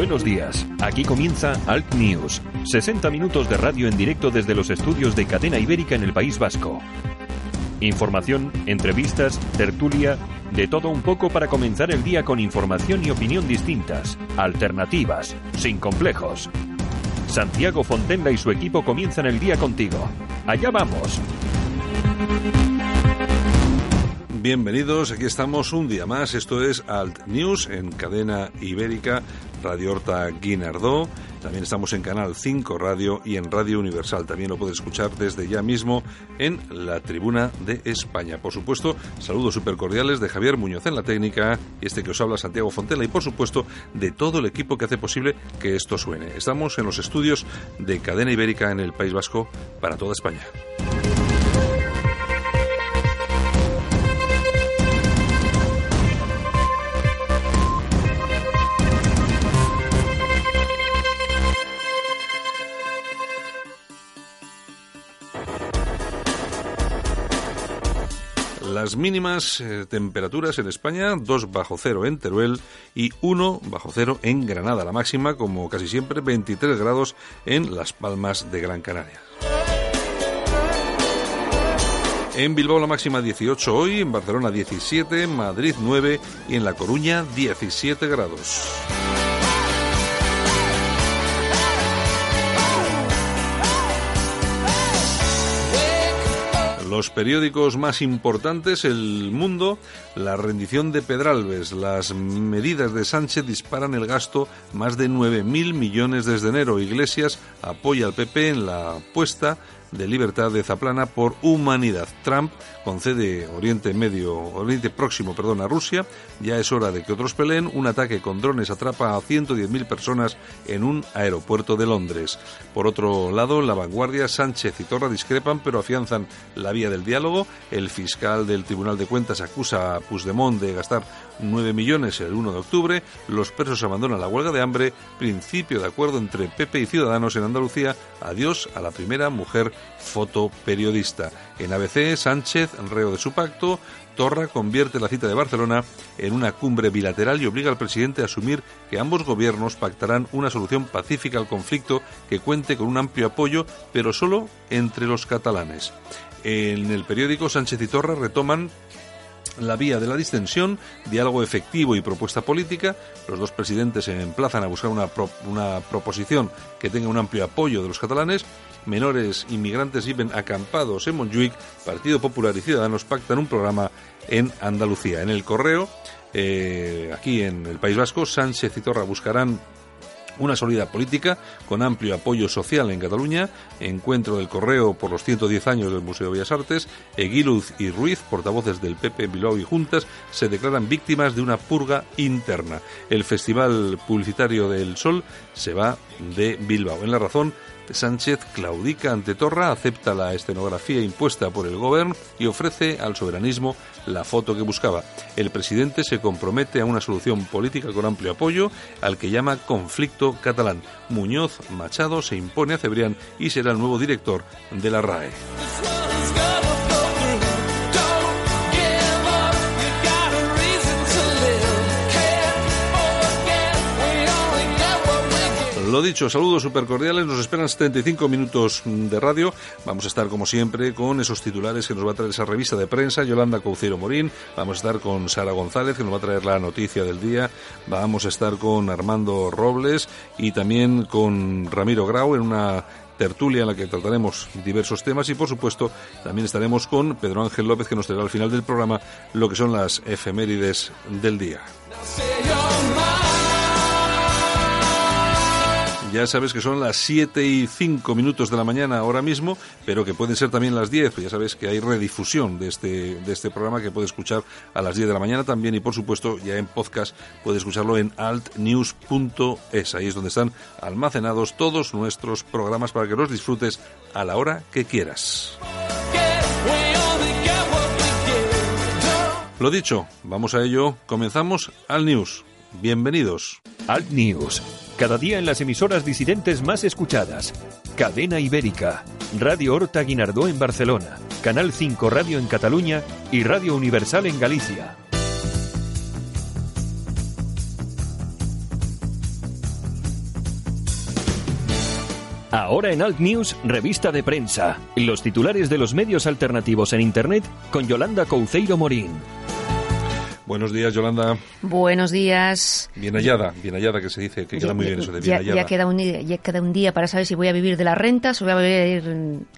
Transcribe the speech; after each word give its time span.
Buenos 0.00 0.24
días, 0.24 0.66
aquí 0.80 1.04
comienza 1.04 1.52
Alt 1.66 1.92
News, 1.92 2.40
60 2.64 3.10
minutos 3.10 3.50
de 3.50 3.58
radio 3.58 3.86
en 3.86 3.98
directo 3.98 4.30
desde 4.30 4.54
los 4.54 4.70
estudios 4.70 5.14
de 5.14 5.26
Cadena 5.26 5.58
Ibérica 5.58 5.94
en 5.94 6.02
el 6.02 6.14
País 6.14 6.38
Vasco. 6.38 6.78
Información, 7.80 8.50
entrevistas, 8.64 9.38
tertulia, 9.58 10.16
de 10.52 10.66
todo 10.68 10.88
un 10.88 11.02
poco 11.02 11.28
para 11.28 11.48
comenzar 11.48 11.90
el 11.90 12.02
día 12.02 12.24
con 12.24 12.40
información 12.40 13.04
y 13.04 13.10
opinión 13.10 13.46
distintas, 13.46 14.16
alternativas, 14.38 15.36
sin 15.58 15.76
complejos. 15.76 16.48
Santiago 17.26 17.84
Fontenla 17.84 18.30
y 18.30 18.38
su 18.38 18.50
equipo 18.50 18.82
comienzan 18.82 19.26
el 19.26 19.38
día 19.38 19.58
contigo. 19.58 20.08
Allá 20.46 20.70
vamos. 20.70 21.20
Bienvenidos, 24.42 25.12
aquí 25.12 25.26
estamos 25.26 25.74
un 25.74 25.86
día 25.86 26.06
más. 26.06 26.32
Esto 26.32 26.64
es 26.64 26.82
Alt 26.88 27.26
News 27.26 27.68
en 27.68 27.92
cadena 27.92 28.50
ibérica 28.62 29.22
Radio 29.62 29.92
Horta 29.92 30.28
Guinardó. 30.30 31.06
También 31.42 31.64
estamos 31.64 31.92
en 31.92 32.00
Canal 32.00 32.34
5 32.34 32.78
Radio 32.78 33.20
y 33.22 33.36
en 33.36 33.50
Radio 33.50 33.78
Universal. 33.78 34.24
También 34.24 34.48
lo 34.48 34.56
puedes 34.56 34.78
escuchar 34.78 35.10
desde 35.10 35.46
ya 35.46 35.60
mismo 35.60 36.02
en 36.38 36.58
la 36.70 37.00
Tribuna 37.00 37.50
de 37.66 37.82
España. 37.84 38.38
Por 38.38 38.54
supuesto, 38.54 38.96
saludos 39.18 39.52
súper 39.52 39.76
cordiales 39.76 40.20
de 40.20 40.30
Javier 40.30 40.56
Muñoz 40.56 40.86
en 40.86 40.94
la 40.94 41.02
técnica 41.02 41.58
y 41.82 41.86
este 41.86 42.02
que 42.02 42.12
os 42.12 42.20
habla 42.22 42.38
Santiago 42.38 42.70
Fontela 42.70 43.04
y 43.04 43.08
por 43.08 43.22
supuesto 43.22 43.66
de 43.92 44.10
todo 44.10 44.38
el 44.38 44.46
equipo 44.46 44.78
que 44.78 44.86
hace 44.86 44.96
posible 44.96 45.36
que 45.60 45.76
esto 45.76 45.98
suene. 45.98 46.28
Estamos 46.34 46.78
en 46.78 46.86
los 46.86 46.98
estudios 46.98 47.44
de 47.78 48.00
Cadena 48.00 48.32
Ibérica 48.32 48.70
en 48.70 48.80
el 48.80 48.94
País 48.94 49.12
Vasco 49.12 49.50
para 49.82 49.98
toda 49.98 50.12
España. 50.12 50.40
Las 68.80 68.96
mínimas 68.96 69.60
eh, 69.60 69.84
temperaturas 69.86 70.58
en 70.58 70.66
España, 70.66 71.14
2 71.14 71.52
bajo 71.52 71.76
cero 71.76 72.06
en 72.06 72.18
Teruel 72.18 72.58
y 72.94 73.10
1 73.20 73.60
bajo 73.64 73.90
cero 73.92 74.18
en 74.22 74.46
Granada. 74.46 74.86
La 74.86 74.90
máxima, 74.90 75.34
como 75.34 75.68
casi 75.68 75.86
siempre, 75.86 76.22
23 76.22 76.78
grados 76.78 77.14
en 77.44 77.76
Las 77.76 77.92
Palmas 77.92 78.50
de 78.50 78.58
Gran 78.62 78.80
Canaria. 78.80 79.20
En 82.34 82.54
Bilbao 82.54 82.80
la 82.80 82.86
máxima 82.86 83.20
18 83.20 83.76
hoy, 83.76 84.00
en 84.00 84.12
Barcelona 84.12 84.50
17, 84.50 85.26
Madrid 85.26 85.74
9 85.78 86.18
y 86.48 86.56
en 86.56 86.64
La 86.64 86.72
Coruña 86.72 87.26
17 87.36 88.06
grados. 88.06 88.64
Los 96.90 97.08
periódicos 97.08 97.76
más 97.76 98.02
importantes, 98.02 98.84
El 98.84 99.30
Mundo, 99.30 99.78
la 100.16 100.36
rendición 100.36 100.90
de 100.90 101.02
Pedralbes, 101.02 101.70
las 101.70 102.12
medidas 102.12 102.92
de 102.92 103.04
Sánchez 103.04 103.46
disparan 103.46 103.94
el 103.94 104.08
gasto 104.08 104.48
más 104.72 104.96
de 104.96 105.08
9.000 105.08 105.72
millones 105.72 106.24
desde 106.24 106.48
enero. 106.48 106.80
Iglesias 106.80 107.38
apoya 107.62 108.06
al 108.06 108.12
PP 108.12 108.48
en 108.48 108.66
la 108.66 108.96
apuesta 108.96 109.56
de 109.92 110.08
libertad 110.08 110.50
de 110.50 110.64
Zaplana 110.64 111.06
por 111.06 111.36
humanidad. 111.42 112.08
Trump 112.24 112.52
concede 112.84 113.46
Oriente 113.46 113.92
Medio, 113.94 114.36
Oriente 114.36 114.90
Próximo, 114.90 115.34
perdón, 115.34 115.60
a 115.60 115.68
Rusia. 115.68 116.06
Ya 116.40 116.58
es 116.58 116.72
hora 116.72 116.90
de 116.90 117.02
que 117.02 117.12
otros 117.12 117.34
peleen. 117.34 117.70
Un 117.72 117.86
ataque 117.86 118.20
con 118.20 118.40
drones 118.40 118.70
atrapa 118.70 119.16
a 119.16 119.20
110.000 119.20 119.86
personas 119.86 120.36
en 120.66 120.84
un 120.84 121.04
aeropuerto 121.14 121.76
de 121.76 121.86
Londres. 121.86 122.38
Por 122.74 122.86
otro 122.86 123.30
lado, 123.30 123.62
la 123.62 123.74
vanguardia, 123.74 124.28
Sánchez 124.28 124.80
y 124.80 124.84
Torra 124.84 125.08
discrepan, 125.08 125.60
pero 125.60 125.78
afianzan 125.78 126.26
la 126.54 126.72
vía 126.72 126.90
del 126.90 127.04
diálogo. 127.04 127.46
El 127.70 127.90
fiscal 127.90 128.46
del 128.46 128.64
Tribunal 128.64 128.98
de 128.98 129.06
Cuentas 129.06 129.40
acusa 129.40 129.96
a 129.96 130.00
Puigdemont 130.00 130.60
de 130.60 130.74
gastar 130.74 131.02
9 131.40 131.72
millones 131.72 132.20
el 132.20 132.34
1 132.34 132.52
de 132.52 132.58
octubre. 132.58 133.02
Los 133.28 133.52
presos 133.52 133.82
abandonan 133.82 134.20
la 134.20 134.28
huelga 134.28 134.52
de 134.52 134.60
hambre. 134.60 134.92
Principio 135.18 135.80
de 135.80 135.86
acuerdo 135.86 136.18
entre 136.18 136.48
PP 136.48 136.80
y 136.80 136.86
Ciudadanos 136.86 137.36
en 137.36 137.44
Andalucía. 137.44 137.96
Adiós 138.20 138.68
a 138.74 138.80
la 138.80 138.90
primera 138.90 139.30
mujer 139.30 139.72
fotoperiodista. 140.00 141.30
En 141.58 141.72
ABC, 141.72 142.16
Sánchez, 142.16 142.70
reo 142.90 143.12
de 143.12 143.18
su 143.18 143.32
pacto, 143.32 143.78
Torra 144.16 144.48
convierte 144.48 145.00
la 145.00 145.08
cita 145.08 145.28
de 145.28 145.34
Barcelona 145.34 145.84
en 146.18 146.32
una 146.32 146.52
cumbre 146.52 146.90
bilateral 146.90 147.40
y 147.40 147.46
obliga 147.46 147.70
al 147.70 147.78
presidente 147.78 148.22
a 148.22 148.26
asumir 148.26 148.62
que 148.90 148.98
ambos 148.98 149.24
gobiernos 149.24 149.76
pactarán 149.76 150.26
una 150.32 150.50
solución 150.50 150.84
pacífica 150.84 151.38
al 151.38 151.48
conflicto 151.48 152.02
que 152.28 152.38
cuente 152.38 152.76
con 152.76 152.88
un 152.88 152.98
amplio 152.98 153.28
apoyo, 153.28 153.64
pero 153.92 154.12
solo 154.12 154.48
entre 154.68 155.06
los 155.06 155.26
catalanes. 155.26 155.92
En 156.44 156.90
el 156.90 157.04
periódico 157.04 157.48
Sánchez 157.48 157.80
y 157.80 157.86
Torra 157.86 158.14
retoman 158.14 158.70
la 159.58 159.76
vía 159.76 160.00
de 160.00 160.06
la 160.06 160.16
distensión, 160.16 160.78
diálogo 161.10 161.42
efectivo 161.42 161.96
y 161.96 162.00
propuesta 162.00 162.40
política. 162.40 162.96
Los 163.28 163.38
dos 163.38 163.52
presidentes 163.52 164.04
se 164.04 164.20
emplazan 164.20 164.64
a 164.64 164.68
buscar 164.68 164.90
una, 164.90 165.08
una 165.46 165.80
proposición 165.80 166.50
que 166.78 166.90
tenga 166.90 167.08
un 167.08 167.18
amplio 167.18 167.44
apoyo 167.44 167.82
de 167.82 167.88
los 167.88 167.98
catalanes 167.98 168.44
menores 168.86 169.46
inmigrantes 169.50 170.06
viven 170.06 170.30
acampados 170.34 171.06
en 171.06 171.16
Montjuic, 171.16 171.52
Partido 171.84 172.20
Popular 172.20 172.56
y 172.56 172.60
Ciudadanos 172.60 173.04
pactan 173.04 173.38
un 173.38 173.46
programa 173.46 173.90
en 174.28 174.52
Andalucía. 174.60 175.22
En 175.22 175.30
el 175.30 175.44
correo, 175.44 175.88
eh, 176.32 177.12
aquí 177.16 177.42
en 177.42 177.66
el 177.66 177.78
País 177.78 177.96
Vasco, 177.96 178.26
Sánchez 178.26 178.76
y 178.76 178.80
Torra 178.80 179.02
buscarán 179.02 179.58
una 180.40 180.56
sólida 180.56 180.86
política 180.86 181.38
con 181.68 181.82
amplio 181.82 182.14
apoyo 182.14 182.48
social 182.48 182.90
en 182.90 182.98
Cataluña, 182.98 183.48
encuentro 183.78 184.38
del 184.38 184.48
correo 184.48 184.94
por 184.94 185.10
los 185.10 185.22
110 185.22 185.66
años 185.66 185.92
del 185.92 186.00
Museo 186.00 186.26
de 186.26 186.32
Bellas 186.32 186.52
Artes, 186.52 186.88
Eguiluz 187.16 187.72
y 187.78 187.90
Ruiz, 187.90 188.20
portavoces 188.30 188.80
del 188.80 188.96
PP 188.96 189.28
Bilbao 189.28 189.58
y 189.58 189.64
Juntas, 189.64 190.06
se 190.32 190.48
declaran 190.48 190.88
víctimas 190.88 191.36
de 191.36 191.42
una 191.42 191.58
purga 191.58 192.04
interna. 192.16 192.80
El 193.08 193.24
Festival 193.24 193.98
Publicitario 194.06 194.68
del 194.68 194.96
Sol 194.96 195.22
se 195.52 195.74
va 195.74 195.96
de 196.36 196.56
Bilbao. 196.56 197.04
En 197.04 197.10
la 197.10 197.18
razón, 197.18 197.52
Sánchez 197.92 198.40
claudica 198.54 199.12
ante 199.12 199.34
Torra, 199.34 199.72
acepta 199.72 200.14
la 200.14 200.34
escenografía 200.34 201.00
impuesta 201.00 201.50
por 201.50 201.66
el 201.66 201.76
gobierno 201.76 202.14
y 202.38 202.46
ofrece 202.46 202.98
al 203.00 203.16
soberanismo 203.16 203.76
la 204.06 204.24
foto 204.24 204.54
que 204.54 204.62
buscaba. 204.62 205.04
El 205.36 205.50
presidente 205.50 206.04
se 206.04 206.20
compromete 206.20 206.80
a 206.80 206.84
una 206.84 207.00
solución 207.00 207.44
política 207.44 207.92
con 207.92 208.06
amplio 208.06 208.32
apoyo 208.32 208.70
al 209.00 209.18
que 209.18 209.30
llama 209.30 209.56
conflicto 209.56 210.36
catalán. 210.40 210.82
Muñoz 211.08 211.58
Machado 211.70 212.22
se 212.22 212.36
impone 212.36 212.74
a 212.74 212.78
Cebrián 212.78 213.16
y 213.38 213.50
será 213.50 213.72
el 213.72 213.78
nuevo 213.78 213.98
director 213.98 214.44
de 214.70 214.90
la 214.90 215.02
RAE. 215.02 215.30
Lo 225.90 226.02
dicho, 226.02 226.30
saludos 226.30 226.62
super 226.62 226.84
cordiales. 226.84 227.26
Nos 227.26 227.40
esperan 227.40 227.68
75 227.68 228.28
minutos 228.28 228.82
de 228.84 229.18
radio. 229.18 229.52
Vamos 229.84 230.04
a 230.04 230.08
estar, 230.08 230.28
como 230.28 230.46
siempre, 230.46 230.94
con 230.94 231.20
esos 231.20 231.42
titulares 231.42 231.88
que 231.88 231.96
nos 231.96 232.06
va 232.06 232.12
a 232.12 232.14
traer 232.14 232.30
esa 232.30 232.44
revista 232.44 232.76
de 232.76 232.86
prensa, 232.86 233.24
Yolanda 233.24 233.58
Caucero 233.58 233.98
Morín. 233.98 234.30
Vamos 234.56 234.76
a 234.76 234.78
estar 234.78 235.00
con 235.00 235.28
Sara 235.28 235.50
González, 235.50 235.96
que 235.96 236.04
nos 236.04 236.12
va 236.12 236.18
a 236.18 236.20
traer 236.20 236.44
la 236.44 236.60
noticia 236.60 237.02
del 237.02 237.20
día. 237.20 237.50
Vamos 237.88 238.24
a 238.24 238.28
estar 238.28 238.56
con 238.56 238.88
Armando 238.88 239.50
Robles 239.50 240.08
y 240.38 240.52
también 240.52 241.06
con 241.06 241.68
Ramiro 241.68 242.06
Grau 242.06 242.36
en 242.36 242.42
una 242.42 242.84
tertulia 243.18 243.62
en 243.62 243.66
la 243.66 243.74
que 243.74 243.88
trataremos 243.88 244.48
diversos 244.64 245.02
temas 245.02 245.28
y 245.28 245.34
por 245.34 245.48
supuesto 245.48 245.90
también 246.22 246.46
estaremos 246.46 246.86
con 246.86 247.16
Pedro 247.16 247.42
Ángel 247.42 247.66
López 247.66 247.88
que 247.88 247.96
nos 247.96 248.06
traerá 248.06 248.22
al 248.22 248.30
final 248.30 248.50
del 248.50 248.62
programa 248.62 249.00
lo 249.34 249.48
que 249.48 249.56
son 249.56 249.72
las 249.72 250.00
efemérides 250.06 250.92
del 251.20 251.36
día. 251.36 251.60
Ya 256.12 256.26
sabes 256.26 256.52
que 256.52 256.60
son 256.60 256.80
las 256.80 256.96
7 256.96 257.44
y 257.44 257.68
5 257.68 258.16
minutos 258.16 258.50
de 258.50 258.56
la 258.56 258.64
mañana 258.64 258.98
ahora 258.98 259.22
mismo, 259.22 259.56
pero 259.86 260.04
que 260.04 260.12
pueden 260.12 260.34
ser 260.34 260.50
también 260.50 260.74
las 260.74 260.90
10. 260.90 261.12
Pues 261.12 261.24
ya 261.24 261.30
sabes 261.30 261.54
que 261.54 261.68
hay 261.68 261.78
redifusión 261.78 262.58
de 262.58 262.66
este, 262.66 263.14
de 263.14 263.32
este 263.32 263.50
programa 263.50 263.80
que 263.80 263.92
puedes 263.92 264.10
escuchar 264.10 264.42
a 264.74 264.82
las 264.82 264.96
10 264.96 265.06
de 265.06 265.14
la 265.14 265.20
mañana 265.20 265.44
también 265.44 265.76
y 265.76 265.80
por 265.80 265.94
supuesto 265.94 266.38
ya 266.38 266.56
en 266.56 266.66
podcast 266.66 267.14
puedes 267.44 267.58
escucharlo 267.58 267.96
en 267.96 268.12
altnews.es. 268.16 269.94
Ahí 269.94 270.08
es 270.08 270.14
donde 270.14 270.28
están 270.28 270.52
almacenados 270.82 271.56
todos 271.56 271.94
nuestros 271.94 272.42
programas 272.42 272.90
para 272.90 273.06
que 273.06 273.14
los 273.14 273.30
disfrutes 273.30 273.78
a 274.12 274.24
la 274.24 274.36
hora 274.36 274.64
que 274.72 274.84
quieras. 274.84 275.58
Lo 279.60 279.70
dicho, 279.70 280.08
vamos 280.24 280.54
a 280.54 280.62
ello. 280.62 280.96
Comenzamos 281.06 281.70
Alt 281.86 282.06
News. 282.06 282.44
Bienvenidos. 282.80 283.60
Alt 283.86 284.10
News. 284.10 284.89
Cada 285.00 285.16
día 285.16 285.38
en 285.38 285.46
las 285.46 285.62
emisoras 285.62 286.04
disidentes 286.04 286.62
más 286.62 286.84
escuchadas. 286.84 287.54
Cadena 287.96 288.38
Ibérica. 288.38 289.02
Radio 289.38 289.74
Horta 289.74 290.02
Guinardó 290.02 290.46
en 290.46 290.58
Barcelona. 290.58 291.16
Canal 291.42 291.72
5 291.72 292.10
Radio 292.10 292.38
en 292.38 292.46
Cataluña 292.46 293.00
y 293.32 293.42
Radio 293.42 293.76
Universal 293.76 294.26
en 294.26 294.38
Galicia. 294.38 294.98
Ahora 302.50 302.92
en 302.92 303.00
Alt 303.00 303.20
News, 303.20 303.56
revista 303.64 304.12
de 304.12 304.22
prensa. 304.22 304.76
Los 304.96 305.22
titulares 305.22 305.70
de 305.70 305.78
los 305.78 305.94
medios 305.94 306.26
alternativos 306.26 306.92
en 306.92 307.00
Internet 307.00 307.44
con 307.70 307.88
Yolanda 307.88 308.26
Couceiro 308.26 308.76
Morín. 308.76 309.08
Buenos 310.50 310.72
días, 310.72 310.92
Yolanda. 310.92 311.38
Buenos 311.62 312.10
días. 312.10 312.90
Bien 312.96 313.14
hallada, 313.14 313.54
bien 313.62 313.76
hallada 313.76 314.00
que 314.00 314.10
se 314.10 314.22
dice, 314.22 314.46
que 314.48 314.58
queda 314.58 314.74
muy 314.74 314.84
bien 314.84 314.98
eso 314.98 315.12
de 315.12 315.20
bien 315.20 315.30
ya, 315.30 315.36
hallada. 315.36 315.60
Ya 315.60 315.64
queda, 315.64 315.86
un, 315.86 315.96
ya 315.96 316.38
queda 316.38 316.60
un 316.60 316.72
día 316.72 316.92
para 316.92 317.06
saber 317.06 317.24
si 317.24 317.36
voy 317.36 317.46
a 317.46 317.52
vivir 317.52 317.76
de 317.76 317.84
las 317.84 317.96
rentas 317.96 318.42
o 318.42 318.46
voy 318.46 318.50
a, 318.50 318.56
volver 318.56 318.98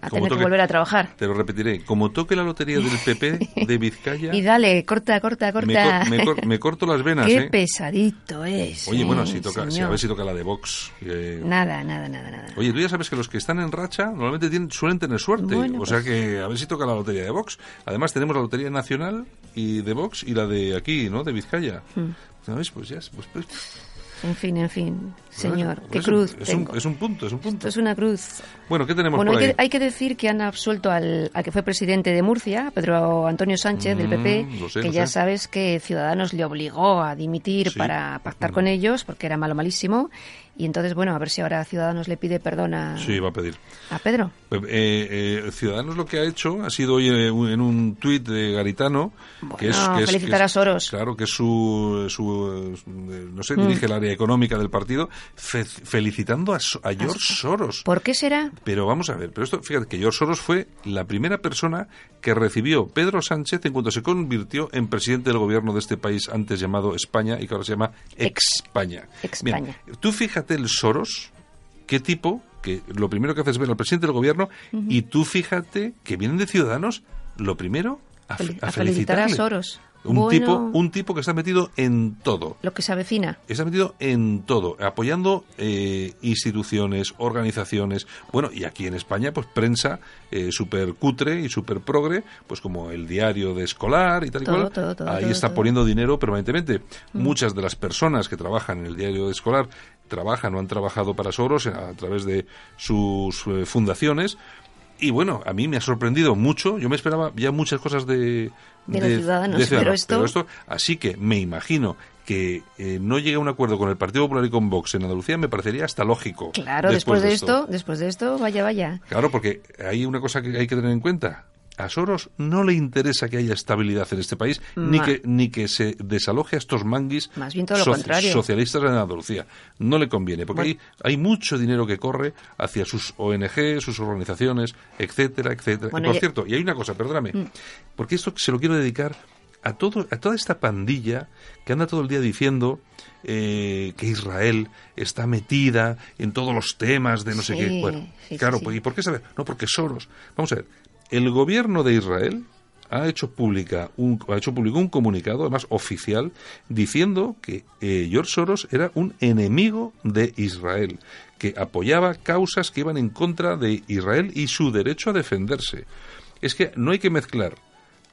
a 0.03 0.11
tener 0.11 0.29
toque, 0.29 0.37
que 0.37 0.43
volver 0.43 0.61
a 0.61 0.67
trabajar. 0.67 1.09
Te 1.17 1.27
lo 1.27 1.33
repetiré, 1.33 1.83
como 1.83 2.11
toque 2.11 2.37
la 2.37 2.43
lotería 2.43 2.77
del 2.77 2.91
PP 3.07 3.39
de 3.67 3.79
Vizcaya... 3.79 4.35
y 4.35 4.43
dale, 4.43 4.85
corta, 4.85 5.19
corta, 5.23 5.51
corta. 5.51 6.05
Me, 6.11 6.19
me, 6.19 6.35
me 6.47 6.59
corto 6.59 6.85
las 6.85 7.03
venas, 7.03 7.25
Qué 7.25 7.37
¿eh? 7.39 7.49
pesadito 7.51 8.45
es. 8.45 8.87
Oye, 8.87 9.05
bueno, 9.05 9.25
si 9.25 9.41
toca, 9.41 9.71
si 9.71 9.81
a 9.81 9.89
ver 9.89 9.99
si 9.99 10.07
toca 10.07 10.25
la 10.25 10.35
de 10.35 10.43
Vox. 10.43 10.93
Eh... 11.01 11.41
Nada, 11.43 11.83
nada, 11.83 12.07
nada, 12.07 12.31
nada. 12.31 12.49
Oye, 12.59 12.71
tú 12.71 12.81
ya 12.81 12.91
sabes 12.91 13.09
que 13.09 13.17
los 13.17 13.31
que 13.31 13.39
están 13.39 13.61
en 13.61 13.73
racha 13.73 14.11
normalmente 14.11 14.51
tienen, 14.51 14.71
suelen 14.71 14.99
tener 14.99 15.19
suerte. 15.19 15.55
Bueno, 15.55 15.81
o 15.81 15.87
sea 15.87 16.03
pues... 16.03 16.11
que 16.11 16.39
a 16.41 16.49
ver 16.49 16.59
si 16.59 16.67
toca 16.67 16.85
la 16.85 16.95
lotería 16.95 17.23
de 17.23 17.31
Vox. 17.31 17.59
Además 17.87 18.13
tenemos 18.13 18.37
la 18.37 18.43
lotería 18.43 18.69
nacional 18.69 19.25
y 19.55 19.81
de 19.83 19.93
Vox 19.93 20.23
y 20.23 20.35
la 20.35 20.47
de 20.47 20.77
aquí, 20.77 21.09
¿no? 21.11 21.23
De 21.25 21.33
Vizcaya. 21.33 21.83
Hmm. 21.95 22.11
¿Sabes? 22.45 22.71
Pues 22.71 22.89
ya, 22.89 22.99
pues, 23.15 23.27
pues, 23.33 23.47
En 24.25 24.35
fin, 24.37 24.57
en 24.57 24.71
fin, 24.71 25.15
señor, 25.31 25.79
pues 25.81 25.91
qué 25.91 25.99
es 25.99 26.05
cruz 26.05 26.35
un, 26.35 26.43
es. 26.43 26.49
Un, 26.55 26.69
es 26.77 26.85
un 26.85 26.95
punto, 26.95 27.27
es 27.27 27.33
un 27.33 27.39
punto. 27.41 27.57
Esto 27.57 27.69
es 27.69 27.77
una 27.77 27.95
cruz. 27.95 28.41
Bueno, 28.69 28.87
¿qué 28.87 28.95
tenemos 28.95 29.17
Bueno, 29.17 29.33
por 29.33 29.41
hay 29.41 29.47
ahí? 29.49 29.55
que, 29.55 29.63
hay 29.63 29.69
que 29.69 29.79
decir 29.81 30.17
que 30.17 30.29
han 30.29 30.41
absuelto 30.41 30.91
al, 30.93 31.31
al, 31.35 31.43
que 31.45 31.51
fue 31.53 31.63
presidente 31.65 32.11
de 32.13 32.23
Murcia, 32.23 32.71
Pedro 32.75 33.27
Antonio 33.27 33.57
Sánchez, 33.57 33.95
mm, 33.97 33.99
del 33.99 34.09
PP, 34.09 34.47
sé, 34.71 34.81
que 34.81 34.91
ya 34.93 35.07
sé. 35.09 35.13
sabes 35.15 35.49
que 35.49 35.81
Ciudadanos 35.81 36.33
le 36.35 36.45
obligó 36.45 37.03
a 37.03 37.15
dimitir 37.17 37.71
Sí. 37.71 37.79
para 37.79 38.21
pactar 38.21 38.51
Mm. 38.51 38.55
con 38.55 38.67
ellos, 38.69 39.05
porque 39.05 39.27
era 39.27 39.37
malo, 39.37 39.55
malísimo. 39.57 40.11
Y 40.57 40.67
entonces, 40.67 40.95
bueno, 40.95 41.15
a 41.15 41.19
ver 41.19 41.31
si 41.31 41.41
ahora 41.41 41.65
Ciudadanos 41.65 42.07
le 42.09 42.17
pide 42.17 42.39
perdón 42.39 42.75
a, 42.75 42.99
Sí, 42.99 43.19
va 43.19 43.31
a 43.31 43.33
pedir. 43.33 43.57
a 43.91 43.99
Pedro. 43.99 44.31
Eh, 44.55 45.43
eh, 45.47 45.51
Ciudadanos 45.53 45.97
lo 45.97 46.05
que 46.07 46.19
ha 46.19 46.25
hecho 46.25 46.63
ha 46.63 46.71
sido 46.71 46.95
hoy 46.95 47.09
en 47.09 47.61
un 47.61 47.97
tuit 47.97 48.27
de 48.27 48.53
Garitano 48.53 49.13
que 49.59 49.69
es, 49.71 49.77
Bueno, 49.79 49.97
que 49.97 50.03
es- 50.05 50.11
felicitar 50.11 50.39
que 50.39 50.43
a 50.43 50.47
es- 50.47 50.53
Soros. 50.53 50.91
Claro, 50.91 51.17
que 51.17 51.25
es 51.25 51.31
su, 51.31 52.07
su, 52.09 52.77
eh, 52.87 53.29
no 53.33 53.43
sé, 53.43 53.57
Mm. 53.57 53.67
dirige 53.69 53.87
el 53.87 53.93
área 53.93 54.13
económica 54.13 54.59
del 54.59 54.71
partido, 54.71 55.09
fe- 55.37 55.65
felicitando 55.65 56.53
a, 56.55 56.57
a 56.59 56.93
George 56.95 57.19
Soros. 57.21 57.83
¿Por 57.85 58.03
qué 58.03 58.15
será? 58.15 58.53
Pero 58.65 58.87
vamos 58.87 59.11
a 59.11 59.15
ver, 59.17 59.31
pero 59.33 59.45
esto, 59.45 59.63
fíjate 59.63 59.87
que 59.87 59.99
George 59.99 60.19
Soros 60.19 60.41
fue 60.41 60.69
la 60.85 61.05
primera 61.05 61.39
persona 61.39 61.89
que 62.21 62.35
recibió 62.35 62.87
Pedro 62.87 63.21
Sánchez 63.23 63.65
en 63.65 63.73
cuanto 63.73 63.91
se 63.91 64.03
convirtió 64.03 64.69
en 64.73 64.89
presidente 64.89 65.31
del 65.31 65.39
gobierno 65.39 65.73
de 65.73 65.79
este 65.81 65.97
país 65.97 66.29
antes 66.29 66.61
llamado 66.61 66.95
España 66.95 67.39
y 67.41 67.47
que 67.49 67.55
ahora 67.55 67.65
se 67.65 67.73
llama 67.73 67.93
España. 68.17 69.09
España. 69.23 69.77
tú 70.01 70.13
fíjate 70.13 70.55
el 70.55 70.69
Soros, 70.69 71.31
qué 71.87 72.01
tipo, 72.01 72.43
que 72.63 72.81
lo 72.95 73.11
primero 73.11 73.35
que 73.35 73.41
hace 73.43 73.51
es 73.51 73.59
ver 73.59 73.69
al 73.69 73.77
presidente 73.77 74.07
del 74.07 74.15
gobierno 74.15 74.49
y 74.73 75.03
tú 75.03 75.25
fíjate 75.25 75.93
que 76.05 76.17
vienen 76.17 76.39
de 76.39 76.47
Ciudadanos, 76.47 77.03
lo 77.37 77.57
primero 77.57 78.01
a, 78.29 78.37
Fel- 78.39 78.59
a 78.63 78.69
a 78.69 78.73
felicitar 78.73 79.19
a. 79.21 79.29
Soros. 79.29 79.81
Un, 80.05 80.17
Bueno. 80.17 80.31
tipo, 80.31 80.57
un 80.77 80.91
tipo 80.91 81.15
que 81.15 81.21
está 81.21 81.33
metido 81.33 81.71
en 81.77 82.17
todo 82.25 82.57
Lo 82.63 82.75
que 82.75 82.83
se 82.83 82.91
avecina. 82.91 83.39
está 83.47 83.65
metido 83.65 83.95
en 84.01 84.43
todo, 84.43 84.77
apoyando 84.81 85.45
eh, 85.59 86.15
instituciones, 86.23 87.15
organizaciones, 87.19 88.09
bueno, 88.33 88.51
y 88.53 88.65
aquí 88.65 88.89
en 88.89 88.95
España, 88.95 89.33
pues 89.33 89.47
prensa 89.47 90.01
eh, 90.33 90.49
súper 90.51 90.95
cutre 90.95 91.41
y 91.43 91.49
súper 91.49 91.79
progre, 91.83 92.25
pues 92.49 92.61
como 92.61 92.91
el 92.91 93.07
diario 93.07 93.55
de 93.55 93.63
escolar 93.63 94.25
y 94.25 94.31
tal 94.31 94.43
y 94.43 94.47
Todo, 94.47 94.57
cual. 94.63 94.73
todo, 94.73 94.97
todo, 94.97 95.09
Ahí 95.09 95.31
está 95.31 95.55
poniendo 95.55 95.85
dinero 95.85 96.19
permanentemente. 96.19 96.81
Muchas 97.13 97.55
de 97.55 97.63
las 97.63 97.77
personas 97.77 98.29
que 98.29 98.37
trabajan 98.37 98.81
en 98.81 98.87
el 98.87 98.97
diario 98.97 99.27
de 99.27 99.33
escolar 99.33 99.69
trabajan 100.13 100.55
o 100.55 100.59
han 100.59 100.69
trabajado 100.69 101.15
para 101.15 101.33
Soros 101.33 101.67
a, 101.67 101.93
través 101.95 102.25
de 102.25 102.45
sus 102.77 103.45
eh, 103.47 103.65
fundaciones. 103.67 104.37
Y 105.01 105.11
bueno, 105.11 105.41
a 105.45 105.53
mí 105.53 105.67
me 105.67 105.79
ha 105.79 105.81
sorprendido 105.81 106.37
mucho. 106.37 106.79
Yo 106.79 106.89
me 106.89 106.95
esperaba 106.97 107.33
ya 107.35 107.51
muchas 107.51 107.81
cosas 107.81 108.07
de, 108.07 108.51
De 108.87 109.01
los 109.01 109.09
Ciudadanos, 109.19 109.69
pero 110.07 110.25
esto- 110.25 110.47
Así 110.67 110.97
que 110.97 111.17
me 111.17 111.39
imagino 111.41 111.97
que 112.25 112.63
eh, 112.79 112.99
no 113.01 113.19
llegue 113.19 113.35
a 113.35 113.39
un 113.41 113.49
acuerdo 113.49 113.79
con 113.79 113.89
el 113.89 113.97
Partido 113.97 114.25
Popular 114.25 114.45
y 114.45 114.51
con 114.51 114.71
Vox 114.71 114.95
en 114.95 115.03
Andalucía 115.03 115.37
me 115.39 115.49
parecería 115.49 115.85
hasta 115.85 116.05
lógico. 116.05 116.53
Claro, 116.53 116.93
después, 116.93 117.21
de 117.23 117.33
esto, 117.33 117.67
después 117.69 117.99
de 117.99 118.07
esto, 118.09 118.39
vaya, 118.39 118.63
vaya. 118.63 119.01
Claro, 119.09 119.31
porque 119.31 119.63
hay 119.85 120.05
una 120.05 120.21
cosa 120.21 120.41
que 120.41 120.57
hay 120.57 120.67
que 120.69 120.77
tener 120.77 120.93
en 120.93 121.01
cuenta. 121.01 121.47
A 121.79 121.89
Soros 121.89 122.29
no 122.37 122.65
le 122.65 122.75
interesa 122.75 123.29
que 123.29 123.39
haya 123.39 123.55
estabilidad 123.55 124.07
en 124.13 124.19
este 124.21 124.37
país, 124.37 124.61
ni 124.77 125.01
que, 125.01 125.23
ni 125.25 125.49
que 125.49 125.69
se 125.69 125.97
desaloje 125.99 126.57
a 126.57 126.59
estos 126.59 126.85
manguis 126.85 127.31
Más 127.37 127.55
bien 127.55 127.65
todo 127.67 127.79
lo 127.79 127.85
contrario. 127.87 128.31
socialistas 128.33 128.83
en 128.83 128.89
Andalucía. 128.89 129.47
No 129.79 129.99
le 129.99 130.09
conviene, 130.09 130.45
porque 130.45 130.63
Bueno. 130.63 130.81
hay, 131.03 131.13
hay 131.13 131.17
mucho 131.17 131.57
dinero 131.57 131.87
que 131.87 131.99
corre 131.99 132.35
hacia 132.59 132.85
sus 132.85 133.15
ONG, 133.17 133.81
sus 133.81 133.99
organizaciones, 134.01 134.75
etcétera, 134.99 135.53
etcétera. 135.53 135.89
Bueno, 135.91 136.09
y 136.09 136.11
por 136.11 136.15
ya- 136.15 136.19
Mm. 136.19 136.21
cierto, 136.21 136.45
y 136.47 136.55
hay 136.55 136.61
una 136.63 136.75
cosa, 136.75 136.95
perdóname, 136.95 137.33
porque 137.97 138.17
esto 138.17 138.35
se 138.37 138.53
lo 138.53 138.61
quiero 138.61 138.75
dedicar 138.77 139.17
a 139.65 139.75
todo 139.75 140.09
a 140.11 140.17
toda 140.19 140.35
esta 140.35 140.59
pandilla 140.59 141.29
que 141.65 141.73
anda 141.73 141.87
todo 141.87 142.01
el 142.03 142.09
día 142.09 142.21
diciendo 142.21 142.81
eh, 143.25 143.93
que 143.97 144.07
Israel 144.07 144.69
está 144.97 145.29
metida 145.29 145.97
en 146.19 146.33
todos 146.33 146.53
los 146.53 146.77
temas 146.77 147.25
de 147.25 147.37
no 147.37 147.43
sé 147.43 147.57
qué. 147.57 147.81
Bueno, 147.81 148.09
sí, 148.29 148.37
claro, 148.37 148.59
sí. 148.59 148.65
pues, 148.65 148.77
¿y 148.77 148.81
por 148.81 148.95
qué 148.97 149.03
saber? 149.05 149.23
No, 149.39 149.45
porque 149.45 149.67
Soros. 149.69 150.09
Vamos 150.37 150.51
a 150.51 150.57
ver, 150.57 150.65
el 151.13 151.31
gobierno 151.31 151.83
de 151.85 151.95
Israel 151.95 152.45
ha 152.91 153.07
hecho 153.09 153.31
pública 153.31 153.91
un, 153.97 154.19
ha 154.29 154.37
hecho 154.37 154.53
público 154.53 154.79
un 154.79 154.89
comunicado, 154.89 155.43
además 155.43 155.67
oficial, 155.71 156.33
diciendo 156.69 157.37
que 157.41 157.65
eh, 157.81 158.09
George 158.11 158.31
Soros 158.33 158.69
era 158.71 158.91
un 158.95 159.15
enemigo 159.21 159.93
de 160.05 160.35
Israel, 160.37 160.99
que 161.39 161.55
apoyaba 161.57 162.15
causas 162.15 162.71
que 162.71 162.81
iban 162.81 162.99
en 162.99 163.09
contra 163.09 163.57
de 163.57 163.83
Israel 163.89 164.31
y 164.35 164.49
su 164.49 164.71
derecho 164.73 165.11
a 165.11 165.13
defenderse. 165.15 165.85
Es 166.43 166.55
que 166.55 166.73
no 166.77 166.91
hay 166.91 166.99
que 166.99 167.09
mezclar 167.09 167.55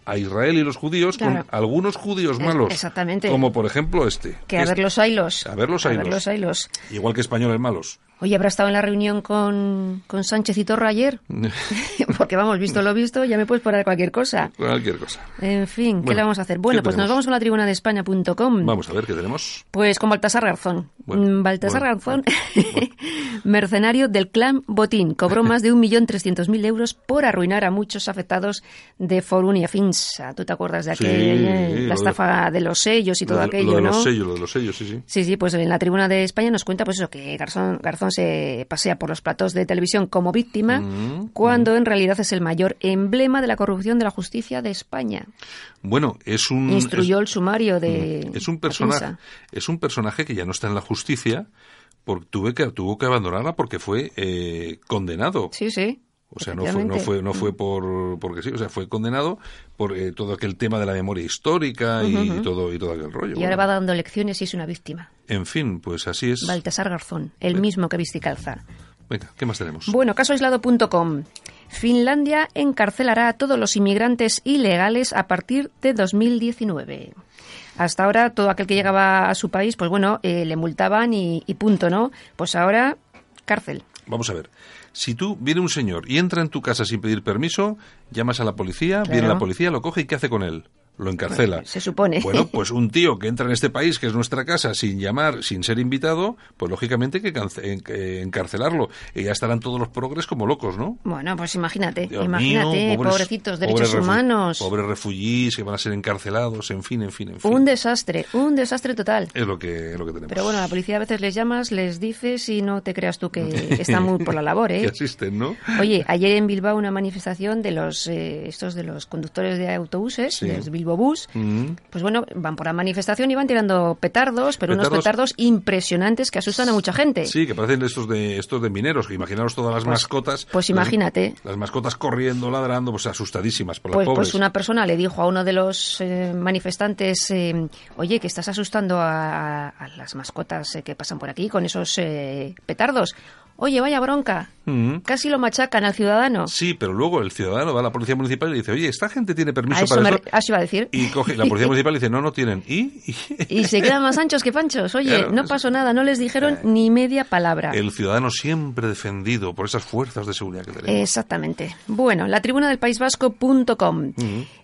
a 0.06 0.18
Israel 0.18 0.58
y 0.58 0.64
los 0.64 0.78
judíos 0.78 1.18
Claro. 1.18 1.46
con 1.46 1.56
algunos 1.56 1.96
judíos 1.98 2.38
Es- 2.40 2.46
malos. 2.46 2.72
exactamente. 2.74 3.30
Como 3.30 3.52
por 3.52 3.66
ejemplo 3.66 4.08
este. 4.08 4.38
Que 4.48 4.58
a 4.60 4.66
ver 4.66 4.80
los 4.80 4.98
ailos. 4.98 5.46
A 5.46 5.56
ver 5.56 5.70
los 5.70 5.86
A 5.86 5.90
ailos. 5.90 6.04
ver 6.06 6.14
los 6.14 6.28
ailos. 6.28 6.70
Igual 6.90 7.14
que 7.14 7.22
españoles 7.22 7.60
malos. 7.60 8.00
Oye, 8.22 8.36
¿habrá 8.36 8.50
estado 8.50 8.68
en 8.68 8.74
la 8.74 8.82
reunión 8.82 9.22
con, 9.22 10.04
con 10.08 10.24
Sánchez 10.26 10.58
y 10.58 10.66
Torra 10.66 10.90
ayer? 10.90 11.22
Porque 12.18 12.36
vamos, 12.36 12.60
visto 12.60 12.82
lo 12.82 12.94
visto, 12.94 13.24
ya 13.24 13.38
me 13.38 13.46
puedes 13.46 13.64
poner 13.64 13.84
cualquier 13.86 14.12
cosa. 14.12 14.52
Cualquier 14.58 14.98
cosa. 14.98 15.22
En 15.42 15.68
fin, 15.68 16.00
¿qué 16.02 16.06
Bueno, 16.08 16.18
le 16.18 16.22
vamos 16.24 16.40
a 16.40 16.42
hacer? 16.42 16.58
Bueno, 16.60 16.80
¿qué 16.82 16.84
pues 16.84 16.98
nos 16.98 17.08
vamos 17.10 17.26
con 17.26 17.32
la 17.32 17.40
tribuna 17.40 17.66
de 17.66 17.72
España.com. 17.72 18.66
Vamos 18.66 18.90
a 18.90 18.94
ver 18.94 19.06
qué 19.06 19.14
tenemos. 19.14 19.66
Pues 19.72 19.98
con 20.00 20.10
Baltasar 20.10 20.44
Garzón. 20.44 20.90
Bueno, 21.06 21.20
Mm, 21.40 21.44
Baltasar 21.44 21.80
bueno, 21.82 21.96
Garzón, 21.96 22.24
mercenario 23.44 24.08
del 24.08 24.30
clan 24.30 24.64
Botín, 24.68 25.14
cobró 25.14 25.44
más 25.44 25.62
de 25.62 25.72
1.300.000 25.74 26.66
euros 26.66 26.94
por 26.94 27.26
arruinar 27.26 27.64
a 27.64 27.72
muchos 27.72 28.08
afectados 28.08 28.64
de 28.98 29.22
Forunia 29.22 29.68
Finsa. 29.68 30.34
¿Tú 30.36 30.46
te 30.46 30.54
acuerdas 30.54 30.86
de 30.86 30.96
Sí, 30.96 31.06
aquel, 31.06 31.46
eh, 31.48 31.86
la 31.88 31.94
estafa 31.96 32.52
de 32.52 32.62
los 32.62 32.80
sellos 32.80 33.22
y 33.22 33.26
todo 33.26 33.38
lo, 33.38 33.42
de- 33.44 33.48
aquello, 33.48 33.70
lo 33.72 33.76
de 33.78 33.82
no? 33.82 33.88
los 33.90 34.04
sellos, 34.04 34.28
lo 34.28 34.34
de 34.34 34.40
los 34.40 34.52
sellos, 34.52 34.78
sí, 34.78 34.86
sí. 34.88 35.02
Sí, 35.06 35.24
sí, 35.24 35.38
pues 35.38 35.54
en 35.54 35.70
la 35.70 35.80
tribuna 35.80 36.08
de 36.08 36.24
España 36.24 36.52
nos 36.52 36.64
cuenta 36.66 36.84
pues 36.86 36.98
eso, 37.00 37.10
que 37.10 37.36
Garzón, 37.38 37.80
Garzón 37.82 38.09
se 38.12 38.66
pasea 38.70 38.98
por 38.98 39.10
los 39.10 39.22
platos 39.22 39.54
de 39.54 39.66
televisión 39.66 40.08
como 40.08 40.32
víctima, 40.32 40.80
Mm, 40.80 41.30
cuando 41.34 41.76
en 41.76 41.86
realidad 41.86 42.20
es 42.20 42.32
el 42.32 42.42
mayor 42.42 42.78
emblema 42.80 43.42
de 43.42 43.48
la 43.48 43.56
corrupción 43.56 44.00
de 44.00 44.06
la 44.06 44.12
justicia 44.12 44.62
de 44.62 44.72
España. 44.72 45.26
Bueno, 45.82 46.18
es 46.26 46.52
un 46.52 46.70
Instruyó 46.72 47.18
es, 47.18 47.22
el 47.22 47.28
sumario 47.28 47.80
de 47.80 48.32
es 48.34 48.48
un 48.48 48.60
personaje, 48.60 49.16
es 49.52 49.70
un 49.70 49.80
personaje 49.80 50.26
que 50.26 50.36
ya 50.36 50.46
no 50.46 50.52
está 50.52 50.68
en 50.68 50.76
la 50.76 50.82
justicia, 50.82 51.48
porque 52.04 52.28
tuve 52.30 52.54
que 52.54 52.66
tuvo 52.72 52.98
que 52.98 53.06
abandonarla 53.06 53.56
porque 53.56 53.80
fue 53.80 54.12
eh, 54.16 54.80
condenado. 54.88 55.50
Sí, 55.54 55.72
sí. 55.72 56.02
O 56.32 56.40
sea, 56.40 56.54
no 56.54 56.64
fue, 56.66 56.86
no 56.86 57.00
fue, 57.00 57.22
no 57.24 57.34
fue 57.34 57.54
por, 57.54 58.20
porque 58.20 58.44
sí, 58.44 58.50
o 58.50 58.58
sea, 58.58 58.70
fue 58.70 58.88
condenado 58.88 59.40
por 59.76 59.98
eh, 59.98 60.12
todo 60.12 60.34
aquel 60.34 60.58
tema 60.58 60.80
de 60.80 60.86
la 60.86 60.94
memoria 60.94 61.26
histórica 61.26 62.04
y, 62.04 62.42
todo, 62.42 62.72
y 62.72 62.78
todo 62.78 62.94
aquel 62.94 63.12
rollo. 63.12 63.40
Y 63.40 63.44
ahora 63.44 63.56
va 63.56 63.66
dando 63.66 63.96
lecciones 63.96 64.40
y 64.42 64.44
es 64.44 64.54
una 64.54 64.68
víctima. 64.68 65.12
En 65.28 65.48
fin, 65.48 65.80
pues 65.80 66.08
así 66.08 66.30
es. 66.30 66.46
Baltasar 66.46 66.90
Garzón, 66.90 67.32
el 67.40 67.60
mismo 67.60 67.90
que 67.90 67.98
viste 67.98 68.20
calza. 68.20 68.64
Venga, 69.10 69.32
¿qué 69.36 69.48
más 69.48 69.58
tenemos? 69.58 69.88
Bueno, 69.88 70.14
casoaislado.com. 70.14 71.24
Finlandia 71.68 72.48
encarcelará 72.54 73.30
a 73.30 73.34
todos 73.34 73.58
los 73.58 73.76
inmigrantes 73.76 74.42
ilegales 74.44 75.14
a 75.14 75.28
partir 75.28 75.72
de 75.82 75.94
2019. 75.94 77.14
Hasta 77.78 78.04
ahora, 78.04 78.32
todo 78.36 78.52
aquel 78.52 78.68
que 78.68 78.76
llegaba 78.76 79.30
a 79.30 79.36
su 79.36 79.50
país, 79.50 79.76
pues 79.78 79.90
bueno, 79.90 80.20
eh, 80.22 80.46
le 80.46 80.56
multaban 80.56 81.14
y, 81.14 81.44
y 81.48 81.56
punto, 81.56 81.90
¿no? 81.90 82.12
Pues 82.36 82.54
ahora, 82.54 82.98
cárcel. 83.46 83.84
Vamos 84.06 84.30
a 84.30 84.34
ver. 84.34 84.50
Si 85.00 85.16
tú 85.16 85.38
viene 85.40 85.62
un 85.62 85.70
señor 85.70 86.12
y 86.12 86.18
entra 86.18 86.42
en 86.42 86.50
tu 86.50 86.62
casa 86.62 86.84
sin 86.84 87.00
pedir 87.00 87.24
permiso, 87.24 87.78
llamas 88.12 88.42
a 88.42 88.44
la 88.44 88.58
policía, 88.58 89.04
viene 89.04 89.30
la 89.30 89.38
policía, 89.38 89.72
lo 89.72 89.82
coge 89.82 90.02
y 90.02 90.06
¿qué 90.06 90.16
hace 90.16 90.28
con 90.28 90.44
él? 90.44 90.66
Lo 91.00 91.10
encarcela. 91.10 91.62
Se 91.66 91.80
supone. 91.80 92.20
Bueno, 92.22 92.48
pues 92.52 92.72
un 92.72 92.90
tío 92.90 93.18
que 93.18 93.28
entra 93.28 93.46
en 93.46 93.54
este 93.54 93.70
país, 93.70 93.98
que 94.00 94.08
es 94.08 94.14
nuestra 94.14 94.46
casa, 94.46 94.74
sin 94.74 95.00
llamar, 95.00 95.44
sin 95.44 95.64
ser 95.64 95.80
invitado, 95.80 96.38
pues 96.58 96.70
lógicamente 96.70 97.22
hay 97.24 97.32
que 97.32 98.22
encarcelarlo. 98.22 98.90
Y 99.16 99.24
ya 99.24 99.32
estarán 99.32 99.60
todos 99.60 99.80
los 99.80 99.88
progres 99.88 100.28
como 100.28 100.46
locos, 100.46 100.78
¿no? 100.78 100.98
Bueno, 101.04 101.36
pues 101.38 101.56
imagínate, 101.56 102.10
imagínate, 102.12 102.98
pobrecitos 102.98 103.60
derechos 103.60 103.94
humanos. 103.94 104.60
Pobres 104.60 104.86
refugiés 104.86 105.56
que 105.56 105.64
van 105.64 105.76
a 105.76 105.78
ser 105.78 105.94
encarcelados, 105.94 106.70
en 106.72 106.84
fin, 106.84 107.02
en 107.02 107.12
fin, 107.12 107.30
en 107.30 107.40
fin. 107.40 107.54
Un 107.54 107.66
desastre, 107.66 108.26
un 108.34 108.56
desastre 108.56 108.94
total. 108.94 109.30
Es 109.34 109.48
lo 109.48 109.58
que, 109.58 109.96
lo 109.98 110.06
que 110.06 110.12
tenemos. 110.12 110.30
Pero 110.30 110.44
bueno, 110.44 110.60
la 110.60 110.68
policía 110.68 110.98
a 110.98 111.00
veces 111.00 111.22
les 111.22 111.34
llamas, 111.34 111.72
les 111.72 112.00
dices 112.00 112.50
y 112.50 112.62
no 112.62 112.82
te 112.82 112.94
creas 112.94 113.20
tú 113.20 113.30
que 113.30 113.48
están 113.80 114.04
muy 114.04 114.20
por 114.24 114.36
la 114.36 114.42
labor, 114.42 114.72
¿eh? 114.72 114.82
que 114.82 114.88
asisten, 114.88 115.40
¿no? 115.40 115.56
Oye, 115.80 116.04
ayer 116.08 116.36
en 116.36 116.48
Bilbao 116.48 116.76
una 116.76 116.92
manifestación 116.92 117.62
de 117.62 117.72
los, 117.72 118.08
eh, 118.08 118.48
estos 118.48 118.76
de 118.76 118.84
los 118.84 119.06
conductores 119.06 119.58
de 119.58 119.74
autobuses, 119.74 120.40
de 120.42 120.58
los 120.58 120.70
Bilbao 120.70 120.89
Bus, 120.98 121.30
mm. 121.34 121.66
pues 121.90 122.02
bueno, 122.02 122.26
van 122.36 122.56
por 122.56 122.68
la 122.68 122.74
manifestación 122.74 123.32
y 123.32 123.36
van 123.36 123.48
tirando 123.48 123.98
petardos, 124.00 124.58
pero 124.58 124.74
unos 124.74 124.90
petardos 124.90 125.34
impresionantes 125.38 126.32
que 126.32 126.40
asustan 126.40 126.70
a 126.70 126.74
mucha 126.74 126.94
gente. 126.94 127.26
Sí, 127.26 127.48
que 127.48 127.56
parecen 127.56 127.82
estos 127.84 128.08
de 128.08 128.38
estos 128.38 128.62
de 128.62 128.70
mineros, 128.70 129.08
que 129.08 129.14
imaginaros 129.14 129.56
todas 129.56 129.74
las 129.74 129.84
pues, 129.84 130.02
mascotas. 130.02 130.46
Pues 130.46 130.70
imagínate. 130.70 131.36
Las, 131.44 131.58
mascotas 131.58 131.96
corriendo, 131.96 132.50
ladrando, 132.50 132.92
pues 132.92 133.08
asustadísimas 133.08 133.80
por 133.80 133.92
pues, 133.92 134.08
las 134.08 134.16
Pues 134.16 134.34
una 134.34 134.52
persona 134.52 134.86
le 134.86 134.98
dijo 134.98 135.22
a 135.22 135.28
uno 135.28 135.44
de 135.44 135.54
los 135.54 136.02
eh, 136.02 136.34
manifestantes, 136.36 137.30
eh, 137.32 137.68
oye, 137.98 138.20
que 138.20 138.28
estás 138.28 138.48
asustando 138.48 138.98
a, 139.00 139.74
las 139.98 140.16
mascotas 140.16 140.76
eh, 140.76 140.84
que 140.84 140.96
pasan 140.96 141.20
por 141.20 141.30
aquí 141.30 141.50
con 141.50 141.66
esos 141.66 142.00
petardos. 142.66 143.16
Oye, 143.62 143.82
vaya 143.82 144.00
bronca. 144.00 144.50
Casi 145.04 145.30
lo 145.30 145.40
machacan 145.40 145.84
al 145.84 145.94
ciudadano. 145.94 146.48
Sí, 146.48 146.74
pero 146.74 146.94
luego 146.94 147.22
el 147.22 147.32
ciudadano 147.32 147.74
va 147.74 147.82
a 147.82 147.84
la 147.84 147.92
policía 147.92 148.16
municipal 148.16 148.54
y 148.54 148.58
dice, 148.58 148.72
oye, 148.72 148.88
esta 148.88 149.10
gente 149.10 149.36
tiene 149.36 149.54
permiso 149.54 149.86
para 149.86 150.10
eso. 150.10 150.20
Iba 150.50 150.58
a 150.58 150.62
decir. 150.62 150.90
Y 150.92 151.08
coge, 151.08 151.36
la 151.36 151.46
policía 151.46 151.68
municipal 151.68 151.94
dice, 151.94 152.10
no, 152.10 152.22
no 152.22 152.32
tienen. 152.32 152.64
¿Y? 152.68 153.04
y 153.50 153.66
se 153.66 153.82
quedan 153.82 154.02
más 154.02 154.18
anchos 154.18 154.44
que 154.44 154.52
panchos. 154.52 154.96
Oye, 154.96 155.28
no 155.32 155.46
pasó 155.46 155.70
nada, 155.70 155.94
no 155.94 156.04
les 156.04 156.20
dijeron 156.20 156.60
ni 156.64 156.90
media 156.90 157.24
palabra. 157.24 157.72
El 157.72 157.92
ciudadano 157.92 158.30
siempre 158.30 158.88
defendido 158.88 159.54
por 159.54 159.66
esas 159.66 159.84
fuerzas 159.84 160.26
de 160.26 160.34
seguridad 160.34 160.66
que 160.66 160.72
tenemos. 160.72 161.02
Exactamente. 161.02 161.76
Bueno, 161.88 162.28
la 162.28 162.42
tribuna 162.42 162.68
del 162.70 162.80
País 162.80 163.00
Vasco.com. 163.00 164.14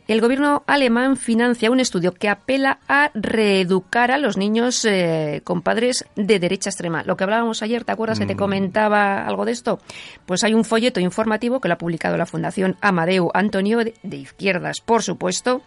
El 0.08 0.22
gobierno 0.22 0.64
alemán 0.68 1.18
financia 1.18 1.72
un 1.72 1.80
estudio 1.80 2.14
que 2.14 2.30
apela 2.30 2.80
a 2.88 3.10
reeducar 3.16 4.12
a 4.12 4.20
los 4.20 4.38
niños 4.38 4.86
eh, 4.86 5.42
con 5.44 5.64
padres 5.64 6.06
de 6.16 6.40
derecha 6.40 6.70
extrema. 6.70 7.04
Lo 7.04 7.18
que 7.18 7.24
hablábamos 7.24 7.64
ayer, 7.64 7.84
¿te 7.84 7.92
acuerdas 7.92 8.20
que 8.20 8.28
te 8.28 8.36
comentaba 8.36 9.26
algo 9.26 9.46
de 9.46 9.52
esto? 9.52 9.80
Pues 10.26 10.44
hay 10.44 10.54
un 10.54 10.66
folleto 10.66 11.00
informativo 11.00 11.60
que 11.60 11.68
lo 11.68 11.76
ha 11.76 11.78
publicado 11.78 12.18
la 12.18 12.26
Fundación 12.26 12.78
Amadeu 12.82 13.30
Antonio, 13.34 13.80
de, 13.80 14.18
izquierdas, 14.18 14.82
por 14.82 15.04
supuesto, 15.04 15.62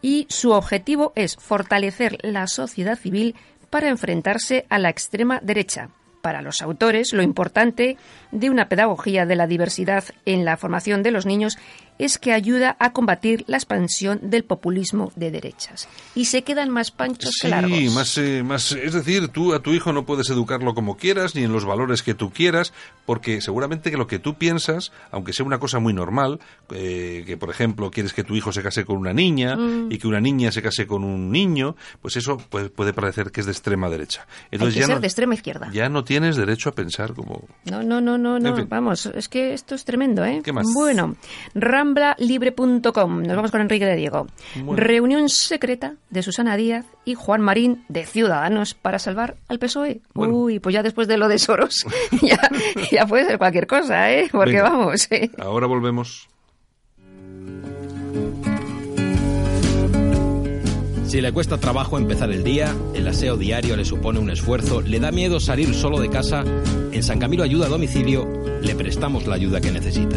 y 0.00 0.26
su 0.28 0.52
objetivo 0.52 1.12
es 1.14 1.36
fortalecer 1.36 2.18
la 2.22 2.46
sociedad 2.46 2.98
civil 2.98 3.34
para 3.70 3.88
enfrentarse 3.88 4.66
a 4.68 4.78
la 4.78 4.90
extrema 4.90 5.40
derecha. 5.42 5.88
Para 6.20 6.40
los 6.40 6.62
autores, 6.62 7.12
lo 7.12 7.22
importante 7.22 7.96
de 8.30 8.48
una 8.48 8.68
pedagogía 8.68 9.26
de 9.26 9.34
la 9.34 9.48
diversidad 9.48 10.04
en 10.24 10.44
la 10.44 10.56
formación 10.56 11.02
de 11.02 11.10
los 11.10 11.26
niños 11.26 11.58
es 12.02 12.18
que 12.18 12.32
ayuda 12.32 12.76
a 12.80 12.92
combatir 12.92 13.44
la 13.46 13.56
expansión 13.56 14.18
del 14.22 14.42
populismo 14.42 15.12
de 15.14 15.30
derechas. 15.30 15.88
Y 16.16 16.24
se 16.24 16.42
quedan 16.42 16.68
más 16.68 16.90
panchos 16.90 17.38
que 17.40 17.48
largos. 17.48 17.78
Sí, 17.78 17.90
más, 17.90 18.18
eh, 18.18 18.42
más, 18.42 18.72
es 18.72 18.92
decir, 18.92 19.28
tú 19.28 19.54
a 19.54 19.60
tu 19.60 19.70
hijo 19.70 19.92
no 19.92 20.04
puedes 20.04 20.28
educarlo 20.28 20.74
como 20.74 20.96
quieras, 20.96 21.36
ni 21.36 21.44
en 21.44 21.52
los 21.52 21.64
valores 21.64 22.02
que 22.02 22.14
tú 22.14 22.32
quieras, 22.32 22.72
porque 23.06 23.40
seguramente 23.40 23.92
que 23.92 23.96
lo 23.96 24.08
que 24.08 24.18
tú 24.18 24.34
piensas, 24.34 24.90
aunque 25.12 25.32
sea 25.32 25.46
una 25.46 25.60
cosa 25.60 25.78
muy 25.78 25.92
normal, 25.92 26.40
eh, 26.70 27.22
que 27.24 27.36
por 27.36 27.50
ejemplo 27.50 27.92
quieres 27.92 28.12
que 28.12 28.24
tu 28.24 28.34
hijo 28.34 28.52
se 28.52 28.62
case 28.64 28.84
con 28.84 28.96
una 28.96 29.12
niña 29.12 29.54
mm. 29.54 29.92
y 29.92 29.98
que 29.98 30.08
una 30.08 30.20
niña 30.20 30.50
se 30.50 30.60
case 30.60 30.88
con 30.88 31.04
un 31.04 31.30
niño, 31.30 31.76
pues 32.00 32.16
eso 32.16 32.36
puede, 32.36 32.68
puede 32.68 32.92
parecer 32.92 33.30
que 33.30 33.40
es 33.40 33.46
de 33.46 33.52
extrema 33.52 33.88
derecha. 33.88 34.26
Entonces, 34.50 34.74
Hay 34.74 34.80
que 34.82 34.88
ya 34.88 34.94
ser 34.94 35.00
de 35.00 35.06
extrema 35.06 35.34
izquierda. 35.34 35.70
Ya 35.72 35.88
no 35.88 36.02
tienes 36.02 36.36
derecho 36.36 36.68
a 36.68 36.72
pensar 36.72 37.14
como... 37.14 37.46
No, 37.70 37.84
no, 37.84 38.00
no, 38.00 38.18
no, 38.18 38.40
no. 38.40 38.66
vamos, 38.66 39.06
es 39.06 39.28
que 39.28 39.54
esto 39.54 39.76
es 39.76 39.84
tremendo, 39.84 40.24
¿eh? 40.24 40.40
¿Qué 40.42 40.52
más? 40.52 40.66
Bueno, 40.74 41.16
ramblalibre.com. 41.94 43.22
Nos 43.22 43.36
vamos 43.36 43.50
con 43.50 43.60
Enrique 43.60 43.86
de 43.86 43.96
Diego. 43.96 44.26
Reunión 44.74 45.28
secreta 45.28 45.94
de 46.10 46.22
Susana 46.22 46.56
Díaz 46.56 46.86
y 47.04 47.14
Juan 47.14 47.40
Marín 47.40 47.84
de 47.88 48.06
Ciudadanos 48.06 48.74
para 48.74 48.98
salvar 48.98 49.36
al 49.48 49.58
PSOE. 49.58 50.00
Uy, 50.14 50.58
pues 50.58 50.74
ya 50.74 50.82
después 50.82 51.08
de 51.08 51.16
lo 51.16 51.28
de 51.28 51.38
Soros, 51.38 51.86
ya, 52.90 53.06
puede 53.06 53.26
ser 53.26 53.38
cualquier 53.38 53.66
cosa, 53.66 54.12
¿eh? 54.12 54.28
Porque 54.30 54.60
vamos. 54.60 55.10
¿eh? 55.10 55.30
Ahora 55.38 55.66
volvemos. 55.66 56.28
Si 61.04 61.20
le 61.20 61.30
cuesta 61.30 61.58
trabajo 61.58 61.98
empezar 61.98 62.30
el 62.30 62.42
día, 62.42 62.74
el 62.94 63.06
aseo 63.06 63.36
diario 63.36 63.76
le 63.76 63.84
supone 63.84 64.18
un 64.18 64.30
esfuerzo, 64.30 64.80
le 64.80 64.98
da 64.98 65.12
miedo 65.12 65.40
salir 65.40 65.74
solo 65.74 66.00
de 66.00 66.08
casa, 66.08 66.42
en 66.90 67.02
San 67.02 67.18
Camilo 67.18 67.42
Ayuda 67.42 67.66
a 67.66 67.68
Domicilio 67.68 68.26
le 68.62 68.74
prestamos 68.74 69.26
la 69.26 69.34
ayuda 69.34 69.60
que 69.60 69.72
necesita. 69.72 70.16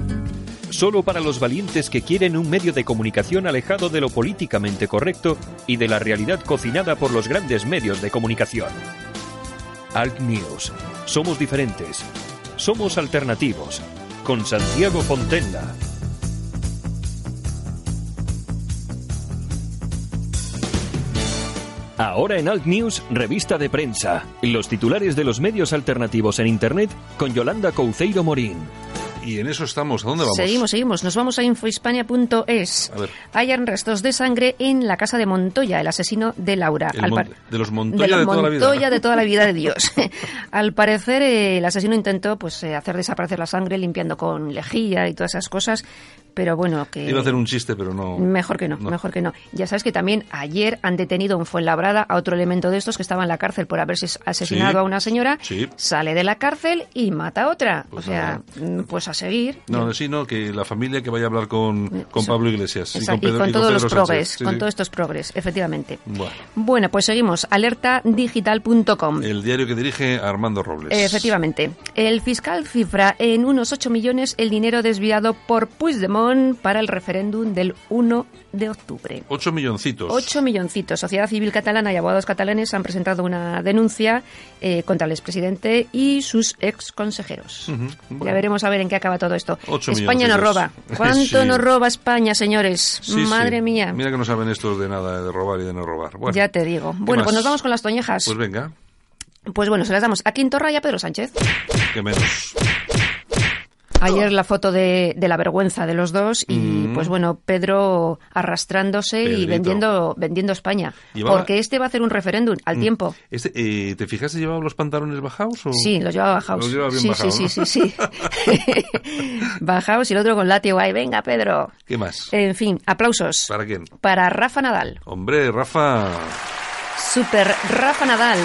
Solo 0.71 1.03
para 1.03 1.19
los 1.19 1.39
valientes 1.39 1.89
que 1.89 2.01
quieren 2.01 2.37
un 2.37 2.49
medio 2.49 2.71
de 2.71 2.85
comunicación 2.85 3.45
alejado 3.45 3.89
de 3.89 3.99
lo 3.99 4.09
políticamente 4.09 4.87
correcto 4.87 5.37
y 5.67 5.75
de 5.75 5.89
la 5.89 5.99
realidad 5.99 6.39
cocinada 6.39 6.95
por 6.95 7.11
los 7.11 7.27
grandes 7.27 7.65
medios 7.65 8.01
de 8.01 8.09
comunicación. 8.09 8.69
Alt 9.93 10.19
News. 10.21 10.71
Somos 11.05 11.37
diferentes. 11.37 12.03
Somos 12.55 12.97
alternativos. 12.97 13.81
Con 14.23 14.45
Santiago 14.45 15.01
Fontella. 15.01 15.75
Ahora 21.97 22.39
en 22.39 22.47
Alt 22.47 22.65
News, 22.65 23.03
revista 23.11 23.57
de 23.57 23.69
prensa. 23.69 24.23
Los 24.41 24.69
titulares 24.69 25.17
de 25.17 25.25
los 25.25 25.41
medios 25.41 25.73
alternativos 25.73 26.39
en 26.39 26.47
Internet 26.47 26.89
con 27.17 27.33
Yolanda 27.33 27.73
Couceiro 27.73 28.23
Morín. 28.23 28.57
Y 29.23 29.39
en 29.39 29.47
eso 29.47 29.63
estamos. 29.63 30.03
¿A 30.03 30.09
dónde 30.09 30.23
vamos? 30.23 30.37
Seguimos, 30.37 30.71
seguimos. 30.71 31.03
Nos 31.03 31.15
vamos 31.15 31.37
a 31.37 31.43
infohispania.es. 31.43 32.91
Hayan 33.33 33.67
restos 33.67 34.01
de 34.01 34.13
sangre 34.13 34.55
en 34.59 34.87
la 34.87 34.97
casa 34.97 35.17
de 35.17 35.25
Montoya, 35.25 35.79
el 35.79 35.87
asesino 35.87 36.33
de 36.37 36.55
Laura. 36.55 36.91
de 36.91 37.57
los 37.57 37.71
Montoya 37.71 38.17
de, 38.17 38.25
toda 38.25 38.41
la 38.41 38.49
vida. 38.49 38.65
Montoya 38.65 38.89
de 38.89 38.99
toda 38.99 39.15
la 39.15 39.23
vida 39.23 39.45
de 39.45 39.53
Dios. 39.53 39.91
Al 40.51 40.73
parecer, 40.73 41.21
eh, 41.21 41.57
el 41.59 41.65
asesino 41.65 41.93
intentó 41.93 42.37
pues 42.37 42.63
eh, 42.63 42.75
hacer 42.75 42.97
desaparecer 42.97 43.37
la 43.37 43.45
sangre 43.45 43.77
limpiando 43.77 44.17
con 44.17 44.53
lejía 44.53 45.07
y 45.07 45.13
todas 45.13 45.35
esas 45.35 45.49
cosas, 45.49 45.85
pero 46.33 46.55
bueno, 46.55 46.87
que... 46.89 47.09
Iba 47.09 47.19
a 47.19 47.21
hacer 47.21 47.35
un 47.35 47.45
chiste, 47.45 47.75
pero 47.75 47.93
no... 47.93 48.17
Mejor 48.17 48.57
que 48.57 48.67
no, 48.67 48.77
mejor 48.77 49.11
que 49.11 49.21
no. 49.21 49.33
Ya 49.51 49.67
sabes 49.67 49.83
que 49.83 49.91
también 49.91 50.25
ayer 50.31 50.79
han 50.81 50.95
detenido 50.95 51.37
en 51.39 51.45
Fuenlabrada 51.45 52.01
a 52.01 52.15
otro 52.15 52.35
elemento 52.35 52.69
de 52.69 52.77
estos 52.77 52.97
que 52.97 53.03
estaba 53.03 53.23
en 53.23 53.29
la 53.29 53.37
cárcel 53.37 53.67
por 53.67 53.79
haberse 53.79 54.07
asesinado 54.25 54.79
a 54.79 54.83
una 54.83 54.99
señora, 54.99 55.39
sale 55.75 56.13
de 56.13 56.23
la 56.23 56.35
cárcel 56.35 56.85
y 56.93 57.11
mata 57.11 57.43
a 57.43 57.49
otra. 57.49 57.85
Pues 57.89 58.05
o 58.05 58.09
sea, 58.09 58.41
mm, 58.59 58.81
pues 58.81 59.07
a 59.07 59.13
seguir. 59.13 59.59
No, 59.67 59.93
sí, 59.93 60.07
no, 60.07 60.25
que 60.25 60.53
la 60.53 60.65
familia 60.65 61.01
que 61.01 61.09
vaya 61.09 61.25
a 61.25 61.27
hablar 61.27 61.47
con, 61.47 62.05
con 62.11 62.25
Pablo 62.25 62.49
Iglesias. 62.49 62.95
y 62.95 63.05
con, 63.05 63.51
todos 63.51 63.73
los 63.73 63.85
progres, 63.85 64.37
con 64.37 64.57
todos 64.57 64.69
estos 64.69 64.89
progres, 64.89 65.31
efectivamente. 65.35 65.99
Bueno. 66.55 66.89
pues 66.89 67.05
seguimos. 67.05 67.47
Alertadigital.com. 67.49 69.23
El 69.23 69.43
diario 69.43 69.67
que 69.67 69.75
dirige 69.75 70.17
Armando 70.17 70.63
Robles. 70.63 70.97
Efectivamente. 70.97 71.71
El 71.95 72.21
fiscal 72.21 72.65
cifra 72.65 73.15
en 73.19 73.45
unos 73.45 73.71
8 73.71 73.89
millones 73.89 74.35
el 74.37 74.49
dinero 74.49 74.81
desviado 74.81 75.33
por 75.33 75.67
Puigdemont 75.67 76.20
para 76.61 76.79
el 76.79 76.87
referéndum 76.87 77.53
del 77.53 77.75
1 77.89 78.25
de 78.51 78.69
octubre. 78.69 79.23
Ocho 79.29 79.51
milloncitos. 79.51 80.11
Ocho 80.11 80.41
milloncitos. 80.41 80.99
Sociedad 80.99 81.27
Civil 81.27 81.51
Catalana 81.51 81.91
y 81.93 81.95
abogados 81.97 82.25
catalanes 82.25 82.73
han 82.73 82.83
presentado 82.83 83.23
una 83.23 83.61
denuncia 83.63 84.23
eh, 84.61 84.83
contra 84.83 85.05
el 85.05 85.11
expresidente 85.11 85.87
y 85.91 86.21
sus 86.21 86.55
ex 86.59 86.91
consejeros. 86.91 87.67
Ya 88.23 88.33
veremos 88.33 88.63
a 88.63 88.69
ver 88.69 88.81
en 88.81 88.89
qué 88.89 88.95
acaba 88.95 89.17
todo 89.17 89.35
esto. 89.35 89.57
Ocho 89.67 89.91
España 89.91 90.27
nos 90.27 90.37
milloncitos. 90.37 90.41
roba. 90.55 90.71
¿Cuánto 90.97 91.41
Sí. 91.41 91.47
nos 91.47 91.57
roba 91.59 91.87
España, 91.87 92.35
señores? 92.35 92.99
Sí, 93.01 93.13
sí. 93.13 93.17
Madre 93.21 93.61
mía. 93.61 93.93
Mira 93.93 94.11
que 94.11 94.17
no 94.17 94.25
saben 94.25 94.49
estos 94.49 94.79
de 94.79 94.89
nada, 94.89 95.21
de 95.23 95.31
robar 95.31 95.59
y 95.61 95.63
de 95.63 95.73
no 95.73 95.85
robar. 95.85 96.17
Bueno, 96.17 96.35
ya 96.35 96.49
te 96.49 96.63
digo. 96.65 96.91
¿qué 96.91 96.97
Bueno, 96.99 97.23
pues 97.23 97.33
nos 97.35 97.43
vamos 97.43 97.61
con 97.61 97.71
las 97.71 97.81
toñejas. 97.81 98.25
Pues 98.25 98.37
venga, 98.37 98.71
Pues 99.53 99.69
bueno, 99.69 99.85
se 99.85 99.93
las 99.93 100.01
damos 100.01 100.21
a 100.25 100.31
Quintorra 100.33 100.71
y 100.71 100.75
a 100.75 100.81
Pedro 100.81 100.99
Sánchez. 100.99 101.31
que 101.93 102.01
menos. 102.01 102.53
Ayer 104.01 104.31
la 104.31 104.43
foto 104.43 104.71
de, 104.71 105.13
de 105.17 105.27
la 105.27 105.37
vergüenza 105.37 105.85
de 105.85 105.93
los 105.93 106.11
dos 106.11 106.43
y 106.47 106.57
Mm. 106.57 106.93
pues 106.93 107.07
bueno, 107.07 107.39
Pedro 107.45 108.19
arrastrándose 108.33 109.21
y 109.23 109.25
Pedrito. 109.27 109.49
vendiendo, 109.49 110.13
vendiendo 110.17 110.53
España. 110.53 110.93
Llevaba- 111.13 111.37
Porque 111.37 111.59
este 111.59 111.79
va 111.79 111.85
a 111.85 111.87
hacer 111.87 112.01
un 112.01 112.09
referéndum 112.09 112.55
al 112.65 112.77
Mm. 112.77 112.81
tiempo. 112.81 113.15
Este, 113.29 113.51
eh, 113.55 113.95
¿Te 113.95 114.07
fijaste 114.07 114.39
llevaba 114.39 114.59
los 114.59 114.73
pantalones 114.75 115.19
bajados? 115.21 115.65
O? 115.65 115.71
Sí, 115.73 115.99
los 115.99 116.13
llevaba 116.13 116.33
bajados. 116.35 116.65
Los 116.65 116.71
llevaba 116.73 116.89
bien 116.89 117.01
sí, 117.01 117.07
bajados, 117.09 117.35
sí, 117.35 117.43
¿no? 117.43 117.49
sí, 117.49 117.65
sí, 117.65 117.81
sí. 117.81 117.95
bajados 119.61 120.09
y 120.09 120.13
el 120.13 120.19
otro 120.19 120.35
con 120.35 120.47
látigo. 120.47 120.79
Ay, 120.79 120.93
venga, 120.93 121.21
Pedro. 121.21 121.71
¿Qué 121.85 121.97
más? 121.97 122.29
En 122.31 122.55
fin, 122.55 122.79
aplausos. 122.85 123.45
¿Para 123.47 123.65
quién? 123.65 123.85
Para 124.01 124.29
Rafa 124.29 124.61
Nadal. 124.61 124.99
Hombre, 125.05 125.51
Rafa. 125.51 126.07
Super 126.97 127.47
Rafa 127.69 128.05
Nadal 128.05 128.39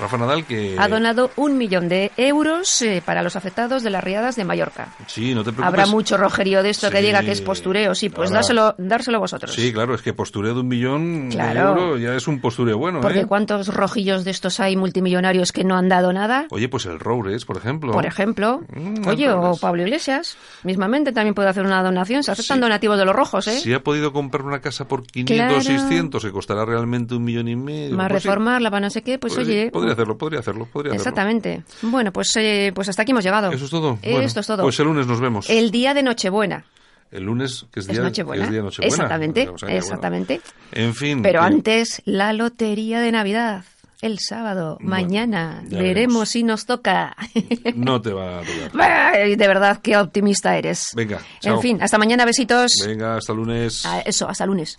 Rafa 0.00 0.16
Nadal 0.18 0.44
que... 0.44 0.76
ha 0.78 0.88
donado 0.88 1.30
un 1.36 1.58
millón 1.58 1.88
de 1.88 2.12
euros 2.16 2.82
eh, 2.82 3.02
para 3.04 3.22
los 3.22 3.36
afectados 3.36 3.82
de 3.82 3.90
las 3.90 4.02
riadas 4.04 4.36
de 4.36 4.44
Mallorca. 4.44 4.88
Sí, 5.06 5.34
no 5.34 5.40
te 5.42 5.52
preocupes. 5.52 5.66
Habrá 5.66 5.86
mucho 5.86 6.16
rojerío 6.16 6.62
de 6.62 6.70
esto 6.70 6.90
que 6.90 6.98
Sí, 6.98 7.04
diga 7.06 7.22
que 7.22 7.32
es 7.32 7.40
postureo. 7.40 7.94
Sí, 7.94 8.08
pues 8.08 8.30
habrá. 8.30 8.38
dárselo, 8.40 8.74
dárselo 8.78 9.20
vosotros. 9.20 9.52
Sí, 9.54 9.72
claro, 9.72 9.94
es 9.94 10.02
que 10.02 10.12
postureo 10.12 10.54
de 10.54 10.60
un 10.60 10.68
millón 10.68 11.28
Claro. 11.30 11.74
de 11.74 11.80
euros 11.80 12.00
ya 12.00 12.14
es 12.14 12.28
un 12.28 12.40
postureo 12.40 12.78
bueno, 12.78 13.00
Porque 13.00 13.20
¿eh? 13.20 13.26
¿cuántos 13.26 13.68
rojillos 13.74 14.24
de 14.24 14.30
estos 14.30 14.60
hay 14.60 14.76
multimillonarios 14.76 15.52
que 15.52 15.64
no 15.64 15.76
han 15.76 15.88
dado 15.88 16.12
nada? 16.12 16.46
Oye, 16.50 16.68
pues 16.68 16.86
el 16.86 16.98
Roures, 17.00 17.44
por 17.44 17.56
ejemplo. 17.56 17.92
Por 17.92 18.06
ejemplo. 18.06 18.62
Mm, 18.74 19.06
Oye, 19.06 19.30
o 19.30 19.56
Pablo 19.56 19.82
Iglesias. 19.82 20.36
Mismamente 20.62 21.12
también 21.12 21.34
puede 21.34 21.48
hacer 21.48 21.64
una 21.64 21.82
donación. 21.82 22.22
Se 22.22 22.30
aceptan 22.32 22.58
Sí. 22.58 22.60
donativos 22.62 22.98
de 22.98 23.04
los 23.04 23.14
rojos, 23.14 23.46
¿eh? 23.48 23.58
Si 23.60 23.72
ha 23.72 23.82
podido 23.82 24.12
comprar 24.12 24.44
una 24.44 24.60
casa 24.60 24.86
por 24.86 25.02
500 25.06 25.36
Claro. 25.36 25.60
600, 25.60 26.24
que 26.24 26.30
costará 26.32 26.64
realmente 26.64 27.14
un 27.14 27.24
millón 27.24 27.48
y 27.48 27.56
medio. 27.56 27.96
Más 27.96 28.08
pues 28.08 28.22
sí. 28.22 28.28
reformarla 28.28 28.70
para 28.70 28.80
no 28.86 28.90
sé 28.90 29.02
qué, 29.02 29.18
pues 29.18 29.34
Pues 29.34 29.46
sí, 29.46 29.52
oye. 29.52 29.70
Podría 29.88 30.02
hacerlo, 30.02 30.18
podría 30.18 30.40
hacerlo, 30.40 30.66
podría 30.66 30.90
hacerlo. 30.92 31.02
Exactamente. 31.02 31.62
Bueno, 31.82 32.12
pues, 32.12 32.30
eh, 32.36 32.72
pues 32.74 32.88
hasta 32.88 33.02
aquí 33.02 33.12
hemos 33.12 33.24
llegado. 33.24 33.50
Eso 33.52 33.64
es 33.64 33.70
todo. 33.70 33.98
Bueno, 34.02 34.20
Esto 34.20 34.40
es 34.40 34.46
todo. 34.46 34.62
Pues 34.62 34.78
el 34.80 34.86
lunes 34.86 35.06
nos 35.06 35.20
vemos. 35.20 35.48
El 35.50 35.70
día 35.70 35.94
de 35.94 36.02
Nochebuena. 36.02 36.64
El 37.10 37.24
lunes, 37.24 37.64
que 37.72 37.80
es 37.80 37.86
Es 37.88 37.92
día, 37.92 38.02
Nochebuena. 38.02 38.42
que 38.42 38.46
es 38.46 38.52
día 38.52 38.62
Nochebuena. 38.62 38.94
Exactamente, 38.94 39.48
O 39.48 39.56
sea 39.58 39.66
que, 39.66 39.74
bueno. 39.74 39.78
exactamente. 39.78 40.40
En 40.72 40.94
fin. 40.94 41.22
Pero 41.22 41.40
que- 41.40 41.46
antes, 41.46 42.02
la 42.04 42.32
lotería 42.32 43.00
de 43.00 43.12
Navidad. 43.12 43.64
El 44.00 44.20
sábado, 44.20 44.76
Bueno, 44.80 44.90
mañana. 44.90 45.60
Veremos 45.64 45.82
veremos. 45.82 46.28
si 46.28 46.42
nos 46.44 46.66
toca. 46.66 47.16
No 47.74 48.00
te 48.00 48.12
va 48.12 48.38
a 48.38 48.42
tocar. 48.42 49.26
De 49.36 49.48
verdad, 49.48 49.80
qué 49.82 49.96
optimista 49.96 50.56
eres. 50.56 50.84
Venga, 50.94 51.18
chao. 51.40 51.56
En 51.56 51.60
fin, 51.62 51.82
hasta 51.82 51.98
mañana, 51.98 52.24
besitos. 52.24 52.70
Venga, 52.86 53.16
hasta 53.16 53.32
lunes. 53.32 53.84
Ah, 53.86 54.00
Eso, 54.06 54.28
hasta 54.28 54.46
lunes. 54.46 54.78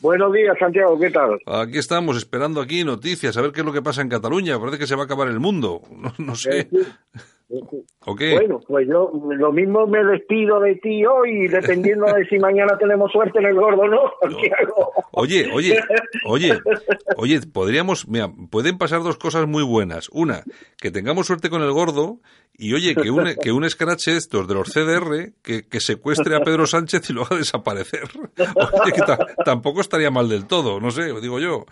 Buenos 0.00 0.32
días, 0.32 0.56
Santiago, 0.58 0.98
¿qué 0.98 1.10
tal? 1.10 1.38
Aquí 1.44 1.76
estamos 1.76 2.16
esperando 2.16 2.62
aquí 2.62 2.84
noticias, 2.84 3.36
a 3.36 3.42
ver 3.42 3.52
qué 3.52 3.60
es 3.60 3.66
lo 3.66 3.72
que 3.72 3.82
pasa 3.82 4.00
en 4.00 4.08
Cataluña. 4.08 4.58
Parece 4.58 4.78
que 4.78 4.86
se 4.86 4.96
va 4.96 5.02
a 5.02 5.04
acabar 5.04 5.28
el 5.28 5.40
mundo. 5.40 5.82
No, 6.00 6.12
no 6.16 6.34
sé. 6.34 6.68
¿O 8.06 8.14
qué? 8.14 8.34
Bueno, 8.34 8.60
pues 8.66 8.86
yo 8.88 9.10
lo 9.12 9.52
mismo 9.52 9.86
me 9.86 10.02
despido 10.04 10.60
de 10.60 10.76
ti 10.76 11.04
hoy, 11.04 11.48
dependiendo 11.48 12.06
de 12.06 12.24
si 12.26 12.38
mañana 12.38 12.78
tenemos 12.78 13.10
suerte 13.10 13.40
en 13.40 13.46
el 13.46 13.54
gordo 13.54 13.82
o 13.82 13.88
no, 13.88 14.12
Santiago. 14.22 14.92
Oye, 15.12 15.50
oye, 15.52 15.76
oye, 16.26 16.58
oye, 17.16 17.40
podríamos, 17.52 18.08
mira, 18.08 18.30
pueden 18.50 18.78
pasar 18.78 19.02
dos 19.02 19.18
cosas 19.18 19.46
muy 19.48 19.64
buenas. 19.64 20.08
Una, 20.12 20.44
que 20.78 20.90
tengamos 20.90 21.26
suerte 21.26 21.50
con 21.50 21.62
el 21.62 21.72
gordo 21.72 22.20
y 22.60 22.74
oye, 22.74 22.94
que 22.94 23.10
un, 23.10 23.34
que 23.42 23.50
un 23.52 23.68
scratch 23.68 24.08
estos 24.08 24.46
de 24.46 24.54
los 24.54 24.68
CDR 24.72 25.32
que, 25.42 25.66
que 25.66 25.80
secuestre 25.80 26.36
a 26.36 26.40
Pedro 26.40 26.66
Sánchez 26.66 27.08
y 27.10 27.12
lo 27.14 27.22
haga 27.22 27.36
desaparecer. 27.36 28.02
Oye, 28.36 28.92
que 28.92 29.00
ta- 29.00 29.26
tampoco 29.44 29.80
estaría 29.80 30.10
mal 30.10 30.28
del 30.28 30.46
todo, 30.46 30.78
no 30.80 30.90
sé, 30.90 31.12
digo 31.20 31.40
yo. 31.40 31.64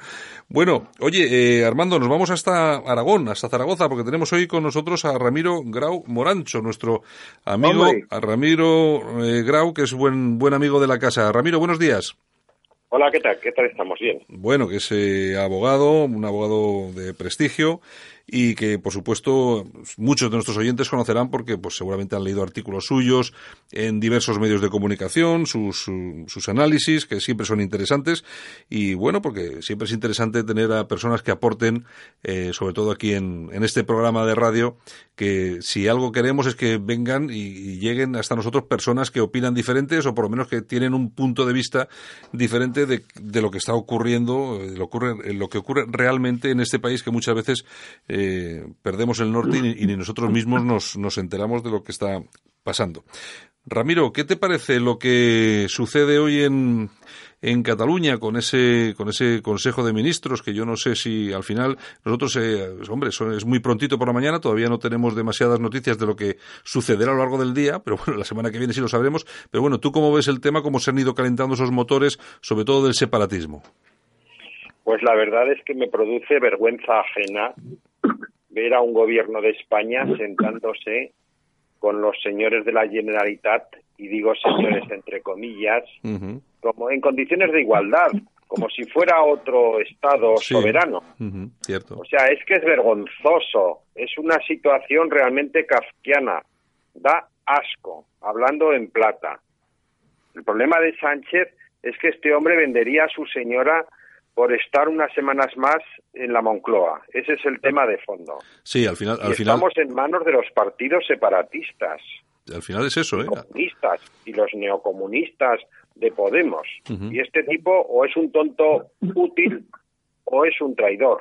Bueno, 0.48 0.88
oye, 1.00 1.58
eh, 1.60 1.64
Armando, 1.66 1.98
nos 1.98 2.08
vamos 2.08 2.30
hasta 2.30 2.76
Aragón, 2.76 3.28
hasta 3.28 3.48
Zaragoza, 3.50 3.88
porque 3.88 4.04
tenemos 4.04 4.32
hoy 4.32 4.46
con 4.46 4.62
nosotros 4.62 5.04
a 5.04 5.18
Ramiro 5.18 5.60
Grau 5.64 6.04
Morancho, 6.06 6.62
nuestro 6.62 7.02
amigo, 7.44 7.82
Hombre. 7.82 8.06
a 8.08 8.18
Ramiro 8.20 9.22
eh, 9.24 9.42
Grau, 9.42 9.74
que 9.74 9.82
es 9.82 9.92
buen, 9.92 10.38
buen 10.38 10.54
amigo 10.54 10.80
de 10.80 10.86
la 10.86 10.98
casa. 10.98 11.30
Ramiro, 11.30 11.58
buenos 11.58 11.78
días. 11.78 12.16
Hola, 12.90 13.10
¿qué 13.12 13.20
tal? 13.20 13.38
¿Qué 13.38 13.52
tal 13.52 13.66
estamos? 13.66 13.98
Bien. 14.00 14.18
bueno, 14.28 14.66
que 14.66 14.76
es 14.76 14.88
eh, 14.92 15.36
abogado, 15.36 16.04
un 16.04 16.24
abogado 16.24 16.90
de 16.94 17.12
prestigio 17.12 17.82
y 18.30 18.54
que, 18.54 18.78
por 18.78 18.92
supuesto, 18.92 19.64
muchos 19.96 20.30
de 20.30 20.36
nuestros 20.36 20.58
oyentes 20.58 20.90
conocerán 20.90 21.30
porque 21.30 21.56
pues 21.56 21.76
seguramente 21.76 22.14
han 22.14 22.24
leído 22.24 22.42
artículos 22.42 22.84
suyos 22.84 23.32
en 23.72 24.00
diversos 24.00 24.38
medios 24.38 24.60
de 24.60 24.68
comunicación, 24.68 25.46
sus, 25.46 25.82
su- 25.84 26.24
sus 26.28 26.48
análisis, 26.50 27.06
que 27.06 27.20
siempre 27.20 27.46
son 27.46 27.62
interesantes. 27.62 28.24
Y, 28.68 28.92
bueno, 28.92 29.22
porque 29.22 29.62
siempre 29.62 29.86
es 29.86 29.92
interesante 29.92 30.44
tener 30.44 30.70
a 30.72 30.86
personas 30.88 31.22
que 31.22 31.30
aporten, 31.30 31.86
eh, 32.22 32.50
sobre 32.52 32.74
todo 32.74 32.90
aquí 32.90 33.14
en, 33.14 33.48
en 33.50 33.64
este 33.64 33.82
programa 33.82 34.26
de 34.26 34.34
radio, 34.34 34.76
que 35.16 35.58
si 35.62 35.88
algo 35.88 36.12
queremos 36.12 36.46
es 36.46 36.54
que 36.54 36.76
vengan 36.76 37.30
y, 37.30 37.78
lleguen 37.78 38.14
hasta 38.16 38.36
nosotros 38.36 38.64
personas 38.64 39.10
que 39.10 39.20
opinan 39.20 39.54
diferentes 39.54 40.04
o 40.04 40.14
por 40.14 40.24
lo 40.24 40.30
menos 40.30 40.48
que 40.48 40.60
tienen 40.62 40.92
un 40.94 41.10
punto 41.10 41.46
de 41.46 41.52
vista 41.52 41.88
diferente 42.32 42.86
de, 42.86 43.04
de 43.20 43.40
lo 43.42 43.50
que 43.50 43.58
está 43.58 43.72
ocurriendo, 43.72 44.60
lo, 44.76 44.84
ocurre, 44.84 45.32
lo 45.32 45.48
que 45.48 45.58
ocurre 45.58 45.84
realmente 45.88 46.50
en 46.50 46.60
este 46.60 46.78
país 46.78 47.02
que 47.02 47.10
muchas 47.10 47.34
veces 47.34 47.64
eh, 48.08 48.17
perdemos 48.82 49.20
el 49.20 49.32
norte 49.32 49.58
y, 49.58 49.86
ni- 49.86 49.96
nosotros 49.96 50.30
mismos 50.30 50.64
nos, 50.64 50.96
nos 50.96 51.18
enteramos 51.18 51.62
de 51.62 51.70
lo 51.70 51.82
que 51.82 51.92
está 51.92 52.22
pasando. 52.62 53.04
Ramiro, 53.66 54.12
¿qué 54.12 54.24
te 54.24 54.36
parece 54.36 54.80
lo 54.80 54.98
que 54.98 55.66
sucede 55.68 56.18
hoy 56.18 56.42
en, 56.42 56.88
en 57.42 57.62
Cataluña 57.62 58.16
con 58.16 58.36
ese, 58.38 58.94
con 58.96 59.10
ese 59.10 59.42
Consejo 59.42 59.84
de 59.84 59.92
Ministros? 59.92 60.42
Que 60.42 60.54
yo 60.54 60.64
no 60.64 60.74
sé 60.76 60.94
si 60.96 61.34
al 61.34 61.42
final 61.44 61.76
nosotros, 62.02 62.34
eh, 62.36 62.66
hombre, 62.88 63.10
son- 63.12 63.34
es 63.34 63.44
muy 63.44 63.58
prontito 63.58 63.98
por 63.98 64.06
la 64.08 64.14
mañana, 64.14 64.40
todavía 64.40 64.68
no 64.70 64.78
tenemos 64.78 65.14
demasiadas 65.14 65.60
noticias 65.60 65.98
de 65.98 66.06
lo 66.06 66.16
que 66.16 66.38
sucederá 66.64 67.10
a 67.10 67.14
lo 67.14 67.20
largo 67.20 67.36
del 67.38 67.52
día, 67.52 67.78
pero 67.84 67.98
bueno, 67.98 68.18
la 68.18 68.24
semana 68.24 68.50
que 68.50 68.56
viene 68.58 68.72
sí 68.72 68.80
lo 68.80 68.88
sabremos. 68.88 69.26
Pero 69.50 69.60
bueno, 69.60 69.78
¿tú 69.78 69.92
cómo 69.92 70.12
ves 70.14 70.28
el 70.28 70.40
tema? 70.40 70.62
¿Cómo 70.62 70.78
se 70.80 70.90
han 70.90 70.98
ido 70.98 71.14
calentando 71.14 71.54
esos 71.54 71.70
motores, 71.70 72.18
sobre 72.40 72.64
todo 72.64 72.84
del 72.84 72.94
separatismo? 72.94 73.62
Pues 74.84 75.02
la 75.02 75.14
verdad 75.14 75.52
es 75.52 75.62
que 75.66 75.74
me 75.74 75.88
produce 75.88 76.38
vergüenza 76.40 77.00
ajena 77.00 77.52
ver 78.50 78.74
a 78.74 78.80
un 78.80 78.92
gobierno 78.92 79.40
de 79.40 79.50
España 79.50 80.04
sentándose 80.16 81.12
con 81.78 82.00
los 82.00 82.20
señores 82.22 82.64
de 82.64 82.72
la 82.72 82.88
Generalitat, 82.88 83.64
y 83.96 84.08
digo 84.08 84.34
señores 84.34 84.84
entre 84.90 85.20
comillas, 85.20 85.84
como 86.60 86.90
en 86.90 87.00
condiciones 87.00 87.52
de 87.52 87.60
igualdad, 87.60 88.10
como 88.48 88.68
si 88.70 88.84
fuera 88.84 89.22
otro 89.22 89.78
Estado 89.80 90.36
soberano. 90.38 91.02
Cierto. 91.60 91.98
O 91.98 92.04
sea, 92.04 92.26
es 92.28 92.44
que 92.44 92.54
es 92.54 92.64
vergonzoso, 92.64 93.82
es 93.94 94.16
una 94.18 94.38
situación 94.46 95.10
realmente 95.10 95.66
kafkiana, 95.66 96.42
da 96.94 97.28
asco, 97.46 98.06
hablando 98.20 98.72
en 98.72 98.90
plata. 98.90 99.40
El 100.34 100.44
problema 100.44 100.80
de 100.80 100.96
Sánchez 100.98 101.48
es 101.82 101.96
que 101.98 102.08
este 102.08 102.34
hombre 102.34 102.56
vendería 102.56 103.04
a 103.04 103.08
su 103.08 103.24
señora 103.26 103.86
por 104.38 104.52
estar 104.52 104.88
unas 104.88 105.12
semanas 105.14 105.48
más 105.56 105.78
en 106.14 106.32
la 106.32 106.40
Moncloa. 106.40 107.02
Ese 107.12 107.32
es 107.32 107.44
el 107.44 107.60
tema 107.60 107.84
de 107.88 107.98
fondo. 107.98 108.38
Sí, 108.62 108.86
al 108.86 108.94
final, 108.94 109.18
al 109.20 109.32
estamos 109.32 109.72
en 109.74 109.92
manos 109.92 110.24
de 110.24 110.30
los 110.30 110.46
partidos 110.54 111.04
separatistas. 111.08 112.00
Al 112.54 112.62
final 112.62 112.86
es 112.86 112.96
eso, 112.98 113.20
¿eh? 113.20 113.26
Comunistas 113.26 114.00
y 114.24 114.32
los 114.32 114.48
neocomunistas 114.54 115.58
de 115.96 116.12
Podemos. 116.12 116.68
Y 117.10 117.18
este 117.18 117.42
tipo 117.42 117.72
o 117.72 118.04
es 118.04 118.16
un 118.16 118.30
tonto 118.30 118.92
útil 119.12 119.66
o 120.22 120.44
es 120.44 120.54
un 120.60 120.76
traidor. 120.76 121.18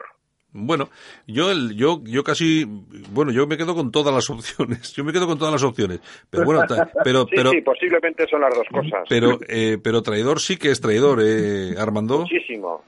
Bueno, 0.51 0.89
yo, 1.25 1.49
el, 1.49 1.75
yo, 1.75 2.03
yo 2.03 2.23
casi, 2.23 2.65
bueno, 3.11 3.31
yo 3.31 3.47
me 3.47 3.57
quedo 3.57 3.73
con 3.73 3.91
todas 3.91 4.13
las 4.13 4.29
opciones. 4.29 4.93
Yo 4.93 5.03
me 5.03 5.11
quedo 5.11 5.25
con 5.25 5.39
todas 5.39 5.53
las 5.53 5.63
opciones. 5.63 6.01
Pero 6.29 6.45
bueno, 6.45 6.61
pero, 7.03 7.23
sí, 7.23 7.31
pero, 7.33 7.49
sí, 7.49 7.61
posiblemente 7.61 8.27
son 8.29 8.41
las 8.41 8.53
dos 8.53 8.67
cosas. 8.71 9.05
Pero, 9.09 9.39
eh, 9.49 9.79
pero 9.83 10.03
traidor 10.03 10.39
sí 10.39 10.57
que 10.57 10.69
es 10.69 10.79
traidor, 10.79 11.19
eh, 11.23 11.73
Armando. 11.79 12.19
Muchísimo. 12.19 12.83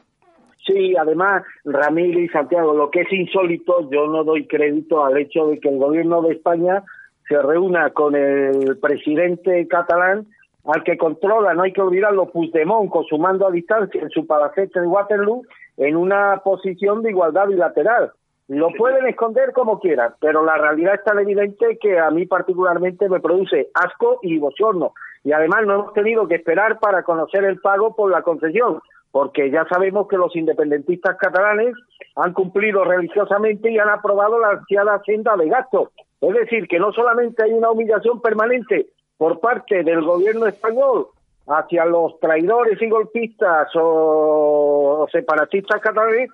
Sí, 0.70 0.96
además, 0.96 1.44
Ramírez 1.66 2.26
y 2.26 2.28
Santiago, 2.28 2.74
lo 2.74 2.92
que 2.92 3.02
es 3.02 3.12
insólito, 3.12 3.90
yo 3.90 4.06
no 4.06 4.24
doy 4.24 4.46
crédito 4.46 5.04
al 5.04 5.18
hecho 5.18 5.48
de 5.48 5.60
que 5.60 5.68
el 5.68 5.80
gobierno 5.80 6.22
de 6.22 6.34
España 6.34 6.84
se 7.28 7.42
reúna 7.42 7.90
con 7.90 8.16
el 8.16 8.78
presidente 8.78 9.68
catalán, 9.68 10.28
al 10.66 10.84
que 10.84 10.96
controla, 10.96 11.56
no 11.56 11.64
hay 11.64 11.74
que 11.74 11.82
olvidarlo, 11.82 12.30
Puigdemont, 12.30 12.92
con 12.92 13.04
su 13.06 13.18
mando 13.18 13.48
a 13.48 13.52
distancia 13.52 14.00
en 14.00 14.12
su 14.12 14.28
palacete 14.28 14.80
de 14.80 14.86
Waterloo, 14.86 15.42
en 15.78 15.96
una 15.96 16.40
posición 16.44 17.02
de 17.02 17.10
igualdad 17.10 17.48
bilateral. 17.48 18.12
Lo 18.48 18.70
pueden 18.78 19.08
esconder 19.08 19.52
como 19.54 19.80
quieran, 19.80 20.14
pero 20.20 20.44
la 20.44 20.58
realidad 20.58 20.96
es 20.96 21.04
tan 21.04 21.18
evidente 21.18 21.80
que 21.82 21.98
a 21.98 22.12
mí 22.12 22.28
particularmente 22.28 23.10
me 23.10 23.20
produce 23.20 23.70
asco 23.74 24.20
y 24.22 24.38
bochorno. 24.38 24.94
Y 25.24 25.32
además 25.32 25.66
no 25.66 25.74
hemos 25.74 25.94
tenido 25.94 26.28
que 26.28 26.36
esperar 26.36 26.80
para 26.80 27.02
conocer 27.02 27.44
el 27.44 27.60
pago 27.60 27.96
por 27.96 28.12
la 28.12 28.22
concesión, 28.22 28.80
porque 29.12 29.50
ya 29.50 29.66
sabemos 29.66 30.08
que 30.08 30.18
los 30.18 30.36
independentistas 30.36 31.18
catalanes 31.18 31.74
han 32.16 32.34
cumplido 32.34 32.84
religiosamente 32.84 33.72
y 33.72 33.80
han 33.80 33.90
aprobado 33.90 34.40
la 34.40 34.50
ansiada 34.50 34.96
hacienda 34.96 35.36
de 35.36 35.50
gasto. 35.50 35.92
Es 36.22 36.34
decir, 36.34 36.68
que 36.68 36.80
no 36.80 36.92
solamente 36.92 37.44
hay 37.44 37.54
una 37.54 37.72
humillación 37.72 38.22
permanente 38.22 38.88
por 39.18 39.40
parte 39.40 39.84
del 39.84 40.04
gobierno 40.04 40.48
español 40.48 41.08
hacia 41.48 41.86
los 41.86 42.20
traidores 42.20 42.80
y 42.82 42.90
golpistas 42.90 43.70
o, 43.76 45.08
separatistas 45.12 45.82
catalanes, 45.82 46.30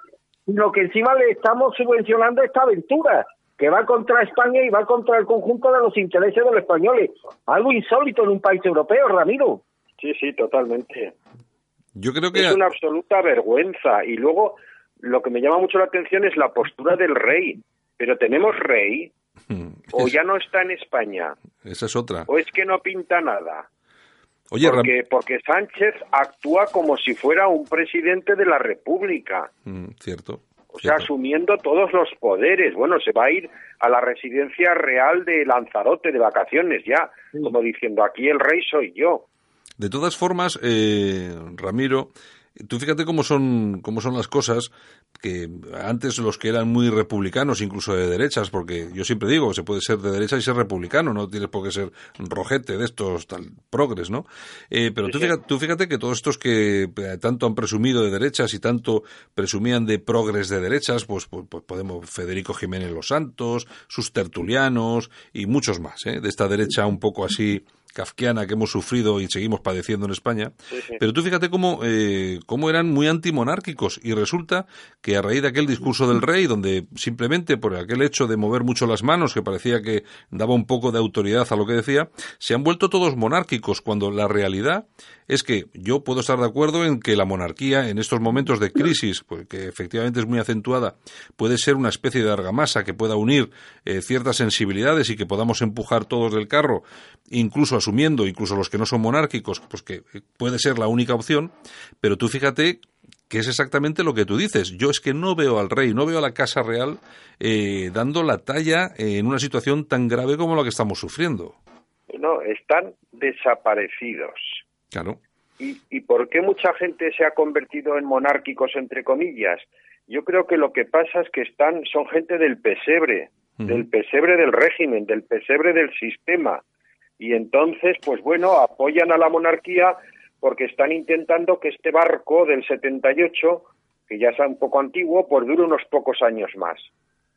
sino 0.45 0.71
que 0.71 0.81
encima 0.81 1.15
le 1.15 1.31
estamos 1.31 1.73
subvencionando 1.75 2.43
esta 2.43 2.63
aventura 2.63 3.25
que 3.57 3.69
va 3.69 3.85
contra 3.85 4.21
España 4.21 4.61
y 4.61 4.69
va 4.69 4.85
contra 4.85 5.17
el 5.17 5.25
conjunto 5.25 5.71
de 5.71 5.79
los 5.79 5.95
intereses 5.97 6.43
de 6.43 6.51
los 6.51 6.59
españoles. 6.59 7.11
Algo 7.45 7.71
insólito 7.71 8.23
en 8.23 8.29
un 8.29 8.41
país 8.41 8.61
europeo, 8.65 9.07
Ramiro. 9.07 9.61
Sí, 9.99 10.13
sí, 10.19 10.33
totalmente. 10.33 11.13
Yo 11.95 12.13
creo 12.13 12.31
que 12.31 12.41
es 12.41 12.53
una 12.53 12.67
absoluta 12.67 13.21
vergüenza. 13.21 14.03
Y 14.05 14.17
luego 14.17 14.57
lo 14.99 15.21
que 15.21 15.29
me 15.29 15.41
llama 15.41 15.59
mucho 15.59 15.77
la 15.77 15.85
atención 15.85 16.25
es 16.25 16.35
la 16.37 16.53
postura 16.53 16.95
del 16.95 17.15
rey. 17.15 17.59
Pero 17.97 18.17
tenemos 18.17 18.57
rey, 18.59 19.11
o 19.93 20.07
ya 20.07 20.23
no 20.23 20.37
está 20.37 20.61
en 20.61 20.71
España. 20.71 21.33
Esa 21.63 21.85
es 21.85 21.95
otra. 21.95 22.25
O 22.27 22.37
es 22.37 22.45
que 22.51 22.65
no 22.65 22.79
pinta 22.79 23.21
nada. 23.21 23.69
Oye, 24.51 24.69
porque, 24.69 25.03
porque 25.09 25.39
Sánchez 25.39 25.95
actúa 26.11 26.67
como 26.67 26.97
si 26.97 27.15
fuera 27.15 27.47
un 27.47 27.65
presidente 27.65 28.35
de 28.35 28.45
la 28.45 28.59
República. 28.59 29.49
Mm, 29.63 29.87
cierto. 29.99 30.41
O 30.67 30.79
sea, 30.79 30.95
asumiendo 30.95 31.57
todos 31.57 31.93
los 31.93 32.09
poderes. 32.19 32.75
Bueno, 32.75 32.99
se 32.99 33.13
va 33.13 33.25
a 33.25 33.31
ir 33.31 33.49
a 33.79 33.87
la 33.87 34.01
residencia 34.01 34.73
real 34.73 35.23
de 35.23 35.45
Lanzarote 35.45 36.11
de 36.11 36.19
vacaciones 36.19 36.83
ya, 36.85 37.09
como 37.31 37.61
diciendo, 37.61 38.03
aquí 38.03 38.27
el 38.27 38.39
rey 38.39 38.61
soy 38.69 38.91
yo. 38.93 39.25
De 39.77 39.89
todas 39.89 40.15
formas, 40.15 40.59
eh, 40.61 41.37
Ramiro, 41.55 42.11
Tú 42.69 42.79
fíjate 42.79 43.03
cómo 43.03 43.23
son, 43.23 43.81
cómo 43.81 43.99
son 43.99 44.15
las 44.15 44.29
cosas, 44.29 44.71
que 45.21 45.49
antes 45.73 46.17
los 46.19 46.37
que 46.37 46.47
eran 46.47 46.69
muy 46.69 46.89
republicanos, 46.89 47.59
incluso 47.59 47.93
de 47.93 48.07
derechas, 48.07 48.49
porque 48.49 48.89
yo 48.93 49.03
siempre 49.03 49.29
digo, 49.29 49.53
se 49.53 49.63
puede 49.63 49.81
ser 49.81 49.97
de 49.97 50.09
derecha 50.09 50.37
y 50.37 50.41
ser 50.41 50.55
republicano, 50.55 51.13
no 51.13 51.27
tienes 51.27 51.49
por 51.49 51.65
qué 51.65 51.71
ser 51.71 51.91
rojete 52.17 52.77
de 52.77 52.85
estos 52.85 53.27
tal 53.27 53.51
progres, 53.69 54.09
¿no? 54.09 54.25
Eh, 54.69 54.91
pero 54.95 55.09
tú, 55.09 55.19
fíjate, 55.19 55.43
tú 55.45 55.59
fíjate 55.59 55.89
que 55.89 55.97
todos 55.97 56.19
estos 56.19 56.37
que 56.37 56.83
eh, 56.83 57.17
tanto 57.19 57.45
han 57.45 57.55
presumido 57.55 58.03
de 58.03 58.11
derechas 58.11 58.53
y 58.53 58.59
tanto 58.59 59.03
presumían 59.33 59.85
de 59.85 59.99
progres 59.99 60.47
de 60.47 60.61
derechas, 60.61 61.03
pues, 61.03 61.25
pues, 61.25 61.45
pues 61.49 61.63
podemos 61.63 62.09
Federico 62.09 62.53
Jiménez 62.53 62.91
Los 62.91 63.09
Santos, 63.09 63.67
sus 63.89 64.13
tertulianos 64.13 65.09
y 65.33 65.45
muchos 65.45 65.81
más, 65.81 66.05
¿eh? 66.05 66.21
de 66.21 66.29
esta 66.29 66.47
derecha 66.47 66.85
un 66.85 66.99
poco 66.99 67.25
así 67.25 67.65
kafkiana 67.95 68.45
que 68.45 68.53
hemos 68.53 68.71
sufrido 68.71 69.21
y 69.21 69.27
seguimos 69.27 69.61
padeciendo 69.61 70.05
en 70.05 70.11
España. 70.11 70.51
Pero 70.99 71.13
tú 71.13 71.23
fíjate 71.23 71.49
cómo, 71.49 71.79
eh, 71.83 72.39
cómo 72.45 72.69
eran 72.69 72.91
muy 72.91 73.07
antimonárquicos 73.07 74.01
y 74.03 74.13
resulta 74.13 74.67
que 75.01 75.15
a 75.15 75.21
raíz 75.21 75.41
de 75.41 75.47
aquel 75.47 75.65
discurso 75.65 76.05
del 76.07 76.21
rey, 76.21 76.45
donde 76.45 76.87
simplemente 76.95 77.57
por 77.57 77.75
aquel 77.75 78.01
hecho 78.01 78.27
de 78.27 78.35
mover 78.35 78.63
mucho 78.63 78.85
las 78.85 79.01
manos, 79.01 79.33
que 79.33 79.41
parecía 79.41 79.81
que 79.81 80.03
daba 80.29 80.53
un 80.53 80.65
poco 80.65 80.91
de 80.91 80.99
autoridad 80.99 81.47
a 81.49 81.55
lo 81.55 81.65
que 81.65 81.73
decía, 81.73 82.09
se 82.37 82.53
han 82.53 82.63
vuelto 82.65 82.89
todos 82.89 83.15
monárquicos, 83.15 83.79
cuando 83.81 84.11
la 84.11 84.27
realidad 84.27 84.87
es 85.27 85.41
que 85.43 85.65
yo 85.73 86.03
puedo 86.03 86.19
estar 86.19 86.37
de 86.39 86.45
acuerdo 86.45 86.85
en 86.85 86.99
que 86.99 87.15
la 87.15 87.25
monarquía 87.25 87.89
en 87.89 87.97
estos 87.97 88.19
momentos 88.19 88.59
de 88.59 88.71
crisis, 88.71 89.23
pues, 89.23 89.47
que 89.47 89.67
efectivamente 89.67 90.19
es 90.19 90.27
muy 90.27 90.39
acentuada, 90.39 90.97
puede 91.35 91.57
ser 91.57 91.75
una 91.75 91.89
especie 91.89 92.23
de 92.23 92.31
argamasa 92.31 92.83
que 92.83 92.93
pueda 92.93 93.15
unir 93.15 93.49
eh, 93.85 94.01
ciertas 94.01 94.35
sensibilidades 94.35 95.09
y 95.09 95.15
que 95.15 95.25
podamos 95.25 95.61
empujar 95.61 96.05
todos 96.05 96.33
del 96.33 96.47
carro, 96.47 96.83
incluso 97.29 97.75
asumiendo, 97.85 98.25
incluso 98.25 98.55
los 98.55 98.69
que 98.69 98.79
no 98.79 98.85
son 98.85 99.01
monárquicos, 99.01 99.59
pues 99.59 99.83
que 99.83 100.01
puede 100.37 100.57
ser 100.57 100.79
la 100.79 100.87
única 100.87 101.13
opción, 101.13 101.51
pero 102.01 102.17
tú 102.17 102.27
fíjate 102.27 102.79
que 103.29 103.39
es 103.39 103.47
exactamente 103.47 104.03
lo 104.03 104.13
que 104.13 104.25
tú 104.25 104.37
dices. 104.37 104.71
Yo 104.77 104.89
es 104.89 104.99
que 104.99 105.13
no 105.13 105.35
veo 105.35 105.59
al 105.59 105.69
rey, 105.69 105.93
no 105.93 106.05
veo 106.05 106.17
a 106.17 106.21
la 106.21 106.33
Casa 106.33 106.63
Real 106.63 106.97
eh, 107.39 107.91
dando 107.93 108.23
la 108.23 108.39
talla 108.39 108.87
en 108.97 109.27
una 109.27 109.39
situación 109.39 109.87
tan 109.87 110.07
grave 110.07 110.37
como 110.37 110.55
la 110.55 110.63
que 110.63 110.69
estamos 110.69 110.99
sufriendo. 110.99 111.55
No, 112.17 112.41
están 112.41 112.93
desaparecidos. 113.11 114.33
Claro. 114.89 115.19
¿Y, 115.59 115.77
¿Y 115.89 116.01
por 116.01 116.27
qué 116.29 116.41
mucha 116.41 116.73
gente 116.73 117.11
se 117.15 117.23
ha 117.25 117.31
convertido 117.31 117.97
en 117.97 118.05
monárquicos, 118.05 118.71
entre 118.75 119.03
comillas? 119.03 119.59
Yo 120.07 120.23
creo 120.23 120.47
que 120.47 120.57
lo 120.57 120.73
que 120.73 120.85
pasa 120.85 121.21
es 121.21 121.29
que 121.31 121.41
están, 121.41 121.83
son 121.85 122.07
gente 122.07 122.37
del 122.37 122.57
pesebre, 122.57 123.29
del 123.57 123.87
pesebre 123.87 124.35
del 124.35 124.51
régimen, 124.51 125.05
del 125.05 125.23
pesebre 125.23 125.73
del 125.73 125.91
sistema. 125.97 126.61
Y 127.17 127.33
entonces, 127.33 127.97
pues 128.03 128.21
bueno, 128.21 128.53
apoyan 128.53 129.11
a 129.11 129.17
la 129.17 129.29
monarquía 129.29 129.95
porque 130.39 130.65
están 130.65 130.91
intentando 130.91 131.59
que 131.59 131.69
este 131.69 131.91
barco 131.91 132.45
del 132.45 132.65
78, 132.65 133.63
que 134.07 134.19
ya 134.19 134.29
es 134.29 134.39
un 134.39 134.59
poco 134.59 134.79
antiguo, 134.79 135.27
pues 135.27 135.47
dure 135.47 135.63
unos 135.63 135.81
pocos 135.89 136.21
años 136.21 136.51
más. 136.55 136.79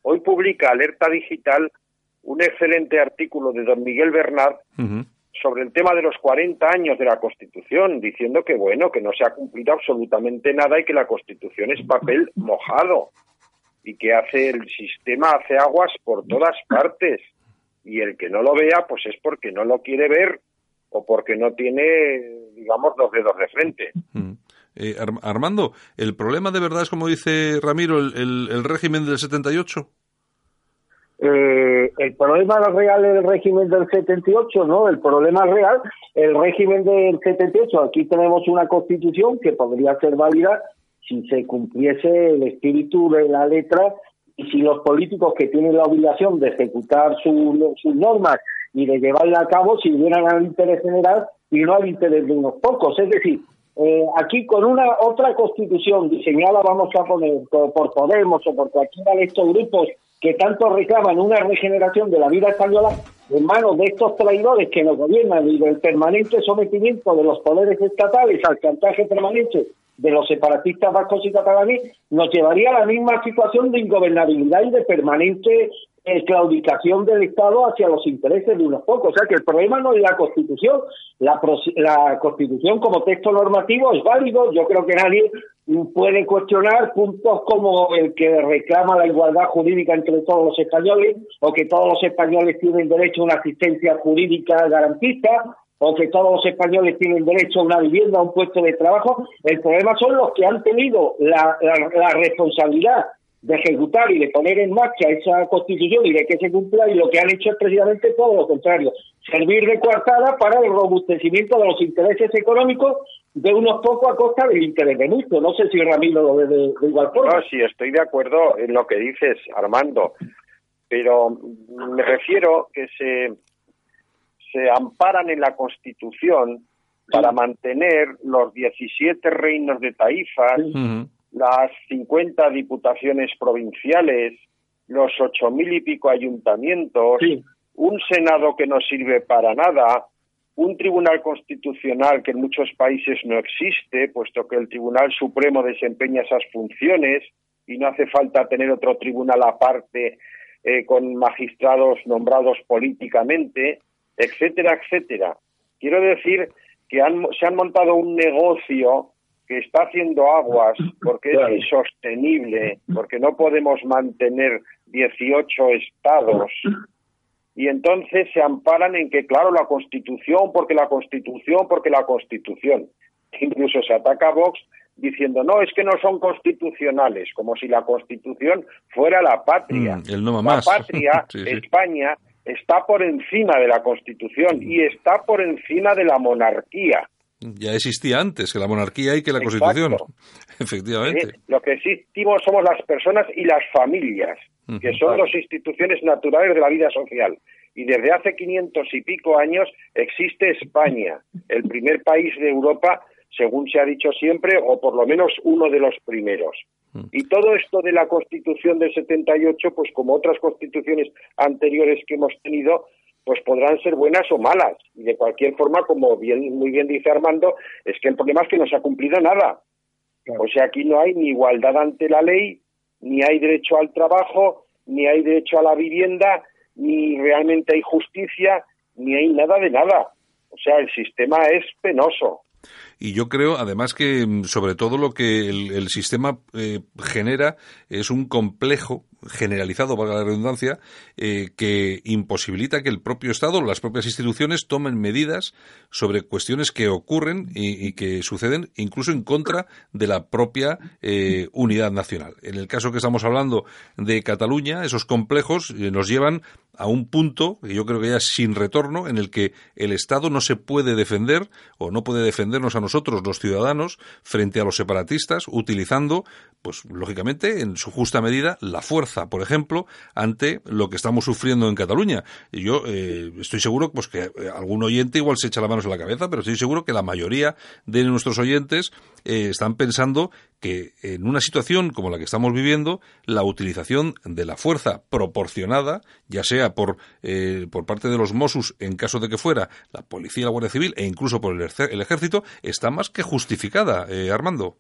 Hoy 0.03 0.21
publica 0.21 0.71
Alerta 0.71 1.09
Digital 1.09 1.71
un 2.23 2.43
excelente 2.43 3.01
artículo 3.01 3.53
de 3.53 3.65
don 3.65 3.83
Miguel 3.83 4.11
Bernard 4.11 4.57
sobre 5.41 5.63
el 5.63 5.73
tema 5.73 5.95
de 5.95 6.03
los 6.03 6.17
40 6.19 6.67
años 6.67 6.99
de 6.99 7.05
la 7.05 7.21
Constitución, 7.21 8.01
diciendo 8.01 8.45
que 8.45 8.57
bueno, 8.57 8.91
que 8.91 9.01
no 9.01 9.13
se 9.13 9.25
ha 9.25 9.35
cumplido 9.35 9.73
absolutamente 9.73 10.53
nada 10.53 10.79
y 10.79 10.85
que 10.85 10.93
la 10.93 11.07
Constitución 11.07 11.71
es 11.71 11.87
papel 11.87 12.31
mojado 12.35 13.11
y 13.85 13.97
que 13.97 14.13
hace 14.13 14.51
el 14.51 14.69
sistema 14.69 15.31
hace 15.31 15.57
aguas 15.57 15.93
por 16.05 16.27
todas 16.27 16.57
partes 16.69 17.21
y 17.89 18.01
el 18.01 18.17
que 18.17 18.29
no 18.29 18.43
lo 18.43 18.55
vea 18.55 18.87
pues 18.89 19.03
es 19.07 19.17
porque 19.23 19.51
no 19.51 19.65
lo 19.65 19.81
quiere 19.83 20.09
ver 20.09 20.41
o 20.91 21.05
porque 21.05 21.37
no 21.37 21.53
tiene 21.53 21.83
digamos 22.55 22.93
los 22.99 23.11
dedos 23.11 23.37
de 23.37 23.49
frente. 23.49 23.93
Eh, 24.77 24.95
Armando, 25.23 25.73
¿el 25.97 26.15
problema 26.15 26.51
de 26.51 26.61
verdad 26.61 26.83
es 26.83 26.91
como 26.91 27.09
dice 27.09 27.59
Ramiro 27.63 27.99
el, 27.99 28.49
el 28.51 28.65
régimen 28.65 29.07
del 29.07 29.19
78? 29.19 29.89
Eh, 31.21 31.93
el 31.99 32.15
problema 32.15 32.61
real 32.69 33.05
es 33.05 33.17
el 33.17 33.25
régimen 33.25 33.69
del 33.69 33.89
78, 33.91 34.65
¿no? 34.65 34.89
El 34.89 35.01
problema 35.01 35.45
real, 35.47 35.81
el 36.15 36.35
régimen 36.41 36.85
del 36.85 37.19
78. 37.19 37.83
Aquí 37.83 38.05
tenemos 38.05 38.47
una 38.47 38.69
constitución 38.69 39.41
que 39.41 39.53
podría 39.53 39.99
ser 39.99 40.15
válida 40.15 40.63
si 41.09 41.27
se 41.29 41.45
cumpliese 41.45 42.31
el 42.31 42.45
espíritu 42.45 43.11
de 43.11 43.29
la 43.29 43.47
letra 43.47 43.95
y 44.39 44.45
si 44.51 44.59
los 44.59 44.81
políticos 44.81 45.35
que 45.37 45.49
tienen 45.49 45.77
la 45.77 45.83
obligación 45.83 46.39
de 46.39 46.49
ejecutar 46.49 47.17
sus 47.23 47.95
normas 47.95 48.39
y 48.73 48.87
de 48.87 49.01
llevarla 49.01 49.41
a 49.41 49.49
cabo 49.49 49.79
sirvieran 49.79 50.33
al 50.33 50.45
interés 50.45 50.81
general 50.81 51.27
y 51.51 51.59
no 51.61 51.75
al 51.75 51.89
interés 51.89 52.25
de 52.25 52.33
unos 52.33 52.55
pocos. 52.63 52.97
Es 53.01 53.11
decir, 53.11 53.41
eh, 53.77 54.05
aquí 54.17 54.47
con 54.47 54.65
una 54.65 54.85
otra 55.01 55.35
constitución 55.35 56.09
diseñada, 56.09 56.63
vamos 56.63 56.89
a 56.95 57.05
poner, 57.05 57.33
por, 57.51 57.93
Podemos 57.93 58.47
o 58.47 58.55
por 58.55 58.71
cualquiera 58.71 59.13
de 59.17 59.25
estos 59.25 59.49
grupos 59.49 59.89
que 60.21 60.35
tanto 60.35 60.69
reclaman 60.69 61.19
una 61.19 61.37
regeneración 61.41 62.11
de 62.11 62.21
la 62.21 62.29
vida 62.29 62.51
española 62.51 62.91
en 63.31 63.45
manos 63.45 63.77
de 63.77 63.87
estos 63.87 64.17
traidores 64.17 64.69
que 64.71 64.85
nos 64.85 64.97
gobiernan 64.97 65.49
y 65.49 65.59
del 65.59 65.81
permanente 65.81 66.41
sometimiento 66.43 67.15
de 67.17 67.25
los 67.25 67.41
poderes 67.41 67.81
estatales 67.81 68.41
al 68.49 68.59
chantaje 68.61 69.05
permanente 69.07 69.67
de 69.99 70.11
los 70.11 70.27
separatistas 70.27 70.93
vascos 70.93 71.21
y 71.25 71.33
catalanes, 71.33 71.83
nos 72.11 72.31
llevaría 72.31 72.71
a 72.71 72.81
la 72.81 72.87
misma 72.87 73.23
situación 73.23 73.71
de 73.71 73.81
ingobernabilidad 73.81 74.63
y 74.63 74.71
de 74.71 74.83
permanente 74.83 75.71
eh, 76.05 76.25
claudicación 76.25 77.05
del 77.05 77.25
Estado 77.25 77.67
hacia 77.67 77.89
los 77.89 78.07
intereses 78.07 78.57
de 78.57 78.65
unos 78.65 78.83
pocos. 78.85 79.11
O 79.11 79.19
sea 79.19 79.29
que 79.29 79.35
el 79.35 79.45
problema 79.45 79.81
no 79.81 79.93
es 79.93 80.01
la 80.01 80.17
Constitución. 80.17 80.81
La, 81.19 81.41
la 81.77 82.19
Constitución 82.21 82.79
como 82.79 83.03
texto 83.03 83.33
normativo 83.33 83.93
es 83.93 84.03
válido. 84.05 84.53
Yo 84.53 84.65
creo 84.67 84.87
que 84.87 84.95
nadie 84.95 85.31
puede 85.93 86.25
cuestionar 86.25 86.93
puntos 86.95 87.43
como 87.45 87.95
el 87.95 88.15
que 88.15 88.41
reclama 88.41 88.97
la 88.97 89.07
igualdad 89.07 89.47
jurídica 89.47 89.95
entre 89.95 90.23
todos 90.23 90.47
los 90.47 90.59
españoles 90.59 91.17
o 91.41 91.53
que 91.53 91.67
todos 91.67 91.89
los 91.89 92.03
españoles 92.03 92.59
tienen 92.59 92.89
derecho 92.89 93.21
a 93.21 93.25
una 93.25 93.35
asistencia 93.35 93.97
jurídica 93.97 94.69
garantista 94.69 95.57
o 95.79 95.95
todos 95.95 96.33
los 96.33 96.47
españoles 96.47 96.99
tienen 96.99 97.25
derecho 97.25 97.61
a 97.61 97.65
una 97.65 97.81
vivienda, 97.81 98.19
a 98.19 98.23
un 98.23 98.33
puesto 98.33 98.63
de 98.63 98.73
trabajo. 98.75 99.29
El 99.45 99.61
problema 99.61 99.95
son 99.99 100.17
los 100.17 100.33
que 100.35 100.45
han 100.45 100.63
tenido 100.63 101.15
la, 101.21 101.57
responsabilidad 102.15 103.07
de 103.43 103.55
ejecutar 103.55 104.11
y 104.11 104.19
de 104.19 104.31
poner 104.31 104.59
en 104.59 104.73
marcha 104.73 105.09
esa 105.09 105.47
constitución 105.47 106.05
y 106.05 106.13
de 106.13 106.27
que 106.27 106.39
se 106.39 106.51
cumpla 106.51 106.91
y 106.91 106.95
lo 106.95 107.09
que 107.09 107.21
han 107.21 107.31
hecho 107.31 107.51
es 107.51 107.57
precisamente 107.57 108.13
todo 108.15 108.35
lo 108.35 108.49
contrario, 108.49 108.93
servir 109.31 109.65
de 109.65 109.79
coartada 109.79 110.37
para 110.37 110.61
el 110.61 110.73
robustecimiento 110.73 111.57
de 111.57 111.67
los 111.67 111.81
intereses 111.81 112.35
económicos 112.35 112.97
de 113.35 113.55
unos 113.55 113.81
pocos 113.81 114.13
a 114.13 114.17
costa 114.17 114.49
del 114.49 114.65
interés 114.65 114.99
de 114.99 115.09
muchos. 115.09 115.41
No 115.41 115.55
sé 115.55 115.69
si 115.69 115.81
Ramiro 115.81 116.23
lo 116.23 116.35
ve 116.35 116.47
de, 116.47 116.75
igual 116.83 117.13
forma. 117.15 117.35
No, 117.35 117.43
sí, 117.49 117.61
estoy 117.61 117.93
de 117.93 118.01
acuerdo 118.01 118.59
en 118.59 118.73
lo 118.73 118.85
que 118.89 118.97
dices, 118.97 119.39
Armando, 119.55 120.15
pero 120.89 121.31
me 121.31 122.03
refiero 122.03 122.69
que 122.73 122.89
se, 122.99 123.33
se 124.53 124.71
amparan 124.71 125.31
en 125.31 125.41
la 125.41 125.55
Constitución 125.57 126.67
para 127.11 127.33
mantener 127.33 128.09
los 128.23 128.53
17 128.53 129.31
reinos 129.31 129.81
de 129.81 129.93
taifas, 129.93 130.61
las 131.33 131.71
50 131.89 132.51
diputaciones 132.51 133.31
provinciales, 133.39 134.39
los 134.89 135.13
ocho 135.21 135.51
mil 135.51 135.73
y 135.73 135.81
pico 135.81 136.11
ayuntamientos, 136.11 137.21
un 137.75 138.01
Senado 138.11 138.57
que 138.57 138.67
no 138.67 138.81
sirve 138.81 139.21
para 139.21 139.55
nada, 139.55 140.07
un 140.57 140.77
Tribunal 140.77 141.23
Constitucional 141.23 142.23
que 142.23 142.33
en 142.33 142.41
muchos 142.41 142.69
países 142.77 143.21
no 143.25 143.39
existe, 143.39 144.09
puesto 144.09 144.49
que 144.49 144.57
el 144.57 144.69
Tribunal 144.69 145.13
Supremo 145.13 145.63
desempeña 145.63 146.23
esas 146.23 146.43
funciones 146.53 147.23
y 147.67 147.79
no 147.79 147.87
hace 147.87 148.07
falta 148.09 148.49
tener 148.49 148.71
otro 148.71 148.97
tribunal 148.97 149.41
aparte 149.45 150.19
eh, 150.65 150.85
con 150.85 151.15
magistrados 151.15 151.99
nombrados 152.07 152.59
políticamente, 152.67 153.79
etcétera, 154.19 154.81
etcétera. 154.83 155.37
Quiero 155.81 156.01
decir 156.01 156.49
que 156.89 156.99
se 157.39 157.47
han 157.47 157.55
montado 157.55 157.95
un 157.95 158.17
negocio 158.17 159.13
que 159.49 159.59
está 159.59 159.85
haciendo 159.85 160.31
aguas 160.31 160.77
porque 161.01 161.33
es 161.33 161.63
insostenible, 161.63 162.81
porque 162.95 163.19
no 163.19 163.35
podemos 163.35 163.83
mantener 163.85 164.61
18 164.87 165.69
estados. 165.71 166.53
Y 167.55 167.67
entonces 167.67 168.29
se 168.33 168.43
amparan 168.43 168.95
en 168.95 169.11
que, 169.11 169.27
claro, 169.27 169.51
la 169.51 169.65
Constitución, 169.65 170.53
porque 170.53 170.75
la 170.75 170.87
Constitución, 170.87 171.67
porque 171.69 171.91
la 171.91 172.05
Constitución. 172.05 172.89
Incluso 173.41 173.83
se 173.83 173.95
ataca 173.95 174.29
a 174.29 174.33
Vox 174.33 174.61
diciendo, 174.97 175.43
no, 175.43 175.63
es 175.63 175.73
que 175.75 175.85
no 175.85 175.93
son 176.03 176.19
constitucionales, 176.19 177.29
como 177.35 177.57
si 177.57 177.69
la 177.69 177.83
Constitución 177.83 178.67
fuera 178.89 179.23
la 179.23 179.45
patria. 179.45 179.97
Mm, 179.97 180.45
la 180.45 180.61
patria, 180.61 181.25
España, 181.47 182.17
está 182.49 182.85
por 182.87 183.03
encima 183.03 183.59
de 183.59 183.69
la 183.69 183.83
Constitución 183.83 184.63
y 184.63 184.83
está 184.83 185.23
por 185.27 185.41
encima 185.41 185.95
de 185.95 186.05
la 186.05 186.19
monarquía. 186.19 187.09
Ya 187.41 187.73
existía 187.73 188.19
antes 188.19 188.53
que 188.53 188.59
la 188.59 188.67
monarquía 188.67 189.15
y 189.15 189.23
que 189.23 189.33
la 189.33 189.41
Constitución. 189.41 189.97
Efectivamente. 190.59 191.39
lo 191.47 191.61
que 191.61 191.75
existimos 191.75 192.43
somos 192.45 192.65
las 192.65 192.83
personas 192.83 193.27
y 193.35 193.45
las 193.45 193.63
familias, 193.73 194.39
que 194.81 194.93
son 194.95 195.17
las 195.17 195.33
instituciones 195.33 196.03
naturales 196.03 196.55
de 196.55 196.61
la 196.61 196.69
vida 196.69 196.91
social. 196.91 197.39
Y 197.75 197.85
desde 197.85 198.11
hace 198.13 198.35
500 198.35 198.89
y 198.93 199.03
pico 199.03 199.39
años 199.39 199.69
existe 199.95 200.51
España, 200.51 201.21
el 201.49 201.63
primer 201.63 202.03
país 202.03 202.35
de 202.41 202.51
Europa, 202.51 203.03
según 203.37 203.71
se 203.71 203.79
ha 203.79 203.85
dicho 203.85 204.11
siempre, 204.13 204.59
o 204.61 204.81
por 204.81 204.97
lo 204.97 205.07
menos 205.07 205.33
uno 205.45 205.71
de 205.71 205.79
los 205.79 205.95
primeros. 206.05 206.57
Y 207.13 207.29
todo 207.29 207.55
esto 207.55 207.81
de 207.83 207.93
la 207.93 208.09
Constitución 208.09 208.79
del 208.79 208.93
78, 208.93 209.75
pues 209.75 209.91
como 209.93 210.15
otras 210.15 210.39
constituciones 210.41 211.09
anteriores 211.37 212.03
que 212.07 212.15
hemos 212.15 212.33
tenido, 212.43 212.87
pues 213.25 213.41
podrán 213.43 213.79
ser 213.81 213.95
buenas 213.95 214.31
o 214.31 214.39
malas. 214.39 214.77
Y 214.95 215.03
de 215.03 215.17
cualquier 215.17 215.55
forma, 215.55 215.83
como 215.83 216.17
bien, 216.17 216.57
muy 216.57 216.71
bien 216.71 216.87
dice 216.87 217.11
Armando, 217.11 217.57
es 217.85 218.01
que 218.01 218.09
el 218.09 218.17
problema 218.17 218.43
es 218.43 218.49
que 218.49 218.59
no 218.59 218.67
se 218.67 218.77
ha 218.77 218.81
cumplido 218.81 219.21
nada. 219.21 219.61
O 220.39 220.47
sea, 220.49 220.65
aquí 220.65 220.85
no 220.85 221.01
hay 221.01 221.15
ni 221.15 221.29
igualdad 221.29 221.77
ante 221.77 222.09
la 222.09 222.23
ley, 222.23 222.61
ni 223.01 223.23
hay 223.23 223.39
derecho 223.39 223.79
al 223.79 223.93
trabajo, 223.93 224.67
ni 224.87 225.07
hay 225.07 225.23
derecho 225.23 225.59
a 225.59 225.63
la 225.63 225.75
vivienda, 225.75 226.43
ni 226.75 227.19
realmente 227.19 227.75
hay 227.75 227.83
justicia, 227.83 228.65
ni 228.97 229.15
hay 229.15 229.29
nada 229.29 229.59
de 229.59 229.71
nada. 229.71 230.09
O 230.51 230.57
sea, 230.57 230.79
el 230.79 230.91
sistema 230.91 231.39
es 231.47 231.65
penoso. 231.81 232.41
Y 232.99 233.13
yo 233.13 233.29
creo, 233.29 233.59
además, 233.59 233.95
que 233.95 234.27
mm, 234.27 234.45
sobre 234.45 234.75
todo 234.75 234.99
lo 234.99 235.13
que 235.13 235.49
el, 235.49 235.89
sistema 235.89 236.39
eh, 236.53 236.81
genera 236.99 237.57
es 237.89 238.11
un 238.11 238.27
complejo 238.27 239.05
generalizado, 239.27 239.97
valga 239.97 240.15
la 240.15 240.25
redundancia, 240.25 240.79
eh, 241.17 241.51
que 241.57 242.01
imposibilita 242.05 242.83
que 242.83 242.89
el 242.89 243.01
propio 243.01 243.31
Estado 243.31 243.63
las 243.63 243.81
propias 243.81 244.07
instituciones 244.07 244.69
tomen 244.69 245.01
medidas 245.01 245.55
sobre 245.91 246.23
cuestiones 246.23 246.71
que 246.71 246.89
ocurren 246.89 247.51
y, 247.55 247.93
que 247.95 248.23
suceden 248.23 248.71
incluso 248.77 249.11
en 249.11 249.23
contra 249.23 249.67
de 249.93 250.07
la 250.07 250.29
propia 250.29 250.79
eh, 251.03 251.49
unidad 251.53 251.91
nacional. 251.91 252.35
En 252.43 252.57
el 252.57 252.69
caso 252.69 252.93
que 252.93 252.99
estamos 252.99 253.25
hablando 253.25 253.65
de 253.97 254.23
Cataluña, 254.23 254.85
esos 254.85 255.05
complejos 255.05 255.73
nos 255.73 256.09
llevan 256.09 256.43
a 256.79 256.87
un 256.87 257.09
punto 257.09 257.59
que 257.61 257.75
yo 257.75 257.85
creo 257.85 258.01
que 258.01 258.09
ya 258.09 258.17
es 258.17 258.35
sin 258.35 258.55
retorno 258.55 259.09
en 259.09 259.19
el 259.19 259.31
que 259.31 259.53
el 259.75 259.93
Estado 259.93 260.31
no 260.31 260.41
se 260.41 260.55
puede 260.55 260.95
defender 260.95 261.51
o 261.77 261.91
no 261.91 262.05
puede 262.05 262.23
defendernos 262.23 262.77
a 262.77 262.81
nosotros 262.81 263.21
los 263.27 263.41
ciudadanos 263.41 263.99
frente 264.23 264.61
a 264.61 264.65
los 264.65 264.77
separatistas 264.77 265.47
utilizando 265.49 266.25
pues 266.63 266.85
lógicamente 266.85 267.61
en 267.61 267.77
su 267.77 267.91
justa 267.91 268.23
medida 268.23 268.59
la 268.61 268.81
fuerza 268.81 269.29
por 269.29 269.43
ejemplo 269.43 269.87
ante 270.15 270.61
lo 270.65 270.89
que 270.89 270.97
estamos 270.97 271.25
sufriendo 271.25 271.69
en 271.69 271.75
Cataluña. 271.75 272.23
Y 272.53 272.63
yo 272.63 272.83
eh, 272.87 273.33
estoy 273.41 273.61
seguro 273.61 273.91
pues 273.91 274.07
que 274.07 274.31
algún 274.55 274.85
oyente 274.85 275.19
igual 275.19 275.37
se 275.37 275.49
echa 275.49 275.61
las 275.61 275.69
manos 275.69 275.85
en 275.85 275.91
la 275.91 275.99
cabeza 275.99 276.31
pero 276.31 276.41
estoy 276.41 276.57
seguro 276.57 276.85
que 276.85 276.93
la 276.93 277.03
mayoría 277.03 277.57
de 277.87 278.05
nuestros 278.05 278.39
oyentes 278.39 278.93
eh, 279.29 279.51
están 279.51 279.77
pensando 279.77 280.31
que 280.59 280.93
en 281.03 281.27
una 281.29 281.41
situación 281.41 281.91
como 281.91 282.09
la 282.11 282.17
que 282.17 282.25
estamos 282.25 282.53
viviendo, 282.53 283.01
la 283.27 283.45
utilización 283.45 284.15
de 284.25 284.47
la 284.47 284.57
fuerza 284.57 285.03
proporcionada, 285.11 286.01
ya 286.29 286.43
sea 286.43 286.75
por, 286.75 286.97
eh, 287.23 287.67
por 287.71 287.85
parte 287.85 288.09
de 288.09 288.17
los 288.17 288.33
Mossos, 288.33 288.75
en 288.81 288.97
caso 288.97 289.21
de 289.21 289.29
que 289.29 289.37
fuera 289.37 289.69
la 289.93 290.01
policía, 290.01 290.47
la 290.47 290.51
Guardia 290.51 290.71
Civil 290.71 290.95
e 290.97 291.05
incluso 291.05 291.41
por 291.43 291.55
el, 291.55 292.01
ejército, 292.01 292.43
está 292.63 292.91
más 292.91 293.11
que 293.11 293.23
justificada, 293.23 294.07
eh, 294.09 294.31
Armando. 294.31 294.77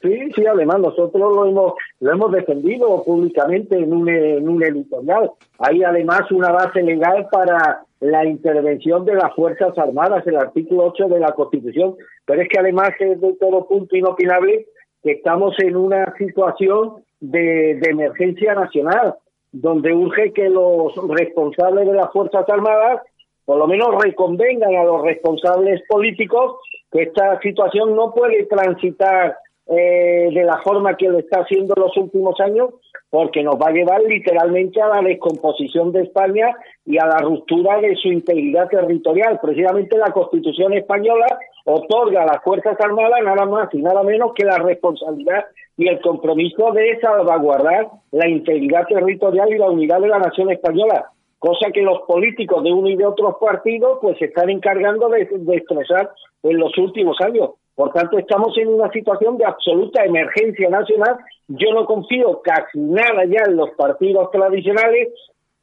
Sí, 0.00 0.14
sí, 0.34 0.44
además 0.46 0.80
nosotros 0.80 1.34
lo 1.34 1.46
hemos, 1.46 1.74
lo 2.00 2.12
hemos 2.12 2.32
defendido 2.32 3.02
públicamente 3.04 3.78
en 3.78 3.92
un, 3.92 4.08
en 4.08 4.48
un 4.48 4.62
editorial. 4.62 5.30
Hay 5.58 5.82
además 5.82 6.30
una 6.30 6.50
base 6.52 6.82
legal 6.82 7.26
para 7.30 7.84
la 8.04 8.26
intervención 8.26 9.06
de 9.06 9.14
las 9.14 9.34
Fuerzas 9.34 9.78
Armadas, 9.78 10.26
el 10.26 10.36
artículo 10.36 10.84
8 10.88 11.08
de 11.08 11.20
la 11.20 11.32
Constitución, 11.32 11.96
pero 12.26 12.42
es 12.42 12.48
que 12.48 12.60
además 12.60 12.90
es 13.00 13.18
de 13.18 13.32
todo 13.40 13.66
punto 13.66 13.96
inopinable 13.96 14.66
que 15.02 15.12
estamos 15.12 15.54
en 15.60 15.74
una 15.74 16.14
situación 16.18 17.02
de, 17.20 17.78
emergencia 17.82 18.54
nacional, 18.54 19.14
donde 19.52 19.94
urge 19.94 20.34
que 20.34 20.50
los 20.50 20.92
responsables 21.08 21.86
de 21.86 21.94
las 21.94 22.12
Fuerzas 22.12 22.46
Armadas 22.46 23.00
por 23.46 23.56
lo 23.58 23.66
menos 23.66 24.02
reconvengan 24.02 24.74
a 24.74 24.84
los 24.84 25.02
responsables 25.02 25.82
políticos 25.88 26.56
que 26.92 27.04
esta 27.04 27.40
situación 27.40 27.96
no 27.96 28.12
puede 28.12 28.44
transitar 28.46 29.36
eh, 29.66 30.28
de 30.32 30.44
la 30.44 30.58
forma 30.62 30.96
que 30.96 31.08
lo 31.08 31.18
está 31.18 31.40
haciendo 31.40 31.74
los 31.76 31.96
últimos 31.96 32.38
años, 32.40 32.70
porque 33.08 33.42
nos 33.42 33.54
va 33.54 33.68
a 33.68 33.72
llevar 33.72 34.02
literalmente 34.02 34.82
a 34.82 34.88
la 34.88 35.00
descomposición 35.00 35.92
de 35.92 36.02
España 36.02 36.54
y 36.84 36.98
a 36.98 37.06
la 37.06 37.18
ruptura 37.18 37.80
de 37.80 37.94
su 37.96 38.08
integridad 38.08 38.68
territorial. 38.68 39.38
Precisamente 39.40 39.96
la 39.96 40.12
Constitución 40.12 40.74
española 40.74 41.38
otorga 41.64 42.24
a 42.24 42.26
las 42.26 42.42
Fuerzas 42.42 42.76
Armadas 42.78 43.20
nada 43.24 43.46
más 43.46 43.72
y 43.72 43.80
nada 43.80 44.02
menos 44.02 44.32
que 44.34 44.44
la 44.44 44.58
responsabilidad 44.58 45.46
y 45.76 45.88
el 45.88 46.00
compromiso 46.00 46.72
de 46.72 46.98
salvaguardar 47.00 47.88
la 48.12 48.28
integridad 48.28 48.86
territorial 48.86 49.48
y 49.52 49.58
la 49.58 49.70
unidad 49.70 50.00
de 50.00 50.08
la 50.08 50.18
nación 50.18 50.50
española, 50.50 51.10
cosa 51.38 51.70
que 51.72 51.82
los 51.82 52.02
políticos 52.02 52.62
de 52.62 52.72
uno 52.72 52.88
y 52.88 52.96
de 52.96 53.06
otros 53.06 53.36
partidos 53.40 53.98
pues 54.02 54.18
se 54.18 54.26
están 54.26 54.50
encargando 54.50 55.08
de 55.08 55.26
destrozar 55.30 56.10
en 56.42 56.58
los 56.58 56.76
últimos 56.78 57.16
años. 57.20 57.50
Por 57.74 57.92
tanto, 57.92 58.18
estamos 58.18 58.56
en 58.56 58.68
una 58.68 58.90
situación 58.90 59.36
de 59.36 59.44
absoluta 59.44 60.04
emergencia 60.04 60.68
nacional. 60.68 61.16
Yo 61.48 61.72
no 61.72 61.84
confío 61.86 62.40
casi 62.42 62.78
nada 62.78 63.24
ya 63.24 63.42
en 63.46 63.56
los 63.56 63.70
partidos 63.70 64.30
tradicionales. 64.30 65.08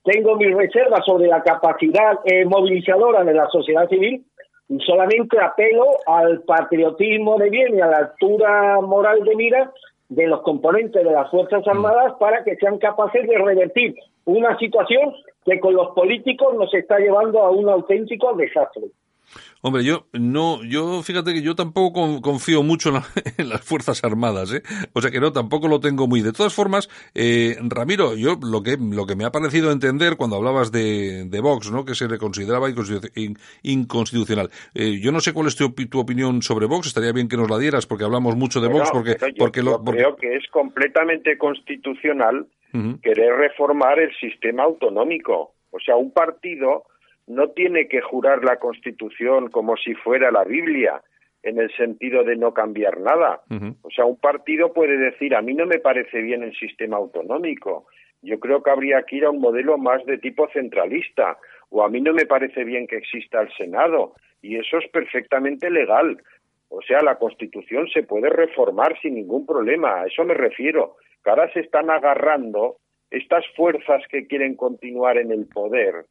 Tengo 0.03 0.35
mis 0.35 0.53
reservas 0.53 1.05
sobre 1.05 1.27
la 1.27 1.41
capacidad 1.41 2.19
eh, 2.25 2.43
movilizadora 2.45 3.23
de 3.23 3.33
la 3.33 3.47
sociedad 3.47 3.87
civil 3.87 4.25
y 4.67 4.79
solamente 4.79 5.39
apelo 5.39 5.85
al 6.05 6.41
patriotismo 6.41 7.37
de 7.37 7.49
bien 7.49 7.77
y 7.77 7.81
a 7.81 7.87
la 7.87 7.97
altura 7.97 8.81
moral 8.81 9.23
de 9.23 9.35
mira 9.35 9.71
de 10.09 10.27
los 10.27 10.41
componentes 10.41 11.03
de 11.03 11.11
las 11.11 11.29
Fuerzas 11.31 11.65
Armadas 11.67 12.13
para 12.19 12.43
que 12.43 12.57
sean 12.57 12.77
capaces 12.79 13.25
de 13.27 13.37
revertir 13.37 13.95
una 14.25 14.57
situación 14.57 15.13
que 15.45 15.59
con 15.59 15.73
los 15.73 15.91
políticos 15.95 16.53
nos 16.55 16.73
está 16.73 16.99
llevando 16.99 17.41
a 17.41 17.51
un 17.51 17.69
auténtico 17.69 18.33
desastre. 18.33 18.83
Hombre, 19.61 19.83
yo 19.83 20.07
no, 20.13 20.63
yo 20.63 21.03
fíjate 21.03 21.33
que 21.33 21.43
yo 21.43 21.55
tampoco 21.55 22.21
confío 22.21 22.63
mucho 22.63 22.89
en, 23.37 23.49
las 23.49 23.61
Fuerzas 23.61 24.03
Armadas, 24.03 24.53
¿eh? 24.53 24.63
O 24.93 25.01
sea 25.01 25.11
que 25.11 25.19
no, 25.19 25.31
tampoco 25.31 25.67
lo 25.67 25.79
tengo 25.79 26.07
muy. 26.07 26.21
De 26.21 26.33
todas 26.33 26.53
formas, 26.53 26.89
eh, 27.13 27.57
Ramiro, 27.61 28.15
yo 28.15 28.39
lo 28.41 28.63
que, 28.63 28.77
lo 28.79 29.05
que 29.05 29.15
me 29.15 29.23
ha 29.23 29.31
parecido 29.31 29.71
entender 29.71 30.17
cuando 30.17 30.37
hablabas 30.37 30.71
de, 30.71 31.25
de 31.25 31.39
Vox, 31.41 31.71
¿no? 31.71 31.85
Que 31.85 31.93
se 31.93 32.07
le 32.07 32.17
consideraba 32.17 32.69
inconstitucional. 33.63 34.49
Eh, 34.73 34.99
yo 34.99 35.11
no 35.11 35.19
sé 35.19 35.33
cuál 35.33 35.47
es 35.47 35.55
tu, 35.55 35.65
opinión 35.99 36.41
sobre 36.41 36.65
Vox, 36.65 36.87
estaría 36.87 37.11
bien 37.11 37.27
que 37.27 37.37
nos 37.37 37.49
la 37.49 37.59
dieras 37.59 37.85
porque 37.85 38.03
hablamos 38.03 38.35
mucho 38.35 38.61
de 38.61 38.67
Vox, 38.67 38.89
porque, 38.91 39.17
yo, 39.19 39.27
porque 39.37 39.61
lo, 39.61 39.83
creo 39.83 40.15
que 40.15 40.35
es 40.35 40.47
completamente 40.49 41.37
constitucional 41.37 42.47
querer 43.01 43.35
reformar 43.35 43.99
el 43.99 44.15
sistema 44.15 44.63
autonómico. 44.63 45.53
O 45.71 45.79
sea, 45.79 45.95
un 45.95 46.11
partido 46.11 46.85
no 47.27 47.49
tiene 47.49 47.87
que 47.87 48.01
jurar 48.01 48.43
la 48.43 48.57
Constitución 48.57 49.49
como 49.49 49.77
si 49.77 49.93
fuera 49.93 50.31
la 50.31 50.43
Biblia, 50.43 51.01
en 51.43 51.59
el 51.59 51.71
sentido 51.75 52.23
de 52.23 52.35
no 52.35 52.53
cambiar 52.53 52.99
nada. 52.99 53.41
O 53.81 53.89
sea, 53.89 54.05
un 54.05 54.17
partido 54.17 54.73
puede 54.73 54.97
decir, 54.97 55.35
a 55.35 55.41
mí 55.41 55.53
no 55.53 55.65
me 55.65 55.79
parece 55.79 56.21
bien 56.21 56.43
el 56.43 56.55
sistema 56.55 56.97
autonómico, 56.97 57.87
yo 58.21 58.39
creo 58.39 58.61
que 58.61 58.69
habría 58.69 59.01
que 59.03 59.15
ir 59.17 59.25
a 59.25 59.31
un 59.31 59.39
modelo 59.39 59.77
más 59.77 60.05
de 60.05 60.19
tipo 60.19 60.47
centralista, 60.49 61.37
o 61.69 61.83
a 61.83 61.89
mí 61.89 62.01
no 62.01 62.13
me 62.13 62.25
parece 62.25 62.63
bien 62.63 62.85
que 62.85 62.97
exista 62.97 63.41
el 63.41 63.51
Senado, 63.53 64.13
y 64.41 64.57
eso 64.57 64.77
es 64.77 64.87
perfectamente 64.91 65.69
legal. 65.71 66.21
O 66.69 66.81
sea, 66.81 67.01
la 67.01 67.15
Constitución 67.15 67.87
se 67.89 68.03
puede 68.03 68.29
reformar 68.29 68.97
sin 69.01 69.15
ningún 69.15 69.45
problema, 69.45 70.01
a 70.01 70.05
eso 70.05 70.23
me 70.23 70.33
refiero. 70.33 70.97
Que 71.23 71.29
ahora 71.29 71.51
se 71.51 71.59
están 71.59 71.89
agarrando 71.89 72.77
estas 73.09 73.43
fuerzas 73.55 74.03
que 74.09 74.25
quieren 74.27 74.55
continuar 74.55 75.17
en 75.17 75.31
el 75.31 75.47
poder, 75.47 76.05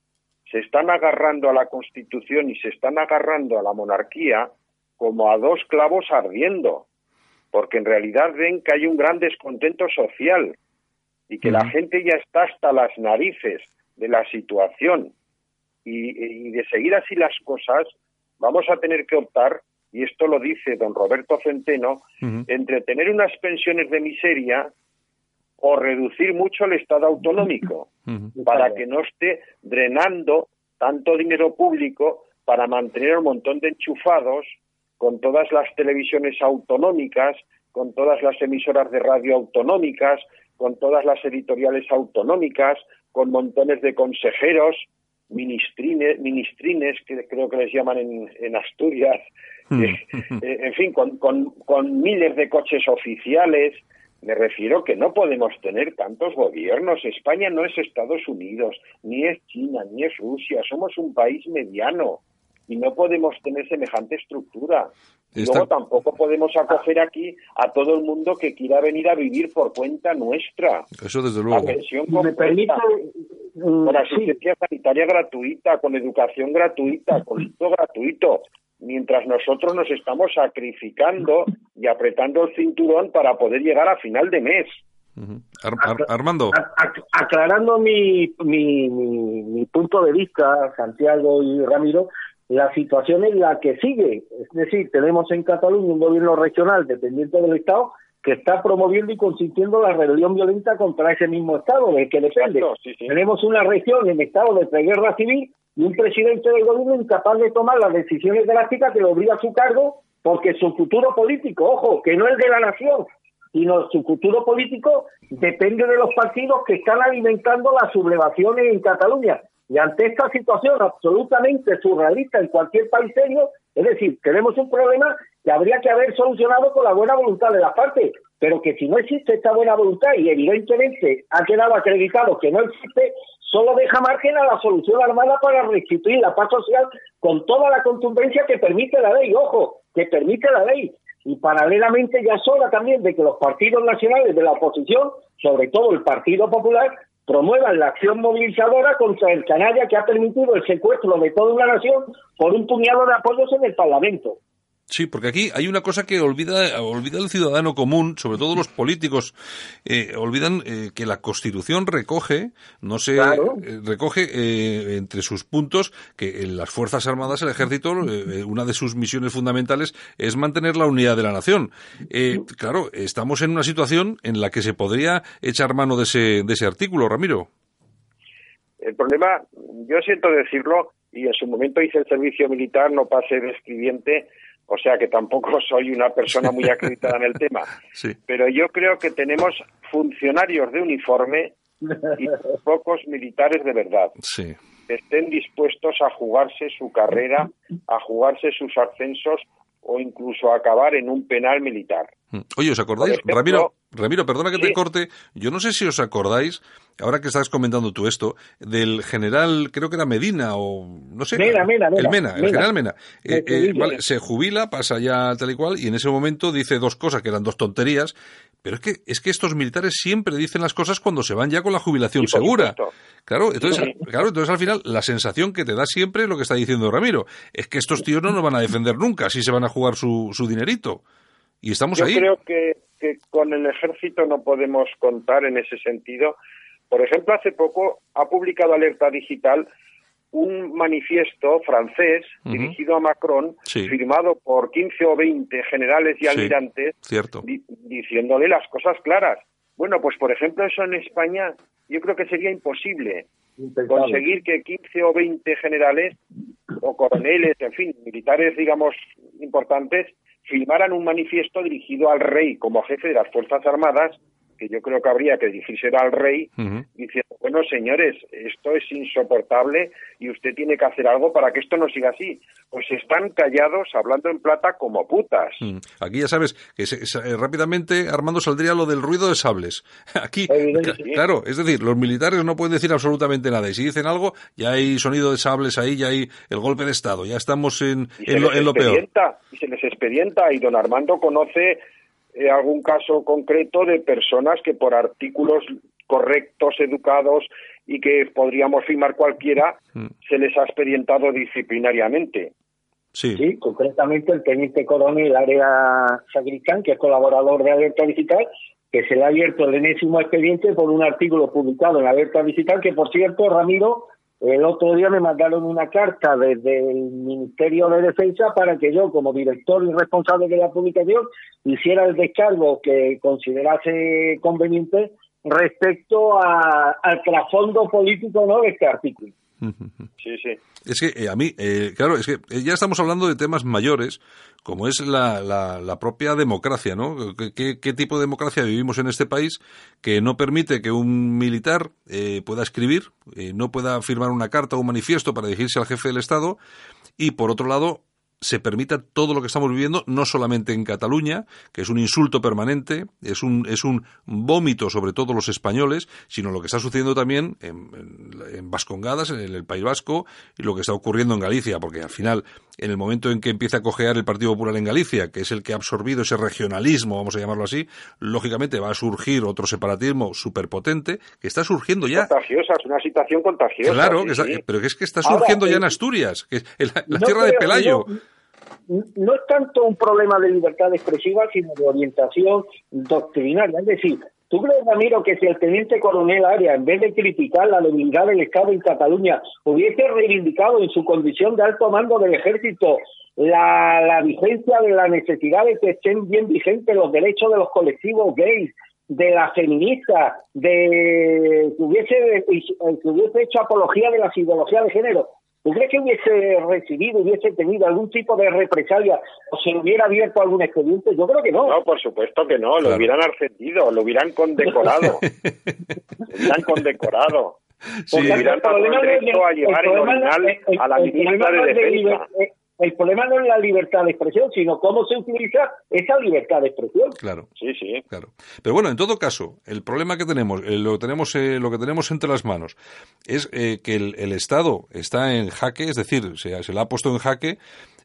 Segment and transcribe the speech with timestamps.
[0.51, 4.51] se están agarrando a la Constitución y se están agarrando a la monarquía
[4.97, 6.87] como a dos clavos ardiendo,
[7.51, 10.55] porque en realidad ven que hay un gran descontento social
[11.29, 13.63] y que la gente ya está hasta las narices
[13.97, 15.13] de la situación.
[15.85, 17.87] Y, de seguir así las cosas
[18.39, 23.37] vamos a tener que optar y esto lo dice don Roberto Centeno, entre tener unas
[23.39, 24.71] pensiones de miseria
[25.61, 27.89] o reducir mucho el Estado autonómico
[28.45, 34.47] para que no esté drenando tanto dinero público para mantener un montón de enchufados
[34.99, 37.37] con todas las televisiones autonómicas,
[37.73, 40.21] con todas las emisoras de radio autonómicas,
[40.57, 42.79] con todas las editoriales autonómicas,
[43.13, 44.77] con montones de consejeros,
[45.29, 49.21] ministrines, ministrines que creo que les llaman en, Asturias,
[49.71, 49.97] eh,
[50.41, 53.75] en fin, con, con miles de coches oficiales,
[54.23, 57.05] me refiero que no podemos tener tantos gobiernos.
[57.05, 60.63] España no es Estados Unidos, ni es China, ni es Rusia.
[60.69, 62.21] Somos un país mediano
[62.69, 64.91] y no podemos tener semejante estructura.
[65.35, 69.73] Luego tampoco podemos acoger aquí a todo el mundo que quiera venir a vivir por
[69.73, 70.85] cuenta nuestra.
[71.05, 71.65] Eso desde luego.
[71.65, 72.77] La pensión completa,
[73.61, 78.43] con mm, asistencia sanitaria gratuita, con educación gratuita, con todo gratuito
[78.81, 81.45] mientras nosotros nos estamos sacrificando
[81.77, 84.67] y apretando el cinturón para poder llegar a final de mes.
[86.09, 86.51] Armando.
[87.13, 92.09] aclarando mi, mi, mi, punto de vista, Santiago y Ramiro,
[92.49, 94.25] la situación es la que sigue.
[94.41, 99.17] Es decir, tenemos en Cataluña un gobierno regional dependiente del Estado que está promoviendo y
[99.17, 102.63] consintiendo la rebelión violenta contra ese mismo Estado del que depende.
[102.99, 107.51] Tenemos una región en estado de preguerra civil y un presidente del gobierno incapaz de
[107.51, 112.03] tomar las decisiones drásticas que lo obliga a su cargo porque su futuro político, ojo,
[112.03, 113.07] que no es de la nación,
[113.53, 119.41] sino su futuro político depende de los partidos que están alimentando las sublevaciones en Cataluña.
[119.69, 125.17] Y ante esta situación absolutamente surrealista en cualquier país serio, es decir, tenemos un problema
[125.45, 128.89] que habría que haber solucionado con la buena voluntad de las partes, pero que si
[128.89, 133.13] no existe esta buena voluntad y evidentemente ha quedado acreditado que no existe,
[133.51, 137.83] solo deja margen a la solución armada para restituir la paz social con toda la
[137.83, 140.93] contundencia que permite la ley, ojo, que permite la ley.
[141.25, 145.11] Y paralelamente ya sola también de que los partidos nacionales de la oposición,
[145.43, 146.91] sobre todo el Partido Popular,
[147.27, 151.67] promuevan la acción movilizadora contra el canalla que ha permitido el secuestro de toda una
[151.67, 152.05] nación
[152.37, 154.39] por un puñado de apoyos en el Parlamento.
[154.91, 158.67] Sí, porque aquí hay una cosa que olvida, olvida el ciudadano común, sobre todo los
[158.67, 159.35] políticos,
[159.85, 162.51] eh, olvidan eh, que la Constitución recoge,
[162.81, 168.65] no sé, eh, recoge entre sus puntos que en las Fuerzas Armadas, el Ejército, una
[168.65, 171.71] de sus misiones fundamentales es mantener la unidad de la nación.
[172.59, 176.53] claro, estamos en una situación en la que se podría echar mano de ese, de
[176.53, 177.49] ese artículo, Ramiro.
[178.81, 179.43] El problema,
[179.87, 184.29] yo siento decirlo, y en su momento hice el servicio militar, no pasé de escribiente,
[184.71, 187.61] o sea que tampoco soy una persona muy acreditada en el tema.
[188.27, 189.55] Pero yo creo que tenemos
[189.91, 192.27] funcionarios de uniforme y
[192.65, 194.11] pocos militares de verdad.
[194.87, 197.49] Que estén dispuestos a jugarse su carrera,
[197.87, 199.41] a jugarse sus ascensos
[199.83, 202.09] o incluso acabar en un penal militar.
[202.31, 202.41] Mm.
[202.57, 203.19] Oye, ¿os acordáis?
[203.25, 205.09] Ramiro, Ramiro, perdona que te corte.
[205.35, 206.63] Yo no sé si os acordáis
[207.01, 211.39] ahora que estás comentando tú esto, del general, creo que era Medina o no sé.
[211.39, 212.95] Mena, Mena, el Mena, el general Mena.
[213.25, 216.97] Eh, eh, se jubila, pasa ya tal y cual, y en ese momento dice dos
[216.97, 218.15] cosas que eran dos tonterías,
[218.63, 221.63] pero es que, es que estos militares siempre dicen las cosas cuando se van ya
[221.63, 222.75] con la jubilación segura.
[223.25, 226.43] Claro, entonces, claro, entonces al final la sensación que te da siempre es lo que
[226.43, 229.53] está diciendo Ramiro, es que estos tíos no nos van a defender nunca si se
[229.53, 231.03] van a jugar su, su dinerito.
[231.61, 232.17] Y estamos Yo ahí.
[232.17, 236.37] creo que, que con el ejército no podemos contar en ese sentido.
[236.89, 239.69] Por ejemplo, hace poco ha publicado Alerta Digital
[240.33, 243.89] un manifiesto francés dirigido a Macron, Sí.
[243.89, 247.43] firmado por 15 o 20 generales y Sí, almirantes, cierto.
[247.43, 249.39] di- diciéndole las cosas claras.
[249.77, 251.55] Bueno, pues por ejemplo, eso en España
[251.89, 253.27] yo creo que sería imposible
[253.89, 256.17] conseguir que 15 o 20 generales
[256.81, 258.95] o coroneles, en fin, militares, digamos,
[259.41, 260.07] importantes,
[260.45, 264.19] firmaran un manifiesto dirigido al rey como jefe de las Fuerzas Armadas,
[264.61, 266.51] que yo creo que habría que dirigirse al rey,
[266.95, 271.79] diciendo, bueno, señores, esto es insoportable y usted tiene que hacer algo para que esto
[271.79, 272.39] no siga así.
[272.69, 275.55] Pues están callados, hablando en plata como putas.
[275.61, 275.79] Mm.
[276.01, 279.83] Aquí ya sabes que se- se- eh, rápidamente Armando saldría lo del ruido de sables.
[280.23, 281.13] Aquí, sí.
[281.15, 284.73] claro, es decir, los militares no pueden decir absolutamente nada y si dicen algo ya
[284.73, 288.43] hay sonido de sables ahí, ya hay el golpe de estado, ya estamos en, en,
[288.43, 289.09] lo, en lo peor.
[289.53, 291.79] y se les expedienta y don Armando conoce
[292.35, 295.65] eh, algún caso concreto de personas que por artículos
[296.07, 297.45] correctos, educados
[297.87, 300.07] y que podríamos firmar cualquiera, Mm.
[300.29, 302.53] se les ha expedientado disciplinariamente.
[303.13, 308.47] Sí, Sí, concretamente el teniente coronel Área Sagricán, que es colaborador de Alerta Digital,
[308.93, 312.81] que se le ha abierto el enésimo expediente por un artículo publicado en Alerta Digital,
[312.81, 314.07] que por cierto, Ramiro,
[314.41, 319.11] el otro día me mandaron una carta desde el Ministerio de Defensa para que yo,
[319.13, 321.25] como director y responsable de la publicación,
[321.65, 325.13] hiciera el descargo que considerase conveniente
[325.45, 328.61] respecto a- al trasfondo político ¿no?
[328.63, 329.33] de este artículo.
[329.61, 330.51] Sí, sí.
[330.85, 333.65] Es que eh, a mí, eh, claro, es que eh, ya estamos hablando de temas
[333.65, 334.21] mayores,
[334.63, 337.35] como es la, la, la propia democracia, ¿no?
[337.37, 339.59] ¿Qué, qué, qué tipo de democracia vivimos en este país
[340.01, 344.77] que no permite que un militar eh, pueda escribir, eh, no pueda firmar una carta
[344.77, 346.59] o un manifiesto para dirigirse al jefe del Estado
[347.17, 348.03] y, por otro lado,
[348.41, 352.41] se permita todo lo que estamos viviendo, no solamente en Cataluña, que es un insulto
[352.41, 357.15] permanente, es un, es un vómito sobre todos los españoles, sino lo que está sucediendo
[357.15, 360.27] también en, en, en Vascongadas, en el, el País Vasco,
[360.57, 362.45] y lo que está ocurriendo en Galicia, porque al final,
[362.81, 365.53] en el momento en que empieza a cojear el Partido Popular en Galicia, que es
[365.53, 367.87] el que ha absorbido ese regionalismo, vamos a llamarlo así,
[368.19, 372.27] lógicamente va a surgir otro separatismo superpotente, que está surgiendo ya.
[372.27, 373.93] Contagiosa, es una situación contagiosa.
[373.93, 374.55] Claro, sí, que está- sí.
[374.67, 377.05] pero que es que está Ahora, surgiendo ya eh, en Asturias, que es en la,
[377.07, 378.05] la No tierra de Pelayo.
[378.89, 383.79] No, no es tanto un problema de libertad expresiva, sino de orientación doctrinaria.
[383.81, 384.19] Es decir,
[384.51, 388.27] ¿tú crees, Ramiro, que si el teniente coronel Arias, en vez de criticar la debilidad
[388.27, 392.99] del Estado en Cataluña, hubiese reivindicado en su condición de alto mando del ejército
[393.37, 397.71] la, la vigencia de la necesidad de que estén bien vigentes los derechos de los
[397.71, 398.71] colectivos gays,
[399.09, 402.45] de las feministas, de que hubiese,
[403.03, 405.29] hubiese hecho apología de las ideologías de género.
[405.63, 410.41] ¿Tú crees que hubiese recibido, hubiese tenido algún tipo de represalia o se hubiera abierto
[410.41, 411.15] algún expediente?
[411.15, 411.69] Yo creo que no.
[411.69, 412.97] No, por supuesto que no, lo Claro.
[412.97, 415.19] hubieran ascendido, lo hubieran condecorado.
[416.19, 417.57] lo hubieran condecorado.
[418.07, 418.17] Sí.
[418.17, 421.59] Porque hubieran el dado derecho a llevar el orinal el- a la el ministra de
[421.59, 422.27] de Defensa.
[422.41, 426.63] eh, El problema no es la libertad de expresión, sino cómo se utiliza esa libertad
[426.63, 427.11] de expresión.
[427.13, 427.49] Claro.
[427.59, 428.03] Sí, sí.
[428.09, 428.31] Claro.
[428.63, 431.79] Pero bueno, en todo caso, el problema que tenemos, eh, lo, tenemos eh, lo que
[431.79, 432.77] tenemos entre las manos,
[433.27, 436.87] es eh, que el, el Estado está en jaque, es decir, se, se le ha
[436.87, 437.59] puesto en jaque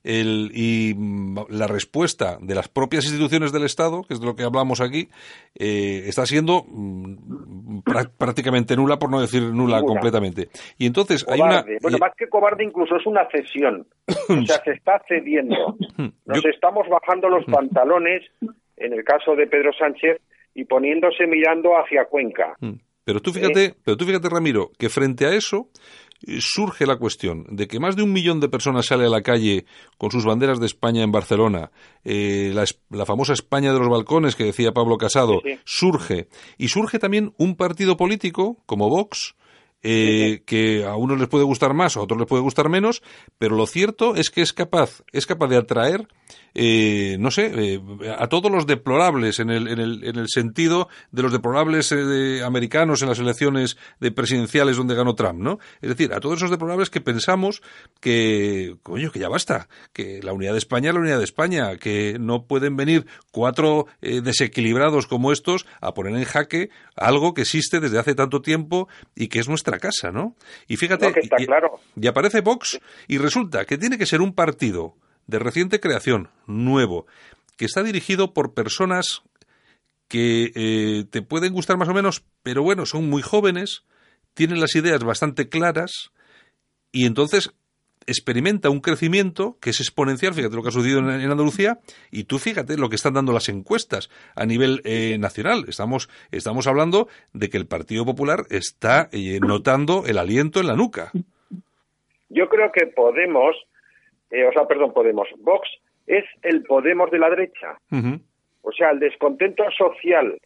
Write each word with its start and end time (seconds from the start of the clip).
el, 0.05 0.51
y 0.53 0.93
mm, 0.95 1.47
la 1.49 1.67
respuesta 1.67 2.37
de 2.39 2.55
las 2.55 2.69
propias 2.69 3.03
instituciones 3.05 3.51
del 3.51 3.63
Estado, 3.63 4.03
que 4.03 4.13
es 4.13 4.19
de 4.21 4.25
lo 4.25 4.35
que 4.35 4.43
hablamos 4.43 4.79
aquí, 4.79 5.09
eh, 5.55 6.03
está 6.07 6.25
siendo 6.25 6.63
mm, 6.67 7.79
prá- 7.83 8.09
prácticamente 8.17 8.75
nula, 8.75 8.97
por 8.99 9.09
no 9.09 9.19
decir 9.19 9.41
nula 9.41 9.81
completamente. 9.81 10.49
Y 10.77 10.85
entonces 10.85 11.25
hay 11.27 11.41
una... 11.41 11.61
Cobarde. 11.63 11.77
Bueno, 11.81 11.97
y- 11.97 11.99
más 11.99 12.11
que 12.17 12.29
cobarde, 12.29 12.63
incluso 12.63 12.95
es 12.95 13.05
una 13.05 13.27
cesión. 13.31 13.87
O 14.07 14.45
sea, 14.45 14.61
se 14.63 14.71
está 14.71 15.01
cediendo. 15.07 15.75
Nos 16.25 16.41
Yo- 16.43 16.49
estamos 16.49 16.87
bajando 16.89 17.27
los 17.29 17.43
pantalones, 17.51 18.23
en 18.77 18.93
el 18.93 19.03
caso 19.03 19.35
de 19.35 19.47
Pedro 19.47 19.71
Sánchez, 19.77 20.21
y 20.53 20.65
poniéndose 20.65 21.27
mirando 21.27 21.71
hacia 21.73 22.05
Cuenca. 22.05 22.55
Mm. 22.61 22.73
Pero 23.03 23.19
tú 23.19 23.31
fíjate, 23.31 23.75
pero 23.83 23.97
tú 23.97 24.05
fíjate, 24.05 24.29
Ramiro, 24.29 24.71
que 24.79 24.89
frente 24.89 25.27
a 25.27 25.29
eso 25.35 25.67
eh, 25.67 26.04
surge 26.39 26.85
la 26.85 26.97
cuestión 26.97 27.45
de 27.49 27.67
que 27.67 27.79
más 27.79 27.95
de 27.95 28.03
un 28.03 28.11
millón 28.13 28.39
de 28.39 28.49
personas 28.49 28.85
sale 28.87 29.05
a 29.05 29.09
la 29.09 29.21
calle 29.21 29.65
con 29.97 30.11
sus 30.11 30.25
banderas 30.25 30.59
de 30.59 30.65
España 30.65 31.03
en 31.03 31.11
Barcelona, 31.11 31.71
eh, 32.03 32.51
la, 32.53 32.65
la 32.89 33.05
famosa 33.05 33.33
España 33.33 33.73
de 33.73 33.79
los 33.79 33.89
balcones 33.89 34.35
que 34.35 34.45
decía 34.45 34.71
Pablo 34.71 34.97
Casado, 34.97 35.41
Sí, 35.43 35.51
sí. 35.53 35.59
surge. 35.65 36.27
Y 36.57 36.69
surge 36.69 36.99
también 36.99 37.33
un 37.37 37.55
partido 37.55 37.97
político 37.97 38.57
como 38.65 38.89
Vox, 38.89 39.35
eh, 39.87 40.41
que 40.47 40.83
a 40.83 40.95
unos 40.95 41.19
les 41.19 41.27
puede 41.27 41.43
gustar 41.43 41.75
más, 41.75 41.95
a 41.95 42.01
otros 42.01 42.19
les 42.19 42.27
puede 42.27 42.41
gustar 42.41 42.69
menos, 42.69 43.03
pero 43.37 43.55
lo 43.55 43.67
cierto 43.67 44.15
es 44.15 44.31
que 44.31 44.41
es 44.41 44.51
capaz, 44.51 45.03
es 45.11 45.27
capaz 45.27 45.47
de 45.47 45.57
atraer 45.57 46.07
eh, 46.57 47.17
no 47.19 47.31
sé, 47.31 47.51
eh, 47.53 47.81
a 48.17 48.27
todos 48.27 48.49
los 48.49 48.65
deplorables 48.65 49.39
en 49.41 49.49
el, 49.49 49.67
en 49.67 49.79
el, 49.79 50.03
en 50.05 50.15
el 50.15 50.29
sentido 50.29 50.87
de 51.11 51.21
los 51.21 51.33
deplorables 51.33 51.91
eh, 51.91 52.43
americanos 52.45 53.01
en 53.01 53.09
las 53.09 53.19
elecciones 53.19 53.77
de 53.99 54.11
presidenciales 54.11 54.77
donde 54.77 54.95
ganó 54.95 55.15
Trump, 55.15 55.39
¿no? 55.39 55.59
Es 55.81 55.89
decir, 55.89 56.13
a 56.13 56.21
todos 56.21 56.37
esos 56.37 56.51
deplorables 56.51 56.89
que 56.89 57.01
pensamos 57.01 57.61
que, 57.99 58.77
coño, 58.83 59.11
que 59.11 59.19
ya 59.19 59.27
basta, 59.27 59.67
que 59.91 60.21
la 60.23 60.31
unidad 60.31 60.53
de 60.53 60.59
España 60.59 60.89
es 60.89 60.95
la 60.95 61.01
unidad 61.01 61.17
de 61.17 61.25
España, 61.25 61.75
que 61.75 62.15
no 62.21 62.45
pueden 62.45 62.77
venir 62.77 63.05
cuatro 63.31 63.87
desequilibrados 64.01 65.07
como 65.07 65.33
estos 65.33 65.65
a 65.81 65.93
poner 65.93 66.15
en 66.15 66.23
jaque 66.23 66.69
algo 66.95 67.33
que 67.33 67.41
existe 67.41 67.81
desde 67.81 67.99
hace 67.99 68.15
tanto 68.15 68.41
tiempo 68.41 68.87
y 69.13 69.27
que 69.27 69.39
es 69.39 69.49
nuestra 69.49 69.77
casa, 69.77 70.11
¿no? 70.11 70.35
Y 70.67 70.77
fíjate, 70.77 71.13
y 71.97 72.07
aparece 72.07 72.39
Vox 72.39 72.79
y 73.09 73.17
resulta 73.17 73.65
que 73.65 73.77
tiene 73.77 73.97
que 73.97 74.05
ser 74.05 74.21
un 74.21 74.33
partido 74.33 74.95
de 75.27 75.39
reciente 75.39 75.79
creación, 75.79 76.29
nuevo, 76.47 77.05
que 77.57 77.65
está 77.65 77.83
dirigido 77.83 78.33
por 78.33 78.53
personas 78.53 79.23
que 80.07 80.51
eh, 80.55 81.05
te 81.09 81.21
pueden 81.21 81.53
gustar 81.53 81.77
más 81.77 81.89
o 81.89 81.93
menos, 81.93 82.23
pero 82.43 82.63
bueno, 82.63 82.85
son 82.85 83.09
muy 83.09 83.21
jóvenes, 83.21 83.83
tienen 84.33 84.59
las 84.59 84.75
ideas 84.75 85.03
bastante 85.03 85.49
claras 85.49 86.11
y 86.91 87.05
entonces 87.05 87.53
experimenta 88.07 88.69
un 88.69 88.81
crecimiento 88.81 89.57
que 89.59 89.71
es 89.71 89.79
exponencial, 89.79 90.33
fíjate 90.33 90.55
lo 90.55 90.61
que 90.61 90.69
ha 90.69 90.71
sucedido 90.71 90.99
en, 90.99 91.09
Andalucía, 91.09 91.79
y 92.11 92.25
tú 92.25 92.37
fíjate 92.37 92.77
lo 92.77 92.89
que 92.89 92.95
están 92.95 93.13
dando 93.13 93.33
las 93.33 93.49
encuestas 93.49 94.09
a 94.35 94.45
nivel 94.45 94.81
eh, 94.85 95.17
nacional. 95.17 95.65
Estamos, 95.67 96.09
estamos 96.31 96.67
hablando 96.67 97.07
de 97.33 97.49
que 97.49 97.57
el 97.57 97.65
Partido 97.65 98.05
Popular 98.05 98.45
está 98.49 99.09
eh, 99.11 99.39
notando 99.41 100.03
el 100.05 100.17
aliento 100.17 100.59
en 100.59 100.67
la 100.67 100.75
nuca. 100.75 101.11
Yo 102.29 102.47
creo 102.49 102.71
que 102.71 102.87
Podemos 102.87 103.55
eh, 104.31 104.45
o 104.45 104.51
sea, 104.51 104.65
perdón, 104.65 104.93
Podemos, 104.93 105.27
Vox 105.39 105.69
es 106.07 106.25
el 106.43 106.63
Podemos 106.63 107.11
de 107.11 107.19
la 107.19 107.29
derecha. 107.29 107.79
O 108.61 108.71
sea, 108.71 108.91
el 108.91 108.99
descontento 108.99 109.63
social 109.71 110.39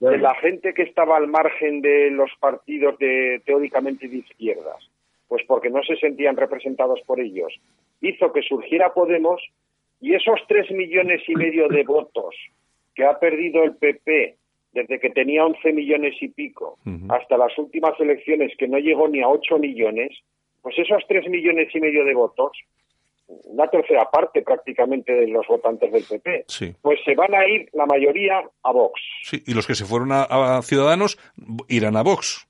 de 0.00 0.18
la 0.18 0.34
gente 0.36 0.74
que 0.74 0.82
estaba 0.82 1.16
al 1.16 1.28
margen 1.28 1.80
de 1.80 2.10
los 2.10 2.30
partidos 2.38 2.98
de 2.98 3.42
teóricamente 3.46 4.08
de 4.08 4.18
izquierdas, 4.18 4.90
pues 5.28 5.42
porque 5.46 5.70
no 5.70 5.82
se 5.82 5.96
sentían 5.96 6.36
representados 6.36 7.00
por 7.06 7.20
ellos, 7.20 7.52
hizo 8.00 8.32
que 8.32 8.42
surgiera 8.42 8.92
Podemos 8.92 9.42
y 10.00 10.14
esos 10.14 10.40
tres 10.46 10.70
millones 10.70 11.22
y 11.26 11.34
medio 11.34 11.68
de 11.68 11.84
votos 11.84 12.34
que 12.94 13.04
ha 13.04 13.18
perdido 13.18 13.64
el 13.64 13.76
PP 13.76 14.36
desde 14.72 15.00
que 15.00 15.10
tenía 15.10 15.46
once 15.46 15.72
millones 15.72 16.14
y 16.20 16.28
pico 16.28 16.78
hasta 17.08 17.38
las 17.38 17.56
últimas 17.56 17.98
elecciones 17.98 18.52
que 18.58 18.68
no 18.68 18.78
llegó 18.78 19.08
ni 19.08 19.22
a 19.22 19.28
ocho 19.28 19.58
millones, 19.58 20.10
pues 20.62 20.78
esos 20.78 21.02
tres 21.08 21.28
millones 21.28 21.68
y 21.74 21.80
medio 21.80 22.04
de 22.04 22.14
votos 22.14 22.52
una 23.26 23.68
tercera 23.68 24.10
parte 24.10 24.42
prácticamente 24.42 25.12
de 25.12 25.28
los 25.28 25.46
votantes 25.46 25.92
del 25.92 26.04
PP, 26.04 26.46
pues 26.82 27.00
se 27.04 27.14
van 27.14 27.34
a 27.34 27.46
ir 27.46 27.68
la 27.72 27.86
mayoría 27.86 28.42
a 28.62 28.72
Vox. 28.72 29.00
Sí, 29.22 29.42
y 29.46 29.54
los 29.54 29.66
que 29.66 29.74
se 29.74 29.84
fueron 29.84 30.10
a 30.12 30.60
Ciudadanos 30.62 31.18
irán 31.68 31.96
a 31.96 32.02
Vox. 32.02 32.46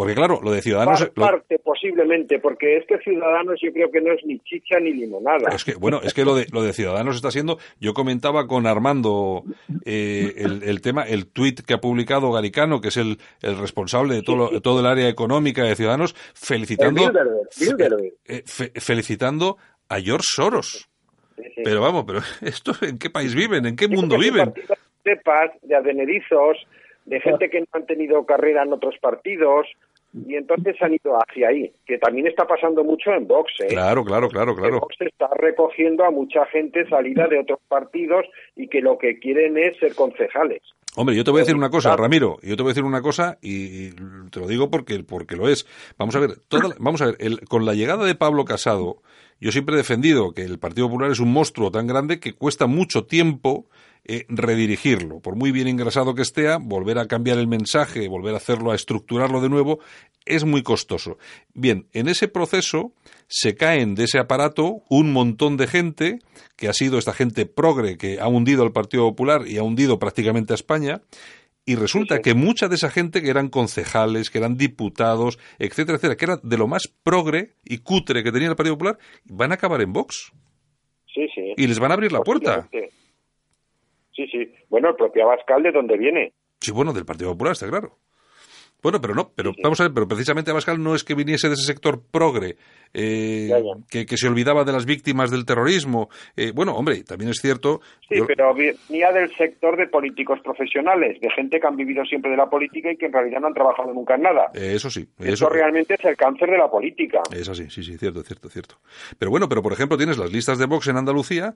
Porque 0.00 0.14
claro, 0.14 0.40
lo 0.42 0.50
de 0.50 0.62
Ciudadanos... 0.62 1.10
Parte, 1.14 1.58
posiblemente, 1.58 2.38
porque 2.38 2.78
es 2.78 2.86
que 2.86 2.96
Ciudadanos 3.00 3.60
yo 3.62 3.70
creo 3.70 3.90
que 3.90 4.00
no 4.00 4.14
es 4.14 4.24
ni 4.24 4.38
chicha 4.38 4.80
ni 4.80 4.94
limonada. 4.94 5.54
Es 5.54 5.62
que, 5.62 5.74
bueno, 5.74 6.00
es 6.02 6.14
que 6.14 6.24
lo 6.24 6.34
de, 6.34 6.46
lo 6.50 6.62
de 6.62 6.72
Ciudadanos 6.72 7.16
está 7.16 7.30
siendo... 7.30 7.58
Yo 7.80 7.92
comentaba 7.92 8.46
con 8.46 8.66
Armando 8.66 9.44
eh, 9.84 10.32
el, 10.38 10.80
tema, 10.80 11.02
el 11.02 11.26
tuit 11.30 11.60
que 11.60 11.74
ha 11.74 11.82
publicado 11.82 12.32
Garicano, 12.32 12.80
que 12.80 12.88
es 12.88 12.96
el, 12.96 13.18
el 13.42 13.58
responsable 13.58 14.14
de 14.14 14.22
todo, 14.22 14.62
todo 14.62 14.80
el 14.80 14.86
área 14.86 15.06
económica 15.06 15.64
de 15.64 15.76
Ciudadanos, 15.76 16.14
felicitando... 16.32 17.02
Eh, 17.06 18.14
eh, 18.26 18.80
felicitando 18.80 19.58
a 19.90 20.00
George 20.00 20.28
Soros. 20.34 20.88
Pero 21.62 21.82
vamos, 21.82 22.06
pero 22.06 22.20
esto 22.40 22.72
¿en 22.80 22.96
qué 22.96 23.10
país 23.10 23.34
viven? 23.34 23.66
¿En 23.66 23.76
qué 23.76 23.86
mundo 23.86 24.16
viven? 24.16 24.54
De 25.04 25.16
paz, 25.16 25.50
de 25.60 25.76
adenerizos, 25.76 26.56
de 27.04 27.20
gente 27.20 27.50
que 27.50 27.60
no 27.60 27.66
han 27.72 27.86
tenido 27.86 28.24
carrera 28.24 28.62
en 28.62 28.72
otros 28.72 28.96
partidos, 29.00 29.66
y 30.12 30.34
entonces 30.34 30.76
han 30.80 30.94
ido 30.94 31.14
hacia 31.16 31.48
ahí, 31.48 31.72
que 31.86 31.98
también 31.98 32.26
está 32.26 32.46
pasando 32.46 32.82
mucho 32.82 33.12
en 33.12 33.26
Vox. 33.26 33.52
¿eh? 33.60 33.68
Claro, 33.68 34.04
claro, 34.04 34.28
claro, 34.28 34.54
claro. 34.54 34.80
Vox 34.80 34.96
está 35.00 35.28
recogiendo 35.36 36.04
a 36.04 36.10
mucha 36.10 36.44
gente 36.46 36.88
salida 36.88 37.28
de 37.28 37.38
otros 37.38 37.60
partidos 37.68 38.26
y 38.56 38.68
que 38.68 38.80
lo 38.80 38.98
que 38.98 39.18
quieren 39.18 39.56
es 39.56 39.76
ser 39.78 39.94
concejales. 39.94 40.62
Hombre, 40.96 41.14
yo 41.14 41.22
te 41.22 41.30
voy 41.30 41.38
a 41.38 41.42
decir 41.42 41.54
una 41.54 41.70
cosa, 41.70 41.96
Ramiro, 41.96 42.38
yo 42.42 42.56
te 42.56 42.62
voy 42.62 42.70
a 42.70 42.74
decir 42.74 42.84
una 42.84 43.00
cosa 43.00 43.38
y 43.40 43.92
te 44.30 44.40
lo 44.40 44.48
digo 44.48 44.70
porque, 44.70 45.04
porque 45.04 45.36
lo 45.36 45.48
es. 45.48 45.64
Vamos 45.96 46.16
a 46.16 46.18
ver, 46.18 46.30
vamos 46.80 47.00
a 47.00 47.06
ver, 47.06 47.16
con 47.48 47.64
la 47.64 47.74
llegada 47.74 48.04
de 48.04 48.16
Pablo 48.16 48.44
Casado, 48.44 48.96
yo 49.40 49.52
siempre 49.52 49.76
he 49.76 49.78
defendido 49.78 50.32
que 50.32 50.42
el 50.42 50.58
Partido 50.58 50.88
Popular 50.88 51.12
es 51.12 51.20
un 51.20 51.32
monstruo 51.32 51.70
tan 51.70 51.86
grande 51.86 52.18
que 52.18 52.32
cuesta 52.32 52.66
mucho 52.66 53.06
tiempo 53.06 53.66
eh, 54.12 54.26
redirigirlo. 54.28 55.20
Por 55.20 55.36
muy 55.36 55.52
bien 55.52 55.68
engrasado 55.68 56.16
que 56.16 56.22
esté, 56.22 56.48
volver 56.60 56.98
a 56.98 57.06
cambiar 57.06 57.38
el 57.38 57.46
mensaje, 57.46 58.08
volver 58.08 58.34
a 58.34 58.38
hacerlo, 58.38 58.72
a 58.72 58.74
estructurarlo 58.74 59.40
de 59.40 59.48
nuevo, 59.48 59.78
es 60.26 60.44
muy 60.44 60.64
costoso. 60.64 61.16
Bien, 61.54 61.86
en 61.92 62.08
ese 62.08 62.26
proceso 62.26 62.92
se 63.28 63.54
caen 63.54 63.94
de 63.94 64.04
ese 64.04 64.18
aparato 64.18 64.82
un 64.88 65.12
montón 65.12 65.56
de 65.56 65.68
gente, 65.68 66.18
que 66.56 66.66
ha 66.66 66.72
sido 66.72 66.98
esta 66.98 67.12
gente 67.12 67.46
progre 67.46 67.98
que 67.98 68.18
ha 68.18 68.26
hundido 68.26 68.64
al 68.64 68.72
Partido 68.72 69.04
Popular 69.04 69.46
y 69.46 69.58
ha 69.58 69.62
hundido 69.62 70.00
prácticamente 70.00 70.54
a 70.54 70.56
España, 70.56 71.02
y 71.64 71.76
resulta 71.76 72.18
que 72.18 72.34
mucha 72.34 72.66
de 72.66 72.74
esa 72.74 72.90
gente 72.90 73.22
que 73.22 73.30
eran 73.30 73.48
concejales, 73.48 74.30
que 74.30 74.38
eran 74.38 74.56
diputados, 74.56 75.38
etcétera, 75.60 75.98
etcétera, 75.98 76.16
que 76.16 76.24
era 76.24 76.36
de 76.42 76.58
lo 76.58 76.66
más 76.66 76.88
progre 76.88 77.52
y 77.64 77.78
cutre 77.78 78.24
que 78.24 78.32
tenía 78.32 78.48
el 78.48 78.56
Partido 78.56 78.74
Popular, 78.74 78.98
van 79.26 79.52
a 79.52 79.54
acabar 79.54 79.80
en 79.82 79.92
Vox. 79.92 80.32
Sí, 81.14 81.28
sí. 81.32 81.54
Y 81.56 81.68
les 81.68 81.78
van 81.78 81.92
a 81.92 81.94
abrir 81.94 82.10
la 82.10 82.22
puerta. 82.22 82.68
Sí, 84.20 84.26
sí. 84.30 84.52
Bueno, 84.68 84.90
el 84.90 84.96
propio 84.96 85.24
Abascal, 85.24 85.62
¿de 85.62 85.72
dónde 85.72 85.96
viene? 85.96 86.32
Sí, 86.60 86.72
bueno, 86.72 86.92
del 86.92 87.06
Partido 87.06 87.30
Popular, 87.32 87.52
está 87.52 87.68
claro. 87.68 87.96
Bueno, 88.82 89.00
pero 89.00 89.14
no, 89.14 89.30
pero 89.34 89.52
vamos 89.62 89.78
a 89.80 89.84
ver, 89.84 89.92
pero 89.92 90.08
precisamente 90.08 90.50
Abascal 90.50 90.82
no 90.82 90.94
es 90.94 91.04
que 91.04 91.14
viniese 91.14 91.48
de 91.48 91.54
ese 91.54 91.64
sector 91.64 92.00
progre, 92.10 92.56
eh, 92.94 93.50
Que, 93.90 94.16
se 94.16 94.26
olvidaba 94.26 94.64
de 94.64 94.72
las 94.72 94.86
víctimas 94.86 95.30
del 95.30 95.44
terrorismo. 95.44 96.08
Eh, 96.36 96.52
bueno, 96.54 96.74
hombre, 96.74 97.02
también 97.04 97.30
es 97.30 97.38
cierto. 97.40 97.80
Sí, 98.08 98.16
pero 98.26 98.54
venía 98.54 99.12
del 99.12 99.34
sector 99.36 99.76
de 99.76 99.86
políticos 99.86 100.40
profesionales, 100.42 101.20
de 101.20 101.30
gente 101.30 101.60
que 101.60 101.66
han 101.66 101.76
vivido 101.76 102.04
siempre 102.04 102.30
de 102.30 102.36
la 102.36 102.48
política 102.48 102.90
y 102.90 102.96
que 102.96 103.06
en 103.06 103.12
realidad 103.12 103.40
no 103.40 103.48
han 103.48 103.54
trabajado 103.54 103.92
nunca 103.92 104.14
en 104.14 104.22
nada. 104.22 104.50
Eh, 104.54 104.72
eso 104.74 104.90
sí. 104.90 105.06
Eso, 105.18 105.48
realmente 105.48 105.94
es 105.94 106.04
el 106.04 106.16
cáncer 106.16 106.50
de 106.50 106.58
la 106.58 106.70
política. 106.70 107.20
Es 107.32 107.48
así, 107.48 107.68
sí, 107.68 107.82
sí, 107.82 107.98
cierto, 107.98 108.22
cierto, 108.22 108.48
cierto. 108.48 108.76
Pero 109.18 109.30
bueno, 109.30 109.48
pero 109.48 109.62
por 109.62 109.72
ejemplo 109.72 109.98
tienes 109.98 110.18
las 110.18 110.32
listas 110.32 110.58
de 110.58 110.66
Vox 110.66 110.88
en 110.88 110.96
Andalucía, 110.96 111.54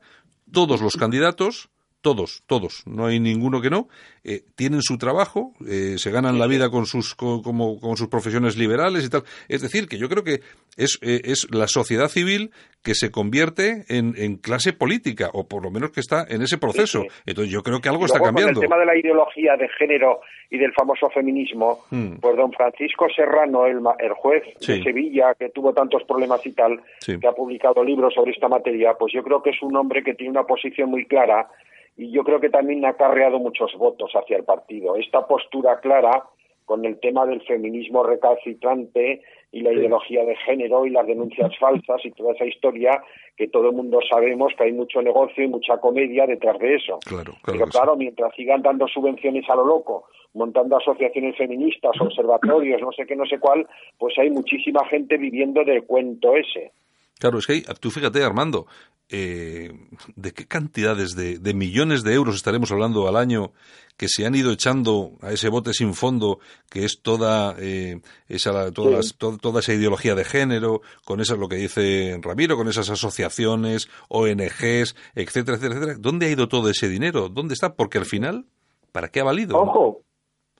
todos 0.52 0.82
los 0.82 0.96
candidatos 0.96 1.70
todos, 2.04 2.44
todos, 2.46 2.86
no 2.86 3.06
hay 3.06 3.18
ninguno 3.18 3.62
que 3.62 3.70
no, 3.70 3.88
eh, 4.24 4.42
tienen 4.56 4.82
su 4.82 4.98
trabajo, 4.98 5.54
eh, 5.66 5.96
se 5.96 6.10
ganan 6.10 6.38
la 6.38 6.46
vida 6.46 6.68
con 6.68 6.84
sus, 6.84 7.14
con, 7.14 7.42
como, 7.42 7.80
con 7.80 7.96
sus 7.96 8.08
profesiones 8.08 8.58
liberales 8.58 9.06
y 9.06 9.10
tal. 9.10 9.22
Es 9.48 9.62
decir, 9.62 9.88
que 9.88 9.96
yo 9.96 10.10
creo 10.10 10.22
que 10.22 10.40
es, 10.76 10.98
eh, 11.00 11.22
es 11.24 11.48
la 11.50 11.66
sociedad 11.66 12.08
civil 12.08 12.50
que 12.82 12.94
se 12.94 13.10
convierte 13.10 13.84
en, 13.88 14.12
en, 14.18 14.36
clase 14.36 14.74
política, 14.74 15.30
o 15.32 15.48
por 15.48 15.62
lo 15.62 15.70
menos 15.70 15.92
que 15.92 16.00
está 16.00 16.26
en 16.28 16.42
ese 16.42 16.58
proceso. 16.58 17.04
Entonces 17.24 17.50
yo 17.50 17.62
creo 17.62 17.80
que 17.80 17.88
algo 17.88 18.04
está 18.04 18.20
cambiando. 18.20 18.60
Con 18.60 18.64
el 18.64 18.68
tema 18.68 18.78
de 18.78 18.86
la 18.86 18.98
ideología 18.98 19.56
de 19.56 19.66
género 19.78 20.20
y 20.50 20.58
del 20.58 20.74
famoso 20.74 21.08
feminismo, 21.08 21.86
hmm. 21.90 22.16
pues 22.20 22.36
don 22.36 22.52
Francisco 22.52 23.06
Serrano, 23.16 23.64
el, 23.64 23.78
el 23.98 24.12
juez 24.12 24.42
de 24.60 24.82
Sevilla, 24.82 25.34
que 25.38 25.48
tuvo 25.48 25.72
tantos 25.72 26.02
problemas 26.04 26.44
y 26.44 26.52
tal, 26.52 26.82
que 27.00 27.26
ha 27.26 27.32
publicado 27.32 27.82
libros 27.82 28.12
sobre 28.12 28.32
esta 28.32 28.48
materia, 28.48 28.92
pues 28.98 29.14
yo 29.14 29.22
creo 29.22 29.42
que 29.42 29.50
es 29.50 29.62
un 29.62 29.74
hombre 29.74 30.02
que 30.02 30.12
tiene 30.12 30.32
una 30.32 30.44
posición 30.44 30.90
muy 30.90 31.06
clara 31.06 31.48
y 31.96 32.10
yo 32.10 32.24
creo 32.24 32.40
que 32.40 32.50
también 32.50 32.84
ha 32.84 32.90
acarreado 32.90 33.38
muchos 33.38 33.72
votos 33.76 34.10
hacia 34.14 34.36
el 34.36 34.44
partido. 34.44 34.96
Esta 34.96 35.26
postura 35.26 35.80
clara 35.80 36.24
con 36.64 36.84
el 36.84 36.98
tema 36.98 37.26
del 37.26 37.42
feminismo 37.42 38.02
recalcitrante 38.02 39.22
y 39.52 39.60
la 39.60 39.72
ideología 39.72 40.24
de 40.24 40.34
género 40.36 40.86
y 40.86 40.90
las 40.90 41.06
denuncias 41.06 41.56
falsas 41.60 42.04
y 42.04 42.10
toda 42.12 42.32
esa 42.32 42.46
historia 42.46 43.02
que 43.36 43.48
todo 43.48 43.68
el 43.68 43.76
mundo 43.76 44.00
sabemos 44.10 44.52
que 44.56 44.64
hay 44.64 44.72
mucho 44.72 45.02
negocio 45.02 45.44
y 45.44 45.48
mucha 45.48 45.76
comedia 45.78 46.26
detrás 46.26 46.58
de 46.58 46.76
eso. 46.76 46.98
Claro, 47.04 47.34
Pero 47.44 47.66
claro, 47.66 47.96
mientras 47.96 48.34
sigan 48.34 48.62
dando 48.62 48.88
subvenciones 48.88 49.48
a 49.48 49.56
lo 49.56 49.66
loco, 49.66 50.06
montando 50.32 50.76
asociaciones 50.76 51.36
feministas, 51.36 52.00
observatorios, 52.00 52.80
no 52.80 52.92
sé 52.92 53.06
qué, 53.06 53.14
no 53.14 53.26
sé 53.26 53.38
cuál, 53.38 53.66
pues 53.98 54.18
hay 54.18 54.30
muchísima 54.30 54.84
gente 54.86 55.16
viviendo 55.16 55.64
del 55.64 55.84
cuento 55.84 56.34
ese. 56.34 56.72
Claro, 57.18 57.38
es 57.38 57.46
que 57.46 57.62
tú 57.80 57.90
fíjate, 57.90 58.22
Armando, 58.22 58.66
eh, 59.10 59.70
de 60.16 60.32
qué 60.32 60.46
cantidades 60.46 61.14
de, 61.14 61.54
millones 61.54 62.04
de 62.04 62.14
euros 62.14 62.36
estaremos 62.36 62.72
hablando 62.72 63.06
al 63.06 63.16
año 63.16 63.52
que 63.98 64.08
se 64.08 64.24
han 64.24 64.34
ido 64.34 64.50
echando 64.50 65.10
a 65.20 65.30
ese 65.30 65.50
bote 65.50 65.74
sin 65.74 65.92
fondo 65.92 66.38
que 66.70 66.86
es 66.86 67.02
toda 67.02 67.54
eh, 67.60 68.00
esa 68.28 68.72
toda, 68.72 69.00
toda, 69.40 69.60
esa 69.60 69.74
ideología 69.74 70.14
de 70.14 70.24
género 70.24 70.80
con 71.04 71.20
eso 71.20 71.36
lo 71.36 71.48
que 71.48 71.56
dice 71.56 72.18
Ramiro 72.22 72.56
con 72.56 72.66
esas 72.66 72.88
asociaciones 72.88 73.90
ONGs 74.08 74.96
etcétera 75.14 75.58
etcétera 75.58 75.74
etcétera 75.74 75.98
dónde 76.00 76.26
ha 76.26 76.30
ido 76.30 76.48
todo 76.48 76.70
ese 76.70 76.88
dinero 76.88 77.28
dónde 77.28 77.52
está 77.52 77.74
porque 77.74 77.98
al 77.98 78.06
final 78.06 78.46
para 78.90 79.08
qué 79.08 79.20
ha 79.20 79.24
valido 79.24 79.58
ojo 79.58 80.00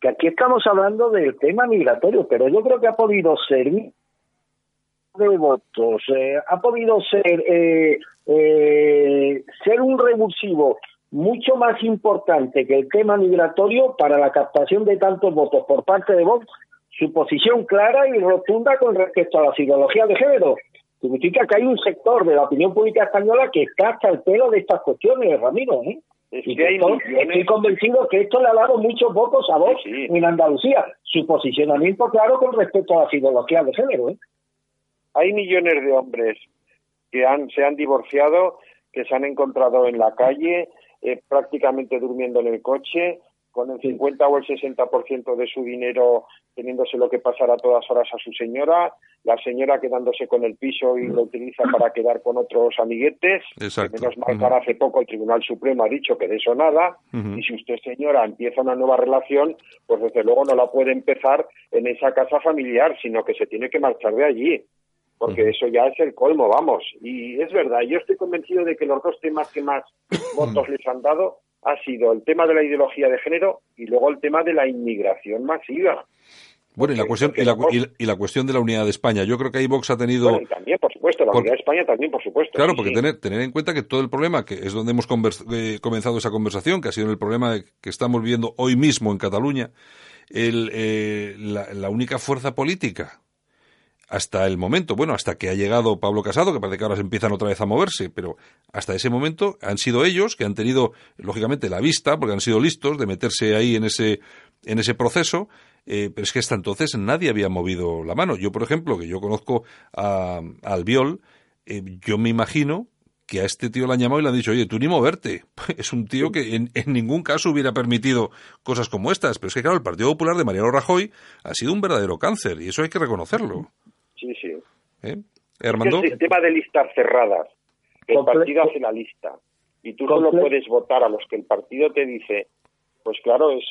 que 0.02 0.10
aquí 0.10 0.26
estamos 0.26 0.62
hablando 0.66 1.08
del 1.10 1.34
tema 1.38 1.66
migratorio 1.66 2.28
pero 2.28 2.46
yo 2.48 2.60
creo 2.60 2.78
que 2.78 2.88
ha 2.88 2.94
podido 2.94 3.34
servir 3.48 3.90
de 5.18 5.36
votos. 5.36 6.02
Eh, 6.14 6.36
ha 6.46 6.60
podido 6.60 7.00
ser 7.02 7.26
eh, 7.26 7.98
eh, 8.26 9.44
ser 9.64 9.80
un 9.80 9.98
revulsivo 9.98 10.78
mucho 11.10 11.54
más 11.56 11.80
importante 11.82 12.66
que 12.66 12.76
el 12.76 12.88
tema 12.88 13.16
migratorio 13.16 13.94
para 13.96 14.18
la 14.18 14.32
captación 14.32 14.84
de 14.84 14.96
tantos 14.96 15.32
votos 15.32 15.64
por 15.68 15.84
parte 15.84 16.14
de 16.14 16.24
Vox, 16.24 16.46
su 16.98 17.12
posición 17.12 17.64
clara 17.64 18.08
y 18.08 18.18
rotunda 18.18 18.76
con 18.78 18.96
respecto 18.96 19.38
a 19.38 19.46
las 19.46 19.58
ideologías 19.58 20.08
de 20.08 20.16
género. 20.16 20.56
Significa 21.00 21.46
que 21.46 21.56
hay 21.56 21.66
un 21.66 21.78
sector 21.78 22.26
de 22.26 22.34
la 22.34 22.44
opinión 22.44 22.74
pública 22.74 23.04
española 23.04 23.50
que 23.52 23.62
está 23.62 23.90
hasta 23.90 24.08
el 24.08 24.22
pelo 24.22 24.50
de 24.50 24.58
estas 24.58 24.80
cuestiones, 24.82 25.40
Ramiro. 25.40 25.82
¿eh? 25.84 26.00
y 26.32 26.60
estoy, 26.60 27.44
convencido 27.44 28.08
que 28.08 28.22
esto 28.22 28.40
le 28.40 28.48
ha 28.48 28.54
dado 28.54 28.78
muchos 28.78 29.14
votos 29.14 29.46
a 29.52 29.58
Vox 29.58 29.80
en 29.84 30.24
Andalucía. 30.24 30.84
Su 31.02 31.24
posicionamiento 31.26 32.08
claro 32.08 32.38
con 32.38 32.54
respecto 32.54 32.98
a 32.98 33.04
las 33.04 33.14
ideologías 33.14 33.66
de 33.66 33.74
género. 33.74 34.08
¿eh? 34.08 34.16
Hay 35.14 35.32
millones 35.32 35.82
de 35.84 35.92
hombres 35.92 36.38
que 37.10 37.24
han, 37.24 37.48
se 37.50 37.64
han 37.64 37.76
divorciado, 37.76 38.58
que 38.92 39.04
se 39.04 39.14
han 39.14 39.24
encontrado 39.24 39.86
en 39.86 39.98
la 39.98 40.14
calle, 40.14 40.68
eh, 41.02 41.22
prácticamente 41.28 42.00
durmiendo 42.00 42.40
en 42.40 42.48
el 42.48 42.62
coche, 42.62 43.20
con 43.54 43.70
el 43.70 43.80
50 43.80 44.26
o 44.26 44.36
el 44.36 44.44
60% 44.44 45.36
de 45.36 45.46
su 45.46 45.62
dinero 45.62 46.26
teniéndose 46.56 46.96
lo 46.96 47.08
que 47.08 47.20
pasar 47.20 47.52
a 47.52 47.56
todas 47.56 47.88
horas 47.88 48.08
a 48.12 48.18
su 48.18 48.32
señora, 48.32 48.92
la 49.22 49.36
señora 49.36 49.80
quedándose 49.80 50.26
con 50.26 50.42
el 50.42 50.56
piso 50.56 50.98
y 50.98 51.06
lo 51.06 51.22
utiliza 51.22 51.62
para 51.72 51.92
quedar 51.92 52.20
con 52.20 52.36
otros 52.36 52.74
amiguetes. 52.78 53.44
Exacto. 53.60 53.96
Menos 54.00 54.18
mal 54.18 54.52
hace 54.54 54.74
poco 54.74 55.00
el 55.00 55.06
Tribunal 55.06 55.42
Supremo 55.42 55.84
ha 55.84 55.88
dicho 55.88 56.18
que 56.18 56.26
de 56.26 56.36
eso 56.36 56.54
nada. 56.54 56.98
Y 57.12 57.42
si 57.44 57.54
usted, 57.54 57.76
señora, 57.84 58.24
empieza 58.24 58.60
una 58.60 58.74
nueva 58.74 58.96
relación, 58.96 59.56
pues 59.86 60.02
desde 60.02 60.24
luego 60.24 60.44
no 60.44 60.56
la 60.56 60.70
puede 60.70 60.90
empezar 60.90 61.46
en 61.70 61.86
esa 61.86 62.12
casa 62.12 62.40
familiar, 62.40 62.96
sino 63.00 63.24
que 63.24 63.34
se 63.34 63.46
tiene 63.46 63.70
que 63.70 63.78
marchar 63.78 64.14
de 64.16 64.24
allí 64.24 64.64
porque 65.18 65.48
eso 65.48 65.66
ya 65.68 65.86
es 65.86 65.98
el 66.00 66.14
colmo, 66.14 66.48
vamos. 66.48 66.82
Y 67.00 67.40
es 67.40 67.52
verdad, 67.52 67.80
yo 67.88 67.98
estoy 67.98 68.16
convencido 68.16 68.64
de 68.64 68.76
que 68.76 68.86
los 68.86 69.02
dos 69.02 69.18
temas 69.20 69.50
que 69.52 69.62
más 69.62 69.84
votos 70.36 70.68
les 70.68 70.86
han 70.86 71.02
dado 71.02 71.38
ha 71.62 71.76
sido 71.82 72.12
el 72.12 72.22
tema 72.24 72.46
de 72.46 72.54
la 72.54 72.62
ideología 72.62 73.08
de 73.08 73.18
género 73.18 73.60
y 73.76 73.86
luego 73.86 74.10
el 74.10 74.20
tema 74.20 74.42
de 74.42 74.52
la 74.52 74.68
inmigración 74.68 75.44
masiva. 75.44 76.04
Bueno, 76.76 76.92
y 76.92 76.96
la, 76.96 77.04
cuestión, 77.04 77.32
y, 77.36 78.04
la, 78.04 78.16
cuestión 78.16 78.48
de 78.48 78.52
la 78.52 78.58
unidad 78.58 78.82
de 78.82 78.90
España. 78.90 79.22
Yo 79.22 79.38
creo 79.38 79.52
que 79.52 79.58
ahí 79.58 79.68
Vox 79.68 79.90
ha 79.90 79.96
tenido... 79.96 80.40
también, 80.48 80.76
por 80.80 80.92
supuesto, 80.92 81.24
la 81.24 81.30
unidad 81.30 81.52
de 81.52 81.58
España 81.58 81.84
también, 81.86 82.10
por 82.10 82.20
supuesto. 82.20 82.52
Claro, 82.52 82.74
porque 82.74 82.90
Tener, 82.90 83.20
tener 83.20 83.40
en 83.42 83.52
cuenta 83.52 83.72
que 83.72 83.84
todo 83.84 84.00
el 84.00 84.10
problema, 84.10 84.44
que 84.44 84.54
es 84.54 84.72
donde 84.72 84.90
hemos 84.90 85.06
eh, 85.52 85.78
comenzado 85.80 86.18
esa 86.18 86.30
conversación, 86.30 86.80
que 86.80 86.88
ha 86.88 86.92
sido 86.92 87.12
el 87.12 87.18
problema 87.18 87.60
que 87.80 87.90
estamos 87.90 88.20
viviendo 88.20 88.54
hoy 88.56 88.74
mismo 88.74 89.12
en 89.12 89.18
Cataluña, 89.18 89.70
el, 90.30 90.70
eh, 90.74 91.36
la 91.38 91.90
única 91.90 92.18
fuerza 92.18 92.56
política 92.56 93.23
hasta 94.08 94.46
el 94.46 94.58
momento, 94.58 94.96
bueno, 94.96 95.14
hasta 95.14 95.36
que 95.36 95.48
ha 95.48 95.54
llegado 95.54 95.98
Pablo 96.00 96.22
Casado, 96.22 96.52
que 96.52 96.60
parece 96.60 96.78
que 96.78 96.84
ahora 96.84 96.96
se 96.96 97.02
empiezan 97.02 97.32
otra 97.32 97.48
vez 97.48 97.60
a 97.60 97.66
moverse, 97.66 98.10
pero 98.10 98.36
hasta 98.72 98.94
ese 98.94 99.10
momento 99.10 99.58
han 99.62 99.78
sido 99.78 100.04
ellos 100.04 100.36
que 100.36 100.44
han 100.44 100.54
tenido, 100.54 100.92
lógicamente, 101.16 101.68
la 101.68 101.80
vista, 101.80 102.18
porque 102.18 102.34
han 102.34 102.40
sido 102.40 102.60
listos 102.60 102.98
de 102.98 103.06
meterse 103.06 103.56
ahí 103.56 103.76
en 103.76 103.84
ese, 103.84 104.20
en 104.64 104.78
ese 104.78 104.94
proceso, 104.94 105.48
eh, 105.86 106.10
pero 106.14 106.24
es 106.24 106.32
que 106.32 106.38
hasta 106.38 106.54
entonces 106.54 106.96
nadie 106.96 107.30
había 107.30 107.48
movido 107.48 108.04
la 108.04 108.14
mano. 108.14 108.36
Yo, 108.36 108.52
por 108.52 108.62
ejemplo, 108.62 108.98
que 108.98 109.06
yo 109.06 109.20
conozco 109.20 109.64
a, 109.96 110.40
Albiol, 110.62 111.20
eh, 111.66 111.82
yo 112.00 112.18
me 112.18 112.28
imagino 112.28 112.88
que 113.26 113.40
a 113.40 113.44
este 113.44 113.70
tío 113.70 113.86
le 113.86 113.94
han 113.94 114.00
llamado 114.00 114.20
y 114.20 114.22
le 114.22 114.28
han 114.28 114.36
dicho, 114.36 114.50
oye, 114.50 114.66
tú 114.66 114.78
ni 114.78 114.88
moverte. 114.88 115.44
Es 115.78 115.92
un 115.92 116.06
tío 116.06 116.30
que 116.30 116.54
en, 116.56 116.70
en, 116.74 116.92
ningún 116.92 117.22
caso 117.22 117.50
hubiera 117.50 117.72
permitido 117.72 118.30
cosas 118.62 118.88
como 118.88 119.12
estas. 119.12 119.38
Pero 119.38 119.48
es 119.48 119.54
que, 119.54 119.62
claro, 119.62 119.76
el 119.76 119.82
Partido 119.82 120.10
Popular 120.10 120.36
de 120.36 120.44
Mariano 120.44 120.70
Rajoy 120.70 121.10
ha 121.42 121.54
sido 121.54 121.72
un 121.72 121.80
verdadero 121.80 122.18
cáncer 122.18 122.60
y 122.60 122.68
eso 122.68 122.82
hay 122.82 122.88
que 122.88 122.98
reconocerlo. 122.98 123.72
Sí, 124.24 124.34
sí. 124.40 124.52
¿Eh? 125.02 125.16
El 125.60 126.02
sistema 126.02 126.40
de 126.40 126.50
listas 126.50 126.88
cerradas. 126.94 127.48
El 128.06 128.24
partido 128.24 128.62
hace 128.62 128.80
la 128.80 128.92
lista 128.92 129.34
y 129.82 129.92
tú 129.92 130.06
solo 130.06 130.30
puedes 130.30 130.66
votar 130.66 131.04
a 131.04 131.08
los 131.08 131.22
que 131.28 131.36
el 131.36 131.44
partido 131.44 131.92
te 131.92 132.06
dice, 132.06 132.48
pues 133.02 133.18
claro, 133.22 133.50
es 133.50 133.64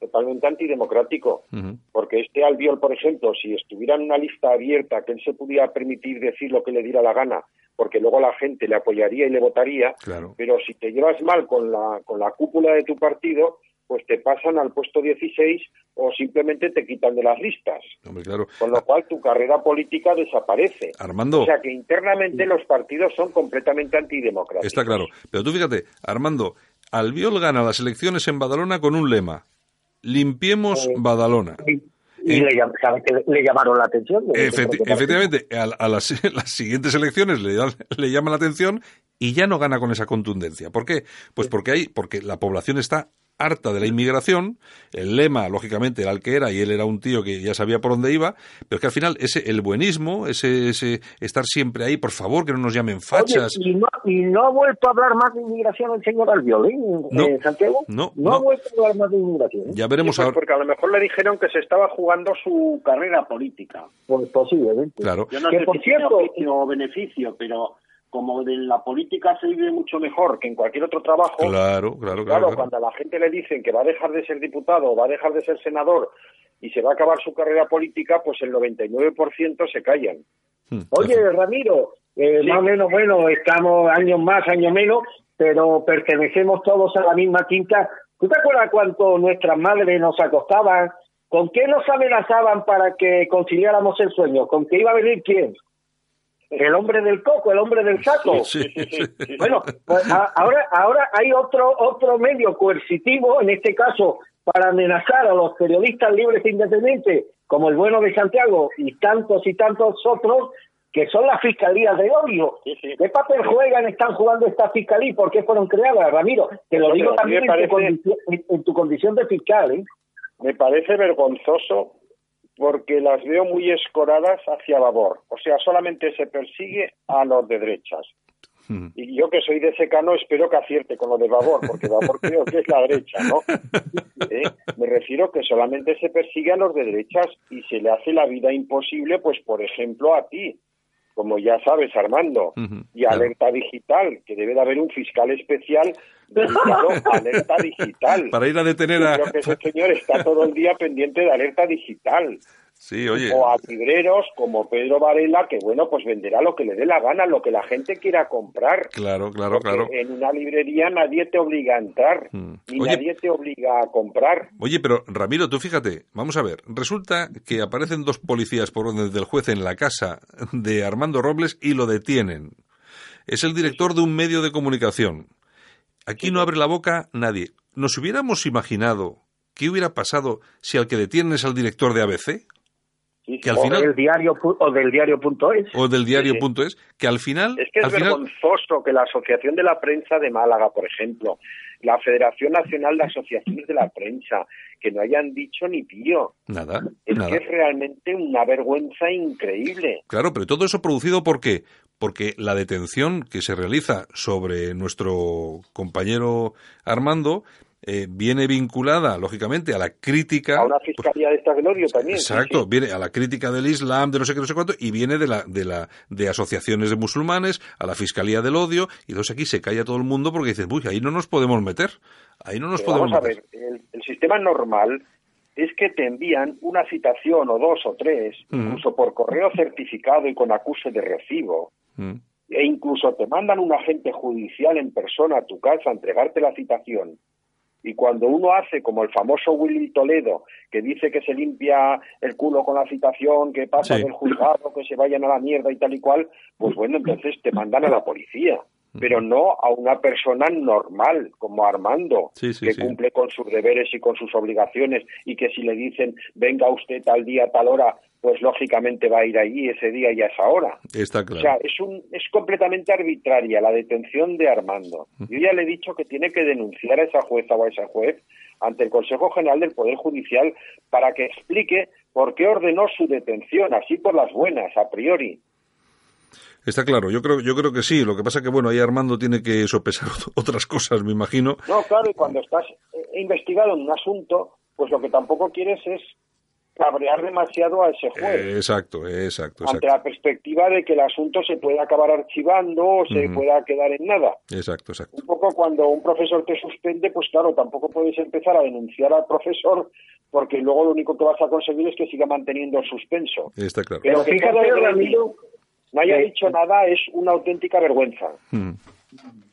totalmente 0.00 0.46
antidemocrático. 0.46 1.44
Porque 1.92 2.20
este 2.20 2.44
Albiol, 2.44 2.80
por 2.80 2.92
ejemplo, 2.92 3.32
si 3.34 3.54
estuviera 3.54 3.94
en 3.94 4.02
una 4.02 4.18
lista 4.18 4.52
abierta, 4.52 5.04
que 5.04 5.12
él 5.12 5.22
se 5.24 5.32
pudiera 5.32 5.72
permitir 5.72 6.20
decir 6.20 6.50
lo 6.50 6.62
que 6.62 6.72
le 6.72 6.82
diera 6.82 7.02
la 7.02 7.12
gana, 7.12 7.44
porque 7.76 8.00
luego 8.00 8.20
la 8.20 8.32
gente 8.34 8.68
le 8.68 8.74
apoyaría 8.74 9.26
y 9.26 9.30
le 9.30 9.40
votaría, 9.40 9.94
pero 10.36 10.58
si 10.66 10.74
te 10.74 10.92
llevas 10.92 11.20
mal 11.22 11.46
con 11.46 11.70
la, 11.70 12.00
con 12.04 12.18
la 12.18 12.32
cúpula 12.32 12.74
de 12.74 12.82
tu 12.82 12.96
partido, 12.96 13.58
pues 13.94 14.06
te 14.06 14.18
pasan 14.18 14.58
al 14.58 14.72
puesto 14.72 15.00
16 15.00 15.62
o 15.94 16.10
simplemente 16.10 16.68
te 16.70 16.84
quitan 16.84 17.14
de 17.14 17.22
las 17.22 17.38
listas. 17.38 17.80
Con 18.58 18.72
lo 18.72 18.84
cual 18.84 19.06
tu 19.08 19.20
carrera 19.20 19.62
política 19.62 20.16
desaparece. 20.16 20.90
Armando. 20.98 21.42
O 21.42 21.44
sea 21.44 21.60
que 21.60 21.70
internamente 21.70 22.44
los 22.44 22.64
partidos 22.64 23.12
son 23.14 23.30
completamente 23.30 23.96
antidemocráticos. 23.96 24.66
Está 24.66 24.84
claro. 24.84 25.06
Pero 25.30 25.44
tú 25.44 25.52
fíjate, 25.52 25.84
Armando, 26.02 26.56
Albiol 26.90 27.38
gana 27.38 27.62
las 27.62 27.78
elecciones 27.78 28.26
en 28.26 28.40
Badalona 28.40 28.80
con 28.80 28.96
un 28.96 29.08
lema. 29.08 29.44
Limpiemos 30.02 30.88
Badalona. 30.96 31.56
Y 32.26 32.40
le, 32.40 32.56
llamaron 33.44 33.78
la 33.78 33.84
atención. 33.84 34.24
efectivamente, 34.34 35.46
a, 35.56 35.88
las, 35.88 36.04
siguientes 36.46 36.96
elecciones 36.96 37.40
le, 37.40 37.52
le 37.96 38.10
llaman 38.10 38.32
la 38.32 38.38
atención 38.38 38.82
y 39.20 39.34
ya 39.34 39.46
no 39.46 39.60
gana 39.60 39.78
con 39.78 39.92
esa 39.92 40.06
contundencia. 40.06 40.70
¿Por 40.70 40.84
qué? 40.84 41.04
Pues 41.32 41.46
porque 41.46 41.70
hay, 41.70 41.86
porque 41.86 42.22
la 42.22 42.40
población 42.40 42.78
está 42.78 43.10
harta 43.38 43.72
de 43.72 43.80
la 43.80 43.86
inmigración, 43.86 44.58
el 44.92 45.16
lema, 45.16 45.48
lógicamente, 45.48 46.02
era 46.02 46.12
el 46.12 46.20
que 46.20 46.36
era, 46.36 46.52
y 46.52 46.60
él 46.60 46.70
era 46.70 46.84
un 46.84 47.00
tío 47.00 47.22
que 47.22 47.40
ya 47.40 47.54
sabía 47.54 47.80
por 47.80 47.92
dónde 47.92 48.12
iba, 48.12 48.34
pero 48.68 48.80
que 48.80 48.86
al 48.86 48.92
final 48.92 49.16
ese 49.18 49.50
el 49.50 49.60
buenismo, 49.60 50.26
ese, 50.26 50.68
ese 50.68 51.00
estar 51.20 51.44
siempre 51.44 51.84
ahí, 51.84 51.96
por 51.96 52.12
favor, 52.12 52.44
que 52.44 52.52
no 52.52 52.58
nos 52.58 52.74
llamen 52.74 53.00
fachas. 53.00 53.52
y, 53.58 53.74
no, 53.74 54.46
ha 54.46 54.50
vuelto 54.50 54.86
a 54.86 54.90
hablar 54.90 55.14
más 55.14 55.34
de 55.34 55.42
inmigración 55.42 55.94
el 55.94 56.02
señor 56.02 56.30
Albiol, 56.30 56.70
¿eh? 56.70 56.76
No, 57.10 57.26
Santiago? 57.42 57.84
No, 57.88 58.12
no, 58.14 58.34
ha 58.34 58.38
vuelto 58.38 58.68
a 58.68 58.88
hablar 58.88 58.96
más 58.96 59.10
de 59.10 59.16
inmigración. 59.16 59.68
¿eh? 59.68 59.72
Ya 59.74 59.86
veremos 59.88 60.16
pues 60.16 60.24
ahora. 60.24 60.34
Porque 60.34 60.52
a 60.52 60.58
lo 60.58 60.64
mejor 60.64 60.92
le 60.92 61.00
dijeron 61.00 61.38
que 61.38 61.48
se 61.48 61.58
estaba 61.58 61.88
jugando 61.88 62.32
su 62.42 62.80
carrera 62.84 63.24
política. 63.26 63.84
Pues 64.06 64.28
posiblemente. 64.28 65.02
Claro. 65.02 65.26
Yo 65.30 65.40
no 65.40 65.50
sé 65.50 65.60
por 65.64 65.80
cierto, 65.80 66.20
o 66.46 66.66
beneficio, 66.66 67.34
pero 67.36 67.76
como 68.14 68.44
de 68.44 68.56
la 68.56 68.78
política 68.78 69.36
se 69.40 69.48
vive 69.48 69.72
mucho 69.72 69.98
mejor 69.98 70.38
que 70.38 70.46
en 70.46 70.54
cualquier 70.54 70.84
otro 70.84 71.02
trabajo. 71.02 71.36
Claro, 71.36 71.98
claro, 71.98 72.24
claro. 72.24 72.54
cuando 72.54 72.76
a 72.76 72.80
la 72.80 72.92
gente 72.92 73.18
le 73.18 73.28
dicen 73.28 73.60
que 73.60 73.72
va 73.72 73.80
a 73.80 73.90
dejar 73.92 74.12
de 74.12 74.24
ser 74.24 74.38
diputado 74.38 74.92
o 74.92 74.94
va 74.94 75.06
a 75.06 75.08
dejar 75.08 75.32
de 75.32 75.40
ser 75.40 75.60
senador 75.64 76.10
y 76.60 76.70
se 76.70 76.80
va 76.80 76.90
a 76.90 76.92
acabar 76.92 77.18
su 77.24 77.34
carrera 77.34 77.66
política, 77.66 78.22
pues 78.24 78.40
el 78.42 78.52
99% 78.52 79.68
se 79.68 79.82
callan. 79.82 80.18
Hmm, 80.70 80.82
Oye, 80.90 81.28
Ramiro, 81.32 81.94
eh, 82.14 82.44
más 82.44 82.58
o 82.58 82.62
menos, 82.62 82.88
bueno, 82.88 83.28
estamos 83.28 83.90
años 83.90 84.20
más, 84.20 84.46
años 84.46 84.72
menos, 84.72 85.02
pero 85.36 85.84
pertenecemos 85.84 86.62
todos 86.62 86.96
a 86.96 87.00
la 87.00 87.14
misma 87.14 87.44
quinta. 87.48 87.90
¿Tú 88.20 88.28
te 88.28 88.38
acuerdas 88.38 88.70
cuánto 88.70 89.18
nuestras 89.18 89.58
madres 89.58 90.00
nos 90.00 90.20
acostaban? 90.20 90.92
¿Con 91.28 91.48
qué 91.48 91.66
nos 91.66 91.82
amenazaban 91.88 92.64
para 92.64 92.94
que 92.94 93.26
conciliáramos 93.28 93.98
el 93.98 94.10
sueño? 94.10 94.46
¿Con 94.46 94.66
qué 94.66 94.78
iba 94.78 94.92
a 94.92 95.00
venir 95.02 95.20
quién? 95.24 95.52
El 96.50 96.74
hombre 96.74 97.00
del 97.02 97.22
coco, 97.22 97.52
el 97.52 97.58
hombre 97.58 97.82
del 97.84 98.02
saco. 98.02 98.42
bueno, 99.38 99.62
pues 99.84 100.10
ahora, 100.36 100.66
ahora 100.70 101.08
hay 101.12 101.32
otro, 101.32 101.74
otro 101.78 102.18
medio 102.18 102.56
coercitivo, 102.56 103.40
en 103.40 103.50
este 103.50 103.74
caso, 103.74 104.18
para 104.44 104.70
amenazar 104.70 105.26
a 105.26 105.34
los 105.34 105.54
periodistas 105.54 106.12
libres 106.12 106.44
e 106.44 106.50
independientes, 106.50 107.24
como 107.46 107.68
el 107.68 107.76
bueno 107.76 108.00
de 108.00 108.14
Santiago 108.14 108.70
y 108.76 108.96
tantos 108.98 109.46
y 109.46 109.54
tantos 109.54 110.04
otros, 110.06 110.50
que 110.92 111.08
son 111.08 111.26
las 111.26 111.40
fiscalías 111.40 111.98
de 111.98 112.10
odio. 112.10 112.60
¿Qué 112.64 113.08
papel 113.08 113.44
juegan, 113.44 113.86
están 113.86 114.14
jugando 114.14 114.46
esta 114.46 114.70
fiscalía 114.70 115.10
y 115.10 115.14
por 115.14 115.30
qué 115.30 115.42
fueron 115.42 115.66
creadas, 115.66 116.12
Ramiro? 116.12 116.48
Te 116.68 116.78
lo 116.78 116.92
digo 116.92 117.14
también 117.14 117.42
en, 117.50 117.62
tu 117.62 117.68
condición, 117.68 118.16
en, 118.48 118.64
tu 118.64 118.74
condición 118.74 119.14
de 119.16 119.26
fiscal. 119.26 119.72
¿eh? 119.72 119.84
Me 120.38 120.54
parece 120.54 120.96
vergonzoso 120.96 121.94
porque 122.56 123.00
las 123.00 123.22
veo 123.24 123.44
muy 123.44 123.70
escoradas 123.70 124.40
hacia 124.46 124.78
Babor. 124.78 125.20
O 125.28 125.38
sea, 125.38 125.58
solamente 125.58 126.14
se 126.16 126.26
persigue 126.26 126.94
a 127.08 127.24
los 127.24 127.46
de 127.48 127.58
derechas. 127.58 128.06
Hmm. 128.68 128.88
Y 128.94 129.16
yo 129.18 129.28
que 129.28 129.42
soy 129.42 129.60
de 129.60 129.74
secano 129.76 130.14
espero 130.14 130.48
que 130.48 130.56
acierte 130.56 130.96
con 130.96 131.10
lo 131.10 131.18
de 131.18 131.28
Babor, 131.28 131.60
porque 131.66 131.88
Babor 131.88 132.18
creo 132.20 132.44
que 132.44 132.60
es 132.60 132.68
la 132.68 132.80
derecha, 132.82 133.18
¿no? 133.28 133.42
¿Eh? 134.30 134.42
Me 134.78 134.86
refiero 134.86 135.30
que 135.30 135.42
solamente 135.42 135.98
se 135.98 136.08
persigue 136.08 136.52
a 136.52 136.56
los 136.56 136.74
de 136.74 136.84
derechas 136.84 137.26
y 137.50 137.62
se 137.62 137.80
le 137.80 137.90
hace 137.90 138.12
la 138.12 138.26
vida 138.26 138.52
imposible, 138.52 139.18
pues 139.18 139.38
por 139.44 139.62
ejemplo 139.62 140.14
a 140.14 140.28
ti, 140.28 140.58
como 141.14 141.38
ya 141.38 141.58
sabes, 141.64 141.94
Armando, 141.96 142.52
y 142.92 143.04
Alerta 143.04 143.50
Digital, 143.50 144.20
que 144.26 144.34
debe 144.34 144.54
de 144.54 144.60
haber 144.60 144.80
un 144.80 144.90
fiscal 144.90 145.30
especial 145.30 145.92
dedicado 146.28 146.88
a 146.90 147.16
Alerta 147.16 147.54
Digital. 147.62 148.28
Para 148.30 148.48
ir 148.48 148.58
a 148.58 148.64
detener 148.64 149.02
a... 149.04 149.14
Creo 149.14 149.32
que 149.32 149.38
ese 149.38 149.56
señor 149.56 149.92
está 149.92 150.22
todo 150.24 150.44
el 150.44 150.52
día 150.52 150.74
pendiente 150.74 151.20
de 151.20 151.30
Alerta 151.30 151.66
Digital. 151.66 152.38
Sí, 152.74 153.08
oye. 153.08 153.32
O 153.32 153.48
a 153.48 153.56
libreros 153.66 154.26
como 154.36 154.68
Pedro 154.68 154.98
Varela, 154.98 155.46
que 155.48 155.58
bueno, 155.62 155.88
pues 155.88 156.04
venderá 156.04 156.42
lo 156.42 156.54
que 156.54 156.64
le 156.64 156.74
dé 156.74 156.84
la 156.84 157.00
gana, 157.00 157.24
lo 157.24 157.40
que 157.40 157.50
la 157.50 157.62
gente 157.62 157.96
quiera 157.96 158.28
comprar. 158.28 158.90
Claro, 158.90 159.30
claro, 159.30 159.58
claro. 159.60 159.88
En 159.90 160.12
una 160.12 160.30
librería 160.32 160.90
nadie 160.90 161.24
te 161.26 161.38
obliga 161.38 161.76
a 161.76 161.78
entrar, 161.78 162.28
mm. 162.32 162.54
ni 162.70 162.78
nadie 162.80 163.14
te 163.14 163.30
obliga 163.30 163.80
a 163.82 163.90
comprar. 163.90 164.50
Oye, 164.58 164.80
pero 164.80 165.02
Ramiro, 165.06 165.48
tú 165.48 165.60
fíjate, 165.60 166.04
vamos 166.12 166.36
a 166.36 166.42
ver, 166.42 166.58
resulta 166.66 167.30
que 167.46 167.62
aparecen 167.62 168.04
dos 168.04 168.18
policías 168.18 168.70
por 168.70 168.88
orden 168.88 169.10
del 169.10 169.24
juez 169.24 169.48
en 169.48 169.64
la 169.64 169.76
casa 169.76 170.20
de 170.52 170.84
Armando 170.84 171.22
Robles 171.22 171.58
y 171.62 171.72
lo 171.74 171.86
detienen. 171.86 172.50
es 173.26 173.44
el 173.44 173.54
director 173.54 173.94
de 173.94 174.02
un 174.02 174.14
medio 174.14 174.42
de 174.42 174.52
comunicación. 174.52 175.28
Aquí 176.06 176.30
no 176.30 176.42
abre 176.42 176.58
la 176.58 176.66
boca 176.66 177.08
nadie. 177.14 177.52
¿Nos 177.74 177.96
hubiéramos 177.96 178.44
imaginado 178.44 179.22
qué 179.54 179.70
hubiera 179.70 179.94
pasado 179.94 180.40
si 180.60 180.76
al 180.76 180.86
que 180.86 180.98
detienen 180.98 181.32
es 181.32 181.46
al 181.46 181.54
director 181.54 181.94
de 181.94 182.02
ABC? 182.02 182.46
Que 183.24 183.50
al 183.50 183.58
o 183.58 183.62
final 183.62 183.82
del 183.82 183.94
diario 183.94 184.36
o 184.42 184.70
del 184.70 184.90
diario.es 184.90 185.74
o 185.74 185.88
del 185.88 186.04
diario.es 186.04 186.76
que 186.98 187.06
al 187.06 187.18
final 187.18 187.56
es 187.58 187.68
que 187.72 187.80
es 187.80 187.92
vergonzoso 187.92 188.82
que 188.84 188.92
la 188.92 189.02
Asociación 189.02 189.54
de 189.54 189.62
la 189.62 189.80
Prensa 189.80 190.18
de 190.18 190.30
Málaga, 190.30 190.70
por 190.70 190.86
ejemplo, 190.86 191.38
la 191.80 191.98
Federación 191.98 192.52
Nacional 192.52 192.96
de 192.96 193.04
Asociaciones 193.04 193.66
de 193.66 193.74
la 193.74 193.88
Prensa, 193.88 194.46
que 194.80 194.90
no 194.90 195.00
hayan 195.00 195.32
dicho 195.34 195.66
ni 195.68 195.82
pío. 195.82 196.34
Nada. 196.46 196.82
Es 197.06 197.16
nada. 197.16 197.30
que 197.30 197.36
es 197.36 197.48
realmente 197.48 198.14
una 198.14 198.44
vergüenza 198.44 199.10
increíble. 199.10 200.02
Claro, 200.06 200.32
pero 200.32 200.46
todo 200.46 200.64
eso 200.64 200.82
producido 200.82 201.22
por 201.22 201.40
qué? 201.40 201.64
Porque 201.98 202.34
la 202.36 202.54
detención 202.54 203.22
que 203.22 203.40
se 203.40 203.54
realiza 203.54 204.06
sobre 204.12 204.74
nuestro 204.74 205.60
compañero 205.72 206.54
Armando 206.84 207.44
eh, 207.86 208.06
viene 208.08 208.46
vinculada, 208.46 209.18
lógicamente, 209.18 209.74
a 209.74 209.78
la 209.78 209.90
crítica. 209.90 210.60
A 210.60 210.64
una 210.64 210.78
fiscalía 210.80 211.28
de 211.30 211.36
esta 211.36 211.54
gloria 211.54 211.86
también. 211.88 212.16
Exacto, 212.16 212.58
sí, 212.58 212.64
sí. 212.64 212.68
viene 212.70 212.92
a 212.92 212.98
la 212.98 213.10
crítica 213.10 213.50
del 213.50 213.66
Islam, 213.66 214.10
de 214.10 214.18
no 214.18 214.24
sé 214.24 214.34
qué, 214.34 214.40
no 214.40 214.46
sé 214.46 214.54
cuánto, 214.54 214.72
y 214.78 214.90
viene 214.90 215.18
de 215.18 215.26
la, 215.26 215.42
de 215.46 215.64
la, 215.64 215.88
de 216.10 216.28
asociaciones 216.28 216.90
de 216.90 216.96
musulmanes, 216.96 217.60
a 217.78 217.86
la 217.86 217.94
fiscalía 217.94 218.40
del 218.42 218.56
odio, 218.56 218.88
y 219.06 219.12
entonces 219.12 219.34
aquí 219.34 219.44
se 219.46 219.60
calla 219.60 219.84
todo 219.84 219.96
el 219.96 220.04
mundo 220.04 220.32
porque 220.32 220.48
dicen, 220.50 220.68
uy, 220.70 220.82
ahí 220.88 221.00
no 221.00 221.10
nos 221.10 221.26
podemos 221.26 221.60
meter. 221.62 221.90
Ahí 222.44 222.58
no 222.58 222.68
nos 222.68 222.82
Pero 222.82 222.92
podemos 222.98 223.10
vamos 223.12 223.24
meter. 223.28 223.44
a 223.44 223.58
ver, 223.58 223.64
el, 223.74 223.82
el, 223.92 224.02
sistema 224.02 224.38
normal 224.38 225.02
es 225.56 225.70
que 225.76 225.88
te 225.90 226.04
envían 226.06 226.58
una 226.62 226.84
citación 226.88 227.48
o 227.48 227.58
dos 227.58 227.80
o 227.86 227.94
tres, 227.96 228.36
Mm. 228.50 228.60
incluso 228.66 228.94
por 228.96 229.14
correo 229.14 229.50
certificado 229.54 230.26
y 230.26 230.34
con 230.34 230.50
acuse 230.52 230.90
de 230.90 231.00
recibo, 231.00 231.70
Mm. 231.96 232.14
e 232.50 232.64
incluso 232.64 233.14
te 233.14 233.26
mandan 233.28 233.60
un 233.60 233.72
agente 233.72 234.10
judicial 234.12 234.76
en 234.78 234.92
persona 234.92 235.38
a 235.38 235.46
tu 235.46 235.60
casa 235.60 235.90
a 235.90 235.92
entregarte 235.92 236.40
la 236.40 236.52
citación. 236.54 237.18
Y 237.84 237.94
cuando 237.94 238.26
uno 238.26 238.52
hace 238.52 238.82
como 238.82 239.04
el 239.04 239.10
famoso 239.10 239.52
Willy 239.52 239.90
Toledo, 239.90 240.44
que 240.70 240.80
dice 240.82 241.10
que 241.12 241.20
se 241.20 241.34
limpia 241.34 242.00
el 242.22 242.34
culo 242.34 242.64
con 242.64 242.74
la 242.76 242.86
citación, 242.88 243.52
que 243.52 243.68
pasa 243.68 243.96
Sí. 243.96 244.02
del 244.02 244.12
juzgado, 244.12 244.72
que 244.74 244.84
se 244.84 244.96
vayan 244.96 245.22
a 245.24 245.28
la 245.28 245.38
mierda 245.38 245.70
y 245.70 245.76
tal 245.76 245.92
y 245.94 246.00
cual, 246.00 246.28
pues 246.56 246.74
bueno, 246.74 246.96
entonces 246.96 247.36
te 247.42 247.52
mandan 247.52 247.84
a 247.84 247.90
la 247.90 248.02
policía. 248.02 248.58
Pero 248.98 249.20
no 249.20 249.50
a 249.60 249.70
una 249.70 250.00
persona 250.00 250.46
normal 250.50 251.32
como 251.38 251.66
Armando, 251.66 252.30
Sí, 252.34 252.54
sí, 252.54 252.64
que 252.64 252.72
sí. 252.74 252.80
cumple 252.80 253.10
con 253.10 253.28
sus 253.28 253.44
deberes 253.46 253.92
y 253.92 253.98
con 253.98 254.14
sus 254.14 254.32
obligaciones 254.36 255.04
y 255.24 255.34
que 255.34 255.48
si 255.50 255.62
le 255.62 255.72
dicen 255.74 256.14
venga 256.36 256.68
usted 256.70 257.02
tal 257.02 257.24
día, 257.24 257.50
tal 257.50 257.66
hora, 257.68 257.96
pues 258.24 258.40
lógicamente 258.40 259.10
va 259.10 259.18
a 259.18 259.26
ir 259.26 259.38
allí 259.38 259.68
ese 259.68 259.90
día 259.90 260.10
y 260.10 260.22
a 260.22 260.28
esa 260.28 260.48
hora. 260.48 260.78
Está 260.94 261.26
claro. 261.26 261.40
O 261.40 261.42
sea, 261.42 261.58
es, 261.62 261.78
un, 261.78 262.02
es 262.10 262.22
completamente 262.32 262.90
arbitraria 262.90 263.60
la 263.60 263.70
detención 263.70 264.38
de 264.38 264.48
Armando. 264.48 265.08
Yo 265.28 265.38
ya 265.38 265.52
le 265.52 265.64
he 265.64 265.66
dicho 265.66 265.92
que 265.94 266.06
tiene 266.06 266.32
que 266.32 266.42
denunciar 266.42 267.00
a 267.00 267.02
esa 267.02 267.20
jueza 267.20 267.54
o 267.54 267.64
a 267.64 267.68
esa 267.68 267.86
juez 267.88 268.16
ante 268.60 268.84
el 268.84 268.88
Consejo 268.88 269.28
General 269.28 269.60
del 269.60 269.74
Poder 269.74 269.96
Judicial 269.96 270.54
para 270.88 271.12
que 271.12 271.26
explique 271.26 271.90
por 272.14 272.34
qué 272.34 272.46
ordenó 272.46 272.86
su 272.96 273.06
detención, 273.06 273.74
así 273.74 273.98
por 273.98 274.14
las 274.14 274.32
buenas, 274.32 274.74
a 274.78 274.88
priori. 274.88 275.42
Está 276.64 276.82
claro, 276.82 277.10
yo 277.10 277.20
creo, 277.20 277.40
yo 277.40 277.54
creo 277.54 277.74
que 277.74 277.82
sí. 277.82 278.06
Lo 278.06 278.16
que 278.16 278.22
pasa 278.22 278.40
que, 278.40 278.48
bueno, 278.48 278.70
ahí 278.70 278.78
Armando 278.78 279.18
tiene 279.18 279.42
que 279.42 279.68
sopesar 279.68 280.08
otras 280.34 280.64
cosas, 280.64 281.04
me 281.04 281.12
imagino. 281.12 281.58
No, 281.68 281.82
claro, 281.82 282.08
y 282.08 282.14
cuando 282.14 282.40
estás 282.40 282.64
eh, 282.94 283.20
investigado 283.20 283.74
en 283.74 283.82
un 283.82 283.90
asunto, 283.90 284.56
pues 284.76 284.90
lo 284.90 284.98
que 284.98 285.10
tampoco 285.10 285.50
quieres 285.50 285.78
es 285.84 286.00
cabrear 286.74 287.22
demasiado 287.22 287.82
a 287.82 287.90
ese 287.90 288.10
juez. 288.10 288.24
Eh, 288.24 288.56
exacto, 288.56 289.06
exacto, 289.06 289.64
ante 289.64 289.76
exacto. 289.76 289.86
la 289.86 290.02
perspectiva 290.02 290.68
de 290.68 290.84
que 290.84 290.94
el 290.94 291.00
asunto 291.00 291.42
se 291.42 291.56
puede 291.56 291.80
acabar 291.80 292.10
archivando 292.10 292.84
o 292.84 293.06
se 293.06 293.28
pueda 293.28 293.64
quedar 293.64 293.92
en 293.92 294.06
nada. 294.06 294.36
Exacto, 294.50 294.92
exacto. 294.92 295.16
Un 295.20 295.26
poco 295.26 295.52
cuando 295.54 295.86
un 295.88 296.02
profesor 296.02 296.44
te 296.44 296.58
suspende, 296.60 297.10
pues 297.10 297.28
claro, 297.30 297.54
tampoco 297.54 297.88
puedes 297.88 298.18
empezar 298.18 298.56
a 298.56 298.62
denunciar 298.62 299.12
al 299.12 299.26
profesor 299.26 299.90
porque 300.30 300.58
luego 300.58 300.84
lo 300.84 300.90
único 300.90 301.16
que 301.16 301.24
vas 301.24 301.40
a 301.40 301.48
conseguir 301.48 301.86
es 301.86 301.94
que 301.96 302.08
siga 302.08 302.26
manteniendo 302.26 302.80
el 302.80 302.88
suspenso. 302.88 303.52
Está 303.56 303.84
claro. 303.84 304.02
Pero 304.02 304.24
que 304.24 304.32
fíjate, 304.32 304.70
Ramiro, 304.72 305.36
no 305.92 306.00
haya 306.00 306.16
dicho 306.16 306.50
nada 306.50 306.86
es 306.86 306.98
una 307.12 307.32
auténtica 307.32 307.78
vergüenza. 307.78 308.32
Mm. 308.50 308.72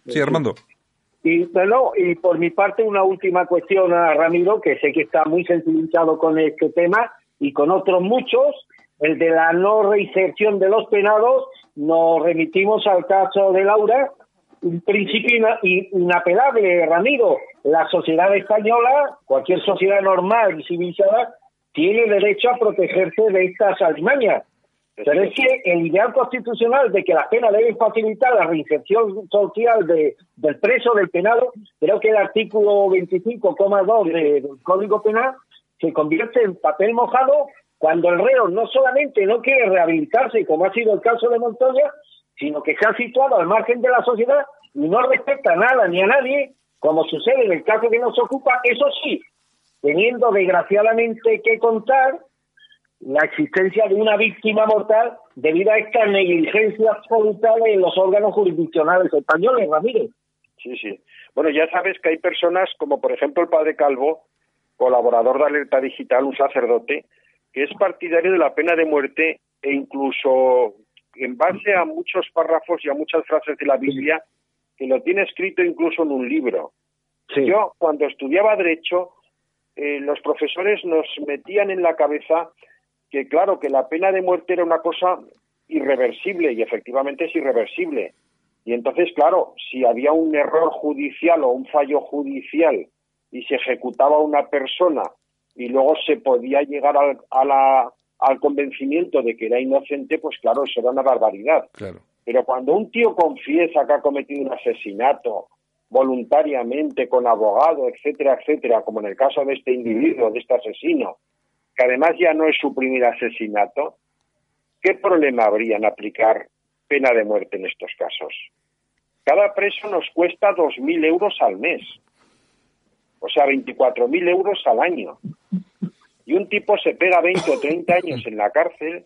Sí, 0.07 0.19
Armando. 0.19 0.55
Y 1.23 1.45
bueno, 1.45 1.91
y 1.95 2.15
por 2.15 2.39
mi 2.39 2.49
parte 2.49 2.83
una 2.83 3.03
última 3.03 3.45
cuestión 3.45 3.93
a 3.93 4.13
Ramiro, 4.15 4.59
que 4.59 4.79
sé 4.79 4.91
que 4.91 5.01
está 5.01 5.23
muy 5.25 5.45
sensibilizado 5.45 6.17
con 6.17 6.39
este 6.39 6.69
tema 6.71 7.11
y 7.39 7.53
con 7.53 7.69
otros 7.71 8.01
muchos, 8.01 8.67
el 8.99 9.19
de 9.19 9.29
la 9.29 9.53
no 9.53 9.89
reinserción 9.91 10.59
de 10.59 10.69
los 10.69 10.87
penados, 10.87 11.45
nos 11.75 12.23
remitimos 12.23 12.85
al 12.87 13.05
caso 13.05 13.51
de 13.51 13.63
Laura, 13.63 14.11
un 14.61 14.81
principio 14.81 15.37
ina- 15.37 15.59
inapelable, 15.63 16.85
Ramiro. 16.85 17.37
La 17.63 17.87
sociedad 17.87 18.35
española, 18.35 19.17
cualquier 19.25 19.59
sociedad 19.61 20.01
normal 20.01 20.59
y 20.59 20.63
civilizada, 20.63 21.35
tiene 21.73 22.05
derecho 22.11 22.49
a 22.49 22.57
protegerse 22.57 23.21
de 23.31 23.45
estas 23.45 23.81
alimañas. 23.81 24.43
Pero 25.05 25.23
es 25.23 25.33
que 25.33 25.61
el 25.65 25.87
ideal 25.87 26.13
constitucional 26.13 26.91
de 26.91 27.03
que 27.03 27.13
la 27.13 27.29
pena 27.29 27.49
debe 27.51 27.75
facilitar 27.75 28.33
la 28.35 28.45
reinserción 28.45 29.27
social 29.29 29.85
de, 29.87 30.15
del 30.35 30.59
preso, 30.59 30.93
del 30.93 31.09
penado, 31.09 31.51
creo 31.79 31.99
que 31.99 32.09
el 32.09 32.17
artículo 32.17 32.87
25,2 32.87 34.11
de- 34.13 34.41
del 34.41 34.63
Código 34.63 35.01
Penal 35.01 35.33
se 35.79 35.91
convierte 35.93 36.43
en 36.43 36.55
papel 36.55 36.93
mojado 36.93 37.47
cuando 37.77 38.09
el 38.09 38.19
reo 38.19 38.47
no 38.49 38.67
solamente 38.67 39.25
no 39.25 39.41
quiere 39.41 39.67
rehabilitarse, 39.69 40.45
como 40.45 40.65
ha 40.65 40.73
sido 40.73 40.93
el 40.93 41.01
caso 41.01 41.29
de 41.29 41.39
Montoya, 41.39 41.91
sino 42.37 42.61
que 42.61 42.75
se 42.75 42.85
ha 42.87 42.93
situado 42.95 43.37
al 43.37 43.47
margen 43.47 43.81
de 43.81 43.89
la 43.89 44.03
sociedad 44.03 44.45
y 44.73 44.87
no 44.87 45.01
respeta 45.01 45.55
nada 45.55 45.87
ni 45.87 46.01
a 46.01 46.05
nadie, 46.07 46.53
como 46.79 47.03
sucede 47.05 47.45
en 47.45 47.51
el 47.53 47.63
caso 47.63 47.89
que 47.89 47.99
nos 47.99 48.17
ocupa, 48.19 48.59
eso 48.63 48.85
sí, 49.03 49.19
teniendo 49.81 50.31
desgraciadamente 50.31 51.41
que 51.43 51.57
contar 51.59 52.19
la 53.01 53.25
existencia 53.25 53.87
de 53.87 53.95
una 53.95 54.15
víctima 54.15 54.65
mortal 54.65 55.17
debido 55.35 55.71
a 55.71 55.77
esta 55.79 56.05
negligencia 56.05 56.91
absoluta 56.91 57.53
de 57.63 57.75
los 57.77 57.97
órganos 57.97 58.33
jurisdiccionales 58.33 59.11
españoles, 59.13 59.69
Ramírez. 59.69 60.11
Sí, 60.57 60.77
sí. 60.77 60.99
Bueno, 61.33 61.49
ya 61.49 61.67
sabes 61.71 61.97
que 61.99 62.09
hay 62.09 62.17
personas 62.17 62.69
como 62.77 63.01
por 63.01 63.11
ejemplo 63.11 63.43
el 63.43 63.49
padre 63.49 63.75
Calvo, 63.75 64.23
colaborador 64.75 65.39
de 65.39 65.45
Alerta 65.45 65.81
Digital, 65.81 66.25
un 66.25 66.35
sacerdote, 66.35 67.05
que 67.51 67.63
es 67.63 67.71
partidario 67.79 68.31
de 68.31 68.37
la 68.37 68.53
pena 68.53 68.75
de 68.75 68.85
muerte 68.85 69.39
e 69.61 69.73
incluso 69.73 70.75
en 71.15 71.37
base 71.37 71.73
a 71.73 71.85
muchos 71.85 72.27
párrafos 72.33 72.83
y 72.83 72.89
a 72.89 72.93
muchas 72.93 73.25
frases 73.25 73.57
de 73.57 73.65
la 73.65 73.77
Biblia, 73.77 74.23
que 74.77 74.87
lo 74.87 75.01
tiene 75.01 75.23
escrito 75.23 75.63
incluso 75.63 76.03
en 76.03 76.11
un 76.11 76.29
libro. 76.29 76.71
Yo, 77.35 77.73
cuando 77.77 78.05
estudiaba 78.05 78.55
Derecho, 78.55 79.11
eh, 79.75 79.99
los 80.01 80.19
profesores 80.19 80.83
nos 80.83 81.05
metían 81.25 81.71
en 81.71 81.81
la 81.81 81.95
cabeza 81.95 82.51
que, 83.11 83.27
claro, 83.27 83.59
que 83.59 83.69
la 83.69 83.87
pena 83.89 84.11
de 84.11 84.21
muerte 84.21 84.53
era 84.53 84.63
una 84.63 84.79
cosa 84.79 85.19
irreversible, 85.67 86.53
y 86.53 86.61
efectivamente 86.61 87.25
es 87.25 87.35
irreversible. 87.35 88.13
Y 88.65 88.73
entonces, 88.73 89.09
claro, 89.15 89.53
si 89.69 89.85
había 89.85 90.11
un 90.11 90.35
error 90.35 90.69
judicial 90.71 91.43
o 91.43 91.49
un 91.49 91.65
fallo 91.67 92.01
judicial 92.01 92.87
y 93.31 93.43
se 93.43 93.55
ejecutaba 93.55 94.17
una 94.19 94.47
persona 94.47 95.03
y 95.55 95.67
luego 95.69 95.93
se 96.05 96.17
podía 96.17 96.61
llegar 96.61 96.95
al, 96.97 97.17
a 97.29 97.45
la- 97.45 97.93
al 98.19 98.39
convencimiento 98.39 99.21
de 99.23 99.35
que 99.35 99.47
era 99.47 99.59
inocente, 99.59 100.19
pues 100.19 100.37
claro, 100.41 100.63
eso 100.63 100.79
era 100.79 100.91
una 100.91 101.01
barbaridad. 101.01 101.67
Claro. 101.71 101.99
Pero 102.23 102.43
cuando 102.43 102.73
un 102.73 102.91
tío 102.91 103.15
confiesa 103.15 103.85
que 103.87 103.93
ha 103.93 104.01
cometido 104.01 104.41
un 104.43 104.53
asesinato 104.53 105.47
voluntariamente, 105.89 107.09
con 107.09 107.25
abogado, 107.27 107.87
etcétera, 107.87 108.37
etcétera, 108.39 108.81
como 108.83 108.99
en 108.99 109.07
el 109.07 109.15
caso 109.15 109.43
de 109.43 109.53
este 109.53 109.71
individuo, 109.73 110.29
de 110.31 110.39
este 110.39 110.53
asesino, 110.53 111.17
que 111.75 111.85
además 111.85 112.11
ya 112.19 112.33
no 112.33 112.47
es 112.47 112.57
su 112.59 112.73
primer 112.73 113.05
asesinato, 113.05 113.97
¿qué 114.81 114.95
problema 114.95 115.43
habría 115.45 115.77
en 115.77 115.85
aplicar 115.85 116.47
pena 116.87 117.11
de 117.11 117.23
muerte 117.23 117.57
en 117.57 117.65
estos 117.65 117.91
casos? 117.97 118.33
Cada 119.23 119.53
preso 119.53 119.89
nos 119.89 120.05
cuesta 120.13 120.51
2.000 120.51 121.05
euros 121.05 121.35
al 121.41 121.57
mes, 121.57 121.81
o 123.19 123.29
sea, 123.29 123.45
24.000 123.45 124.29
euros 124.29 124.61
al 124.65 124.79
año. 124.79 125.19
Y 126.25 126.33
un 126.33 126.49
tipo 126.49 126.77
se 126.77 126.95
pega 126.95 127.21
20 127.21 127.51
o 127.51 127.59
30 127.59 127.93
años 127.93 128.25
en 128.25 128.37
la 128.37 128.49
cárcel 128.49 129.05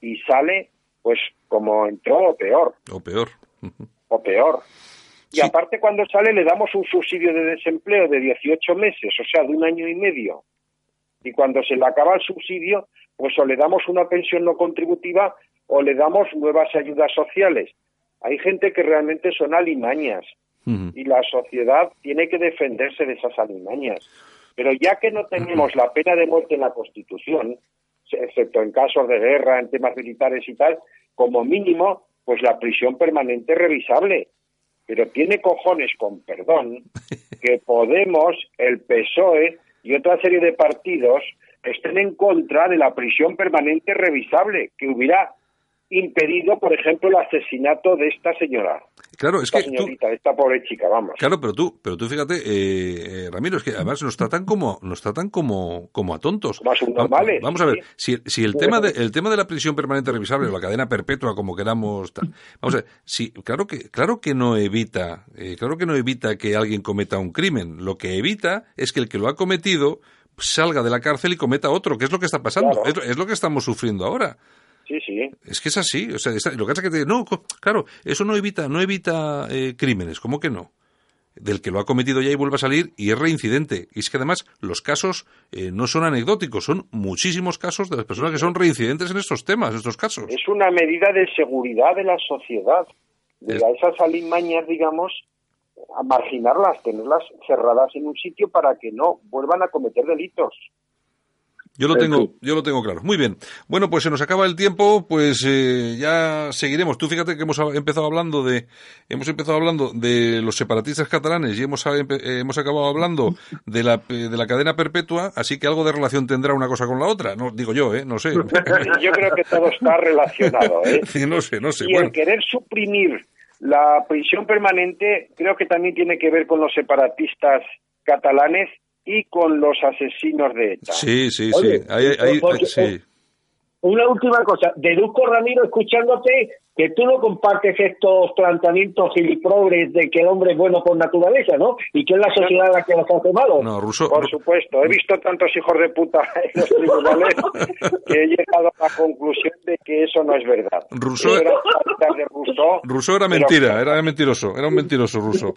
y 0.00 0.18
sale, 0.20 0.70
pues, 1.02 1.18
como 1.48 1.86
entró 1.86 2.30
o 2.30 2.36
peor 2.36 2.74
O 2.92 3.00
peor. 3.00 3.28
o 4.08 4.22
peor. 4.22 4.60
Y 5.32 5.40
aparte 5.40 5.78
cuando 5.78 6.04
sale 6.06 6.32
le 6.32 6.44
damos 6.44 6.74
un 6.74 6.84
subsidio 6.84 7.32
de 7.32 7.44
desempleo 7.44 8.08
de 8.08 8.20
18 8.20 8.74
meses, 8.74 9.14
o 9.20 9.24
sea, 9.24 9.44
de 9.44 9.54
un 9.54 9.64
año 9.64 9.86
y 9.86 9.94
medio. 9.94 10.42
Y 11.22 11.32
cuando 11.32 11.62
se 11.62 11.76
le 11.76 11.86
acaba 11.86 12.14
el 12.14 12.20
subsidio, 12.20 12.88
pues 13.16 13.38
o 13.38 13.44
le 13.44 13.56
damos 13.56 13.86
una 13.88 14.08
pensión 14.08 14.44
no 14.44 14.56
contributiva 14.56 15.34
o 15.66 15.82
le 15.82 15.94
damos 15.94 16.28
nuevas 16.34 16.74
ayudas 16.74 17.12
sociales. 17.12 17.70
Hay 18.22 18.38
gente 18.38 18.72
que 18.72 18.82
realmente 18.82 19.30
son 19.32 19.54
alimañas 19.54 20.24
y 20.94 21.04
la 21.04 21.22
sociedad 21.22 21.90
tiene 22.02 22.28
que 22.28 22.38
defenderse 22.38 23.04
de 23.04 23.14
esas 23.14 23.36
alimañas. 23.38 24.08
Pero 24.54 24.72
ya 24.72 24.96
que 24.96 25.10
no 25.10 25.26
tenemos 25.26 25.74
la 25.74 25.92
pena 25.92 26.14
de 26.14 26.26
muerte 26.26 26.54
en 26.54 26.60
la 26.60 26.70
Constitución, 26.70 27.56
excepto 28.12 28.62
en 28.62 28.72
casos 28.72 29.08
de 29.08 29.18
guerra, 29.18 29.58
en 29.58 29.70
temas 29.70 29.96
militares 29.96 30.48
y 30.48 30.54
tal, 30.54 30.78
como 31.14 31.44
mínimo, 31.44 32.06
pues 32.24 32.42
la 32.42 32.58
prisión 32.58 32.98
permanente 32.98 33.54
revisable. 33.54 34.28
Pero 34.86 35.08
tiene 35.08 35.40
cojones, 35.40 35.90
con 35.98 36.20
perdón, 36.20 36.84
que 37.42 37.58
Podemos, 37.58 38.36
el 38.58 38.80
PSOE 38.80 39.58
y 39.82 39.94
otra 39.94 40.20
serie 40.20 40.40
de 40.40 40.52
partidos 40.52 41.22
estén 41.62 41.98
en 41.98 42.14
contra 42.14 42.68
de 42.68 42.76
la 42.76 42.94
prisión 42.94 43.36
permanente 43.36 43.94
revisable, 43.94 44.70
que 44.78 44.88
hubiera 44.88 45.34
impedido, 45.90 46.58
por 46.58 46.72
ejemplo, 46.72 47.08
el 47.08 47.16
asesinato 47.16 47.96
de 47.96 48.08
esta 48.08 48.32
señora. 48.38 48.82
Claro, 49.18 49.38
es 49.38 49.44
esta 49.44 49.58
que 49.58 49.64
señorita, 49.64 50.06
de 50.06 50.14
esta 50.14 50.34
pobre 50.34 50.62
chica, 50.62 50.88
vamos. 50.88 51.12
Claro, 51.18 51.40
pero 51.40 51.52
tú, 51.52 51.78
pero 51.82 51.96
tú 51.96 52.06
fíjate, 52.08 52.36
eh, 52.36 53.26
eh, 53.26 53.30
Ramiro, 53.32 53.56
es 53.56 53.64
que 53.64 53.70
además 53.70 54.00
nos 54.02 54.16
tratan 54.16 54.44
como, 54.44 54.78
nos 54.82 55.02
tratan 55.02 55.28
como, 55.30 55.88
como 55.90 56.14
a 56.14 56.18
tontos. 56.20 56.58
Como 56.58 56.70
a 56.72 56.76
subnormales, 56.76 57.42
Vamos 57.42 57.60
a 57.60 57.66
ver, 57.66 57.80
sí. 57.96 58.16
si, 58.16 58.30
si 58.30 58.44
el 58.44 58.54
tema 58.54 58.80
de, 58.80 58.90
el 58.90 59.10
tema 59.10 59.30
de 59.30 59.36
la 59.36 59.46
prisión 59.46 59.74
permanente 59.74 60.12
revisable 60.12 60.48
o 60.48 60.52
la 60.52 60.60
cadena 60.60 60.88
perpetua, 60.88 61.34
como 61.34 61.56
queramos, 61.56 62.12
tal, 62.14 62.32
vamos 62.60 62.74
a 62.74 62.78
ver, 62.78 62.86
sí, 63.04 63.32
claro 63.44 63.66
que, 63.66 63.90
claro 63.90 64.20
que 64.20 64.32
no 64.34 64.56
evita, 64.56 65.24
eh, 65.36 65.56
claro 65.58 65.76
que 65.76 65.86
no 65.86 65.96
evita 65.96 66.36
que 66.38 66.54
alguien 66.54 66.82
cometa 66.82 67.18
un 67.18 67.32
crimen. 67.32 67.84
Lo 67.84 67.98
que 67.98 68.16
evita 68.16 68.64
es 68.76 68.92
que 68.92 69.00
el 69.00 69.08
que 69.08 69.18
lo 69.18 69.28
ha 69.28 69.34
cometido 69.34 70.00
salga 70.38 70.82
de 70.82 70.88
la 70.90 71.00
cárcel 71.00 71.32
y 71.32 71.36
cometa 71.36 71.68
otro, 71.68 71.98
que 71.98 72.04
es 72.04 72.12
lo 72.12 72.18
que 72.20 72.26
está 72.26 72.42
pasando, 72.42 72.80
Claro. 72.80 73.02
es, 73.02 73.10
es 73.10 73.18
lo 73.18 73.26
que 73.26 73.32
estamos 73.34 73.64
sufriendo 73.64 74.04
ahora. 74.06 74.38
Sí, 74.90 74.98
sí. 75.06 75.30
Es 75.44 75.60
que 75.60 75.68
es 75.68 75.76
así, 75.76 76.10
o 76.12 76.18
sea, 76.18 76.32
lo 76.56 76.66
que 76.66 76.72
pasa 76.72 76.84
es 76.86 76.90
que 76.92 76.98
te- 76.98 77.06
no, 77.06 77.24
claro, 77.60 77.84
eso 78.04 78.24
no 78.24 78.34
evita, 78.34 78.68
no 78.68 78.80
evita 78.80 79.46
eh, 79.48 79.74
crímenes, 79.76 80.18
¿cómo 80.18 80.40
que 80.40 80.50
no? 80.50 80.72
Del 81.36 81.62
que 81.62 81.70
lo 81.70 81.78
ha 81.78 81.84
cometido 81.86 82.20
ya 82.20 82.30
y 82.30 82.34
vuelve 82.34 82.56
a 82.56 82.58
salir 82.58 82.92
y 82.96 83.12
es 83.12 83.18
reincidente. 83.18 83.86
Y 83.94 84.00
es 84.00 84.10
que 84.10 84.16
además 84.16 84.44
los 84.60 84.80
casos 84.80 85.26
eh, 85.52 85.70
no 85.72 85.86
son 85.86 86.02
anecdóticos, 86.02 86.64
son 86.64 86.88
muchísimos 86.90 87.56
casos 87.56 87.88
de 87.88 87.96
las 87.98 88.04
personas 88.04 88.32
que 88.32 88.38
son 88.38 88.52
reincidentes 88.56 89.12
en 89.12 89.16
estos 89.18 89.44
temas, 89.44 89.70
en 89.70 89.76
estos 89.76 89.96
casos. 89.96 90.24
Es 90.28 90.48
una 90.48 90.72
medida 90.72 91.12
de 91.12 91.28
seguridad 91.36 91.94
de 91.94 92.02
la 92.02 92.16
sociedad, 92.26 92.84
de 93.38 93.56
Es- 93.58 93.62
a 93.62 93.70
esas 93.70 94.00
alimañas, 94.00 94.66
digamos, 94.66 95.12
a 95.96 96.02
marginarlas, 96.02 96.82
tenerlas 96.82 97.22
cerradas 97.46 97.94
en 97.94 98.08
un 98.08 98.16
sitio 98.16 98.48
para 98.48 98.76
que 98.76 98.90
no 98.90 99.20
vuelvan 99.30 99.62
a 99.62 99.68
cometer 99.68 100.04
delitos. 100.04 100.52
Yo 101.80 101.88
lo 101.88 101.94
En 101.94 102.00
tengo, 102.00 102.34
yo 102.42 102.54
lo 102.54 102.62
tengo 102.62 102.82
claro. 102.82 103.00
Muy 103.02 103.16
bien. 103.16 103.36
Bueno, 103.66 103.88
pues 103.88 104.04
se 104.04 104.10
nos 104.10 104.20
acaba 104.20 104.44
el 104.44 104.54
tiempo, 104.54 105.06
pues 105.08 105.42
eh, 105.48 105.96
ya 105.98 106.48
seguiremos. 106.52 106.98
Tú 106.98 107.08
fíjate 107.08 107.36
que 107.36 107.42
hemos 107.44 107.58
empezado 107.74 108.04
hablando 108.06 108.44
de, 108.44 108.66
hemos 109.08 109.26
empezado 109.28 109.56
hablando 109.56 109.90
de 109.94 110.42
los 110.42 110.56
separatistas 110.56 111.08
catalanes 111.08 111.58
y 111.58 111.62
hemos, 111.62 111.84
eh, 111.86 112.04
hemos 112.40 112.58
acabado 112.58 112.86
hablando 112.86 113.34
de 113.64 113.82
la, 113.82 113.98
pe- 114.02 114.28
de 114.28 114.36
la 114.36 114.46
cadena 114.46 114.76
perpetua, 114.76 115.32
así 115.34 115.58
que 115.58 115.66
algo 115.66 115.82
de 115.84 115.92
relación 115.92 116.26
tendrá 116.26 116.52
una 116.52 116.68
cosa 116.68 116.86
con 116.86 116.98
la 117.00 117.06
otra. 117.06 117.34
No 117.34 117.50
digo 117.50 117.72
yo, 117.72 117.94
eh, 117.94 118.04
no 118.04 118.18
sé. 118.18 118.34
Yo 119.00 119.12
creo 119.12 119.34
que 119.34 119.44
todo 119.44 119.68
está 119.70 119.96
relacionado. 119.96 120.82
¿eh? 120.84 121.00
Sí, 121.06 121.26
no 121.26 121.40
sé, 121.40 121.60
no 121.60 121.72
sé. 121.72 121.86
Y 121.88 121.92
Bueno, 121.94 122.08
el 122.08 122.12
querer 122.12 122.40
suprimir 122.42 123.26
la 123.60 124.04
prisión 124.08 124.44
permanente 124.46 125.30
creo 125.36 125.56
que 125.56 125.64
también 125.66 125.94
tiene 125.94 126.18
que 126.18 126.30
ver 126.30 126.46
con 126.46 126.60
los 126.60 126.72
separatistas 126.74 127.62
catalanes 128.04 128.68
y 129.04 129.24
con 129.24 129.60
los 129.60 129.76
asesinos 129.82 130.54
de 130.54 130.74
ETA. 130.74 130.92
sí, 130.92 131.30
sí, 131.30 131.50
Oye, 131.54 131.80
sí. 131.80 132.40
Porque- 132.40 132.66
sí. 132.66 133.00
Una 133.82 134.06
última 134.08 134.44
cosa. 134.44 134.72
Deduzco, 134.76 135.26
Ramiro, 135.26 135.64
escuchándote, 135.64 136.50
que 136.80 136.88
tú 136.96 137.04
no 137.04 137.20
compartes 137.20 137.78
estos 137.78 138.32
planteamientos 138.34 139.12
giliprogres 139.14 139.92
de 139.92 140.08
que 140.08 140.20
el 140.20 140.28
hombre 140.28 140.52
es 140.52 140.56
bueno 140.56 140.82
por 140.82 140.96
naturaleza, 140.96 141.58
¿no? 141.58 141.76
Y 141.92 142.06
que 142.06 142.14
es 142.14 142.20
la 142.20 142.32
sociedad 142.34 142.72
la 142.72 142.82
que 142.82 142.94
los 142.94 143.04
hace 143.04 143.30
malos. 143.34 143.62
No, 143.62 143.82
Russo, 143.82 144.08
Por 144.08 144.26
supuesto, 144.30 144.82
he 144.82 144.88
visto 144.88 145.14
tantos 145.18 145.50
hijos 145.54 145.78
de 145.78 145.90
puta 145.90 146.20
en 146.42 146.50
los 146.54 146.68
tribunales 146.70 147.34
que 148.06 148.14
he 148.14 148.26
llegado 148.28 148.68
a 148.78 148.84
la 148.84 148.88
conclusión 148.96 149.52
de 149.66 149.76
que 149.84 150.04
eso 150.04 150.24
no 150.24 150.34
es 150.34 150.48
verdad. 150.48 150.86
Rousseau, 150.90 151.34
Rousseau 152.84 153.16
era 153.16 153.28
pero 153.28 153.40
mentira, 153.40 153.78
era 153.78 154.00
mentiroso, 154.00 154.56
era 154.56 154.68
un 154.68 154.74
mentiroso 154.74 155.20
ruso. 155.20 155.52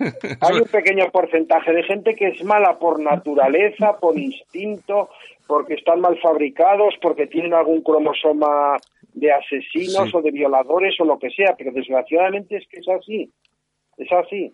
Hay 0.40 0.56
un 0.56 0.68
pequeño 0.68 1.04
porcentaje 1.12 1.72
de 1.72 1.84
gente 1.84 2.16
que 2.16 2.30
es 2.30 2.42
mala 2.42 2.80
por 2.80 3.00
naturaleza, 3.00 3.96
por 4.00 4.18
instinto, 4.18 5.10
porque 5.46 5.74
están 5.74 6.00
mal 6.00 6.18
fabricados, 6.20 6.94
porque 7.00 7.28
tienen 7.28 7.54
algún 7.54 7.82
cromosoma 7.82 8.76
de 9.14 9.32
asesinos 9.32 10.10
Sí. 10.10 10.16
o 10.16 10.22
de 10.22 10.30
violadores 10.30 10.94
o 11.00 11.04
lo 11.04 11.18
que 11.18 11.30
sea, 11.30 11.54
pero 11.56 11.72
desgraciadamente 11.72 12.56
es 12.56 12.68
que 12.68 12.80
es 12.80 12.88
así. 12.88 13.30
Es 13.96 14.10
así. 14.12 14.52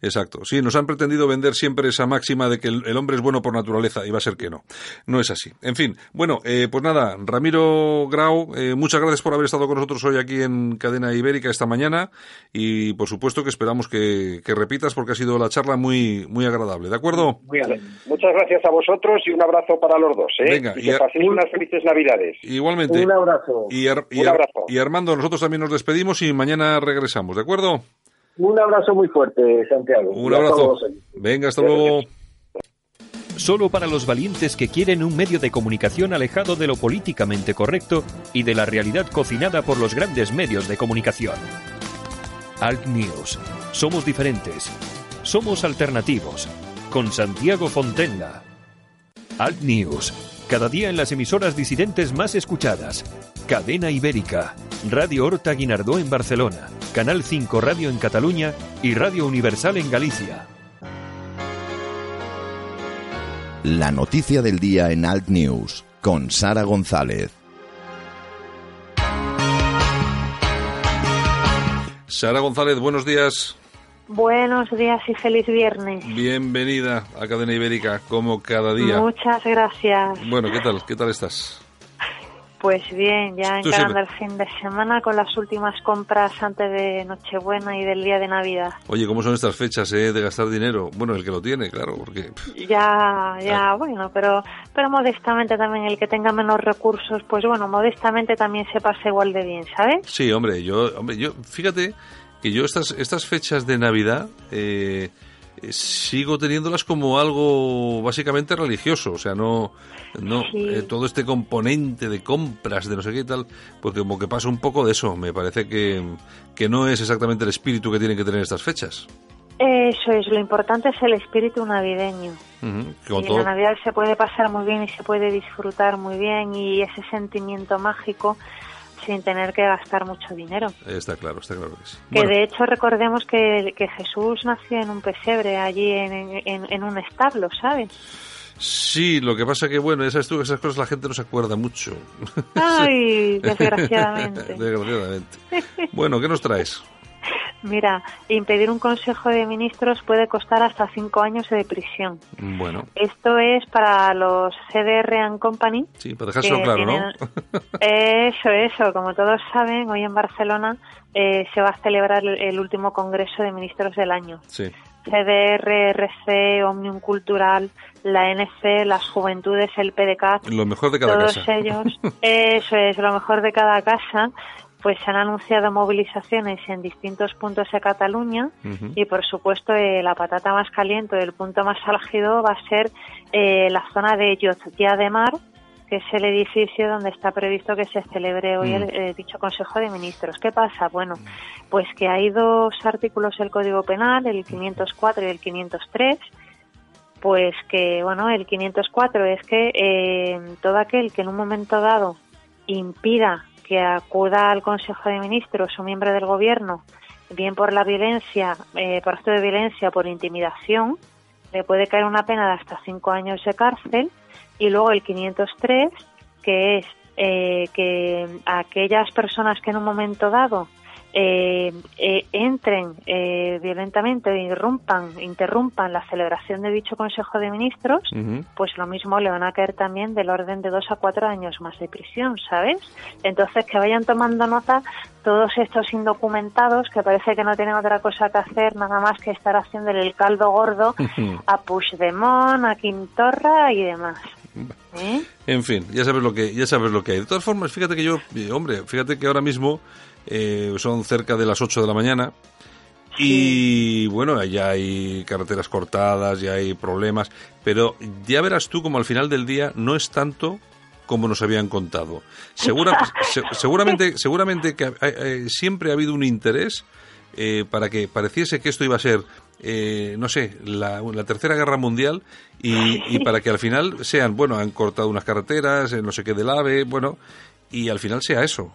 Exacto. 0.00 0.40
Sí, 0.44 0.62
nos 0.62 0.76
han 0.76 0.86
pretendido 0.86 1.26
vender 1.26 1.54
siempre 1.54 1.88
esa 1.88 2.06
máxima 2.06 2.48
de 2.48 2.58
que 2.60 2.68
el, 2.68 2.82
el 2.86 2.96
hombre 2.96 3.16
es 3.16 3.22
bueno 3.22 3.42
por 3.42 3.52
naturaleza 3.52 4.06
y 4.06 4.10
va 4.10 4.18
a 4.18 4.20
ser 4.20 4.36
que 4.36 4.48
no. 4.50 4.62
No 5.06 5.20
es 5.20 5.30
así. 5.30 5.50
En 5.62 5.74
fin, 5.74 5.96
bueno, 6.12 6.38
eh, 6.44 6.68
pues 6.70 6.84
nada, 6.84 7.16
Ramiro 7.18 8.06
Grau, 8.08 8.54
eh, 8.56 8.74
muchas 8.76 9.00
gracias 9.00 9.22
por 9.22 9.34
haber 9.34 9.46
estado 9.46 9.66
con 9.66 9.74
nosotros 9.76 10.04
hoy 10.04 10.16
aquí 10.18 10.42
en 10.42 10.76
Cadena 10.76 11.12
Ibérica 11.14 11.50
esta 11.50 11.66
mañana 11.66 12.10
y 12.52 12.92
por 12.94 13.08
supuesto 13.08 13.42
que 13.42 13.48
esperamos 13.50 13.88
que, 13.88 14.40
que 14.44 14.54
repitas 14.54 14.94
porque 14.94 15.12
ha 15.12 15.14
sido 15.16 15.38
la 15.38 15.48
charla 15.48 15.76
muy, 15.76 16.26
muy 16.28 16.44
agradable. 16.46 16.88
¿De 16.88 16.96
acuerdo? 16.96 17.40
Muy 17.46 17.58
bien. 17.58 17.80
Muchas 18.06 18.30
gracias 18.34 18.64
a 18.64 18.70
vosotros 18.70 19.20
y 19.26 19.30
un 19.32 19.42
abrazo 19.42 19.78
para 19.80 19.98
los 19.98 20.16
dos. 20.16 20.32
¿eh? 20.40 20.50
Venga, 20.50 20.74
y 20.76 20.82
que 20.84 20.96
paséis 20.96 21.28
unas 21.28 21.50
felices 21.50 21.82
Navidades. 21.84 22.36
Igualmente. 22.42 23.04
Un 23.04 23.12
abrazo. 23.12 23.66
Y, 23.70 23.88
Ar- 23.88 24.06
y 24.10 24.20
Un 24.20 24.28
abrazo. 24.28 24.64
y 24.68 24.78
Armando, 24.78 25.16
nosotros 25.16 25.40
también 25.40 25.60
nos 25.60 25.72
despedimos 25.72 26.22
y 26.22 26.32
mañana 26.32 26.78
regresamos, 26.80 27.36
¿de 27.36 27.42
acuerdo? 27.42 27.82
Un 28.38 28.58
abrazo 28.58 28.94
muy 28.94 29.08
fuerte, 29.08 29.66
Santiago. 29.68 30.12
Un 30.12 30.32
abrazo. 30.32 30.76
Venga, 31.14 31.48
hasta 31.48 31.62
luego. 31.62 32.02
Solo 33.36 33.68
para 33.68 33.86
los 33.86 34.06
valientes 34.06 34.56
que 34.56 34.68
quieren 34.68 35.02
un 35.02 35.16
medio 35.16 35.38
de 35.38 35.50
comunicación 35.50 36.12
alejado 36.12 36.56
de 36.56 36.66
lo 36.66 36.76
políticamente 36.76 37.54
correcto 37.54 38.02
y 38.32 38.42
de 38.42 38.54
la 38.54 38.66
realidad 38.66 39.06
cocinada 39.06 39.62
por 39.62 39.78
los 39.78 39.94
grandes 39.94 40.32
medios 40.32 40.68
de 40.68 40.76
comunicación. 40.76 41.36
Alt 42.60 42.86
News. 42.86 43.38
Somos 43.72 44.04
diferentes. 44.04 44.70
Somos 45.22 45.64
alternativos. 45.64 46.48
Con 46.90 47.12
Santiago 47.12 47.68
Fontenla. 47.68 48.42
Alt 49.38 49.60
News. 49.62 50.37
Cada 50.48 50.70
día 50.70 50.88
en 50.88 50.96
las 50.96 51.12
emisoras 51.12 51.56
disidentes 51.56 52.14
más 52.14 52.34
escuchadas. 52.34 53.04
Cadena 53.46 53.90
Ibérica. 53.90 54.56
Radio 54.88 55.26
Horta 55.26 55.52
Guinardó 55.52 55.98
en 55.98 56.08
Barcelona. 56.08 56.70
Canal 56.94 57.22
5 57.22 57.60
Radio 57.60 57.90
en 57.90 57.98
Cataluña 57.98 58.54
y 58.82 58.94
Radio 58.94 59.26
Universal 59.26 59.76
en 59.76 59.90
Galicia. 59.90 60.46
La 63.62 63.90
noticia 63.90 64.40
del 64.40 64.58
día 64.58 64.90
en 64.90 65.04
Alt 65.04 65.28
News 65.28 65.84
con 66.00 66.30
Sara 66.30 66.62
González. 66.62 67.30
Sara 72.06 72.40
González, 72.40 72.78
buenos 72.78 73.04
días. 73.04 73.54
Buenos 74.08 74.70
días 74.70 75.02
y 75.06 75.14
feliz 75.14 75.46
viernes. 75.46 76.02
Bienvenida 76.06 77.04
a 77.20 77.28
Cadena 77.28 77.52
Ibérica, 77.52 78.00
como 78.08 78.40
cada 78.40 78.74
día. 78.74 78.98
Muchas 79.00 79.44
gracias. 79.44 80.18
Bueno, 80.30 80.50
¿qué 80.50 80.60
tal? 80.60 80.82
¿Qué 80.86 80.96
tal 80.96 81.10
estás? 81.10 81.60
Pues 82.58 82.82
bien, 82.90 83.36
ya 83.36 83.60
encarando 83.60 84.00
el 84.00 84.08
fin 84.18 84.36
de 84.38 84.46
semana 84.62 85.02
con 85.02 85.14
las 85.14 85.36
últimas 85.36 85.80
compras 85.82 86.32
antes 86.42 86.70
de 86.72 87.04
Nochebuena 87.04 87.78
y 87.78 87.84
del 87.84 88.02
día 88.02 88.18
de 88.18 88.26
Navidad. 88.26 88.72
Oye, 88.88 89.06
¿cómo 89.06 89.22
son 89.22 89.34
estas 89.34 89.54
fechas 89.54 89.92
eh, 89.92 90.12
de 90.12 90.20
gastar 90.22 90.48
dinero? 90.48 90.90
Bueno, 90.96 91.14
el 91.14 91.22
que 91.22 91.30
lo 91.30 91.40
tiene, 91.40 91.70
claro, 91.70 91.94
porque... 91.96 92.32
Ya, 92.66 93.36
ya, 93.40 93.74
bueno, 93.74 94.10
pero 94.12 94.42
pero 94.74 94.90
modestamente 94.90 95.56
también 95.56 95.84
el 95.84 95.98
que 95.98 96.08
tenga 96.08 96.32
menos 96.32 96.58
recursos, 96.58 97.22
pues 97.28 97.44
bueno, 97.44 97.68
modestamente 97.68 98.34
también 98.34 98.66
se 98.72 98.80
pasa 98.80 99.08
igual 99.08 99.32
de 99.32 99.44
bien, 99.44 99.64
¿sabes? 99.76 100.06
Sí, 100.06 100.32
hombre, 100.32 100.64
yo, 100.64 100.98
hombre, 100.98 101.16
yo, 101.16 101.34
fíjate 101.44 101.94
que 102.42 102.52
yo 102.52 102.64
estas, 102.64 102.92
estas 102.92 103.26
fechas 103.26 103.66
de 103.66 103.78
Navidad 103.78 104.28
eh, 104.50 105.10
sigo 105.70 106.38
teniéndolas 106.38 106.84
como 106.84 107.18
algo 107.18 108.00
básicamente 108.02 108.54
religioso, 108.54 109.12
o 109.12 109.18
sea, 109.18 109.34
no, 109.34 109.72
no 110.20 110.42
Sí. 110.52 110.68
eh, 110.68 110.82
todo 110.82 111.04
este 111.06 111.24
componente 111.24 112.08
de 112.08 112.22
compras, 112.22 112.88
de 112.88 112.94
no 112.96 113.02
sé 113.02 113.12
qué 113.12 113.20
y 113.20 113.24
tal, 113.24 113.46
porque 113.80 113.98
como 114.00 114.18
que 114.18 114.28
pasa 114.28 114.48
un 114.48 114.58
poco 114.58 114.84
de 114.86 114.92
eso, 114.92 115.16
me 115.16 115.32
parece 115.32 115.66
que, 115.68 116.02
que 116.54 116.68
no 116.68 116.86
es 116.88 117.00
exactamente 117.00 117.44
el 117.44 117.50
espíritu 117.50 117.90
que 117.90 117.98
tienen 117.98 118.16
que 118.16 118.24
tener 118.24 118.40
estas 118.40 118.62
fechas. 118.62 119.06
Eso 119.58 120.12
es, 120.12 120.28
lo 120.28 120.38
importante 120.38 120.88
es 120.90 121.02
el 121.02 121.14
espíritu 121.14 121.66
navideño. 121.66 122.32
Con 122.60 123.24
Y 123.24 123.26
todo- 123.26 123.38
la 123.38 123.44
Navidad 123.44 123.74
se 123.82 123.92
puede 123.92 124.14
pasar 124.14 124.50
muy 124.52 124.64
bien 124.64 124.84
y 124.84 124.88
se 124.88 125.02
puede 125.02 125.32
disfrutar 125.32 125.96
muy 125.96 126.16
bien 126.16 126.54
y 126.54 126.82
ese 126.82 127.02
sentimiento 127.10 127.76
mágico 127.80 128.36
sin 129.08 129.22
tener 129.22 129.54
que 129.54 129.62
gastar 129.62 130.04
mucho 130.04 130.34
dinero. 130.34 130.66
Está 130.86 131.16
claro, 131.16 131.40
está 131.40 131.56
claro 131.56 131.70
que 131.70 131.86
sí. 131.86 131.96
Que 132.12 132.18
Bueno, 132.20 132.30
de 132.30 132.42
hecho 132.44 132.66
recordemos 132.66 133.24
que, 133.24 133.72
que 133.74 133.88
Jesús 133.88 134.44
nació 134.44 134.82
en 134.82 134.90
un 134.90 135.00
pesebre, 135.00 135.56
allí 135.56 135.90
en, 135.92 136.42
en, 136.44 136.66
en 136.70 136.82
un 136.84 136.98
establo, 136.98 137.48
¿sabes? 137.58 137.88
Sí, 138.58 139.20
lo 139.20 139.34
que 139.34 139.46
pasa 139.46 139.68
que, 139.68 139.78
bueno, 139.78 140.04
esas, 140.04 140.30
esas 140.30 140.60
cosas 140.60 140.76
la 140.76 140.86
gente 140.86 141.08
no 141.08 141.14
se 141.14 141.22
acuerda 141.22 141.56
mucho. 141.56 141.96
Ay, 142.54 143.38
desgraciadamente. 143.42 144.42
Desgraciadamente. 144.58 145.38
Bueno, 145.92 146.20
¿qué 146.20 146.28
nos 146.28 146.40
traes? 146.40 146.82
Mira, 147.62 148.02
impedir 148.28 148.70
un 148.70 148.78
Consejo 148.78 149.30
de 149.30 149.44
Ministros 149.46 150.02
puede 150.02 150.28
costar 150.28 150.62
hasta 150.62 150.88
cinco 150.88 151.22
años 151.22 151.48
de 151.50 151.64
prisión. 151.64 152.20
Bueno. 152.38 152.84
Esto 152.94 153.38
es 153.38 153.66
para 153.66 154.14
los 154.14 154.54
CDR 154.72 155.16
and 155.16 155.38
Company. 155.38 155.86
Sí, 155.98 156.14
para 156.14 156.28
dejárselo 156.28 156.62
claro, 156.62 156.86
¿no? 156.86 157.10
Eso, 157.80 158.50
eso. 158.50 158.92
Como 158.92 159.14
todos 159.14 159.40
saben, 159.52 159.90
hoy 159.90 160.02
en 160.02 160.14
Barcelona 160.14 160.76
eh, 161.14 161.46
se 161.52 161.60
va 161.60 161.70
a 161.70 161.78
celebrar 161.78 162.24
el, 162.24 162.60
último 162.60 162.92
Congreso 162.92 163.42
de 163.42 163.52
Ministros 163.52 163.96
del 163.96 164.12
año. 164.12 164.40
Sí. 164.46 164.70
CDR, 165.04 165.94
RC, 165.94 166.64
Omnium 166.64 167.00
Cultural, 167.00 167.70
la 168.02 168.30
NC, 168.30 168.84
las 168.84 169.08
Juventudes, 169.08 169.70
el 169.78 169.92
PDCAT. 169.92 170.48
Lo 170.48 170.66
mejor 170.66 170.90
de 170.90 170.98
cada 170.98 171.18
todos 171.18 171.38
casa. 171.38 171.56
ellos. 171.56 171.98
Eso 172.22 172.76
es, 172.76 172.98
lo 172.98 173.12
mejor 173.12 173.42
de 173.42 173.52
cada 173.52 173.80
casa 173.82 174.30
pues 174.82 174.96
se 175.04 175.10
han 175.10 175.16
anunciado 175.16 175.72
movilizaciones 175.72 176.60
en 176.68 176.82
distintos 176.82 177.34
puntos 177.34 177.68
de 177.72 177.80
Cataluña 177.80 178.50
y 178.94 179.04
por 179.06 179.24
supuesto 179.24 179.74
eh, 179.74 180.02
la 180.02 180.14
patata 180.14 180.52
más 180.52 180.70
caliente, 180.70 181.18
el 181.18 181.32
punto 181.32 181.64
más 181.64 181.78
álgido 181.86 182.42
va 182.42 182.52
a 182.52 182.68
ser 182.68 182.90
eh, 183.32 183.68
la 183.70 183.84
zona 183.92 184.16
de 184.16 184.36
Llotja 184.36 184.96
de 184.96 185.10
Mar, 185.10 185.32
que 185.88 185.96
es 185.96 186.04
el 186.12 186.24
edificio 186.26 186.88
donde 186.88 187.10
está 187.10 187.32
previsto 187.32 187.74
que 187.74 187.86
se 187.86 188.02
celebre 188.12 188.56
hoy 188.56 188.72
el, 188.72 188.82
eh, 188.94 189.14
dicho 189.16 189.38
Consejo 189.38 189.80
de 189.80 189.90
Ministros. 189.90 190.38
¿Qué 190.38 190.52
pasa? 190.52 190.88
Bueno, 190.88 191.14
pues 191.70 191.86
que 191.96 192.06
hay 192.06 192.30
dos 192.30 192.74
artículos 192.84 193.36
del 193.36 193.50
Código 193.50 193.82
Penal, 193.82 194.26
el 194.26 194.44
504 194.44 195.24
y 195.24 195.30
el 195.30 195.40
503, 195.40 196.18
pues 197.20 197.54
que, 197.68 198.04
bueno, 198.04 198.28
el 198.30 198.46
504 198.46 199.24
es 199.24 199.42
que 199.42 200.56
todo 200.62 200.78
aquel 200.78 201.12
que 201.12 201.22
en 201.22 201.28
un 201.28 201.36
momento 201.36 201.80
dado 201.80 202.16
impida 202.68 203.47
que 203.68 203.78
acuda 203.78 204.50
al 204.50 204.62
Consejo 204.62 205.10
de 205.10 205.20
Ministros 205.20 205.78
o 205.78 205.82
miembro 205.82 206.10
del 206.12 206.24
Gobierno, 206.24 206.84
bien 207.28 207.54
por 207.54 207.74
la 207.74 207.84
violencia, 207.84 208.56
eh, 208.74 209.02
por 209.04 209.14
acto 209.14 209.30
de 209.30 209.42
violencia, 209.42 209.90
por 209.90 210.06
intimidación, 210.06 210.96
le 211.52 211.64
puede 211.64 211.86
caer 211.86 212.04
una 212.04 212.24
pena 212.24 212.48
de 212.48 212.54
hasta 212.54 212.80
cinco 212.84 213.10
años 213.10 213.42
de 213.44 213.52
cárcel. 213.52 214.10
Y 214.58 214.70
luego 214.70 214.90
el 214.90 215.02
503, 215.02 215.90
que 216.42 216.78
es 216.78 216.86
eh, 217.16 217.68
que 217.74 218.26
aquellas 218.46 219.10
personas 219.12 219.60
que 219.60 219.70
en 219.70 219.76
un 219.76 219.84
momento 219.84 220.30
dado 220.30 220.68
eh, 221.20 221.72
eh, 221.98 222.26
entren 222.30 222.94
eh, 223.04 223.58
violentamente 223.60 224.30
irrumpan, 224.40 225.20
interrumpan 225.20 225.92
la 225.92 226.08
celebración 226.08 226.62
de 226.62 226.70
dicho 226.70 226.94
Consejo 226.94 227.40
de 227.40 227.50
Ministros, 227.50 228.08
pues 228.54 228.78
lo 228.78 228.86
mismo 228.86 229.18
le 229.18 229.28
van 229.28 229.42
a 229.42 229.50
caer 229.50 229.72
también 229.72 230.14
del 230.14 230.30
orden 230.30 230.62
de 230.62 230.70
dos 230.70 230.84
a 230.90 230.94
cuatro 230.94 231.26
años 231.26 231.60
más 231.60 231.76
de 231.80 231.88
prisión, 231.88 232.36
¿sabes? 232.48 232.78
Entonces 233.24 233.66
que 233.66 233.78
vayan 233.78 234.04
tomando 234.04 234.46
nota 234.46 234.80
todos 235.24 235.50
estos 235.56 235.92
indocumentados 235.92 236.88
que 236.94 237.02
parece 237.02 237.34
que 237.34 237.42
no 237.42 237.56
tienen 237.56 237.74
otra 237.74 237.98
cosa 237.98 238.30
que 238.30 238.38
hacer 238.38 238.76
nada 238.76 239.00
más 239.00 239.18
que 239.18 239.32
estar 239.32 239.56
haciéndole 239.56 240.02
el 240.02 240.14
caldo 240.14 240.52
gordo 240.52 240.94
a 241.46 241.60
Puigdemont, 241.62 242.64
a 242.64 242.76
Quintorra 242.76 243.72
y 243.72 243.82
demás. 243.82 244.20
¿Eh? 244.94 245.22
En 245.48 245.64
fin, 245.64 245.84
ya 245.90 246.04
sabes 246.04 246.22
lo 246.22 246.32
que 246.32 246.54
ya 246.54 246.66
sabes 246.66 246.92
lo 246.92 247.02
que 247.02 247.12
hay. 247.12 247.20
De 247.20 247.26
todas 247.26 247.42
formas, 247.42 247.72
fíjate 247.72 247.96
que 247.96 248.04
yo, 248.04 248.18
hombre, 248.52 248.82
fíjate 248.86 249.18
que 249.18 249.26
ahora 249.26 249.40
mismo 249.40 249.80
eh, 250.30 250.74
son 250.76 251.04
cerca 251.04 251.36
de 251.36 251.46
las 251.46 251.60
8 251.60 251.80
de 251.80 251.86
la 251.86 251.94
mañana. 251.94 252.32
Y 253.18 254.06
bueno, 254.08 254.42
ya 254.44 254.70
hay 254.70 255.24
carreteras 255.24 255.68
cortadas, 255.68 256.40
ya 256.40 256.52
hay 256.52 256.74
problemas, 256.74 257.30
pero 257.64 257.96
ya 258.26 258.40
verás 258.42 258.68
tú 258.68 258.82
como 258.82 258.98
al 258.98 259.04
final 259.04 259.28
del 259.28 259.44
día 259.44 259.72
no 259.74 259.96
es 259.96 260.10
tanto 260.10 260.60
como 261.06 261.26
nos 261.26 261.42
habían 261.42 261.68
contado. 261.68 262.22
seguramente, 263.52 264.18
seguramente 264.18 264.76
que 264.76 264.92
eh, 265.00 265.46
siempre 265.48 265.90
ha 265.90 265.94
habido 265.94 266.14
un 266.14 266.22
interés 266.22 266.84
eh, 267.36 267.64
para 267.68 267.88
que 267.88 268.06
pareciese 268.06 268.60
que 268.60 268.68
esto 268.68 268.84
iba 268.84 268.96
a 268.96 269.00
ser, 269.00 269.24
no 270.16 270.28
sé, 270.28 270.56
la, 270.64 271.02
tercera 271.24 271.56
guerra 271.56 271.76
mundial 271.76 272.22
y, 272.62 273.16
y, 273.16 273.18
para 273.24 273.40
que 273.40 273.50
al 273.50 273.58
final 273.58 274.04
sean, 274.04 274.36
bueno, 274.36 274.58
han 274.58 274.70
cortado 274.70 275.08
unas 275.08 275.24
carreteras, 275.24 275.92
no 275.92 276.12
sé 276.12 276.22
qué 276.22 276.34
del 276.34 276.50
AVE, 276.50 276.84
bueno, 276.84 277.18
y 277.70 277.88
al 277.88 277.98
final 277.98 278.22
sea 278.22 278.44
eso. 278.44 278.72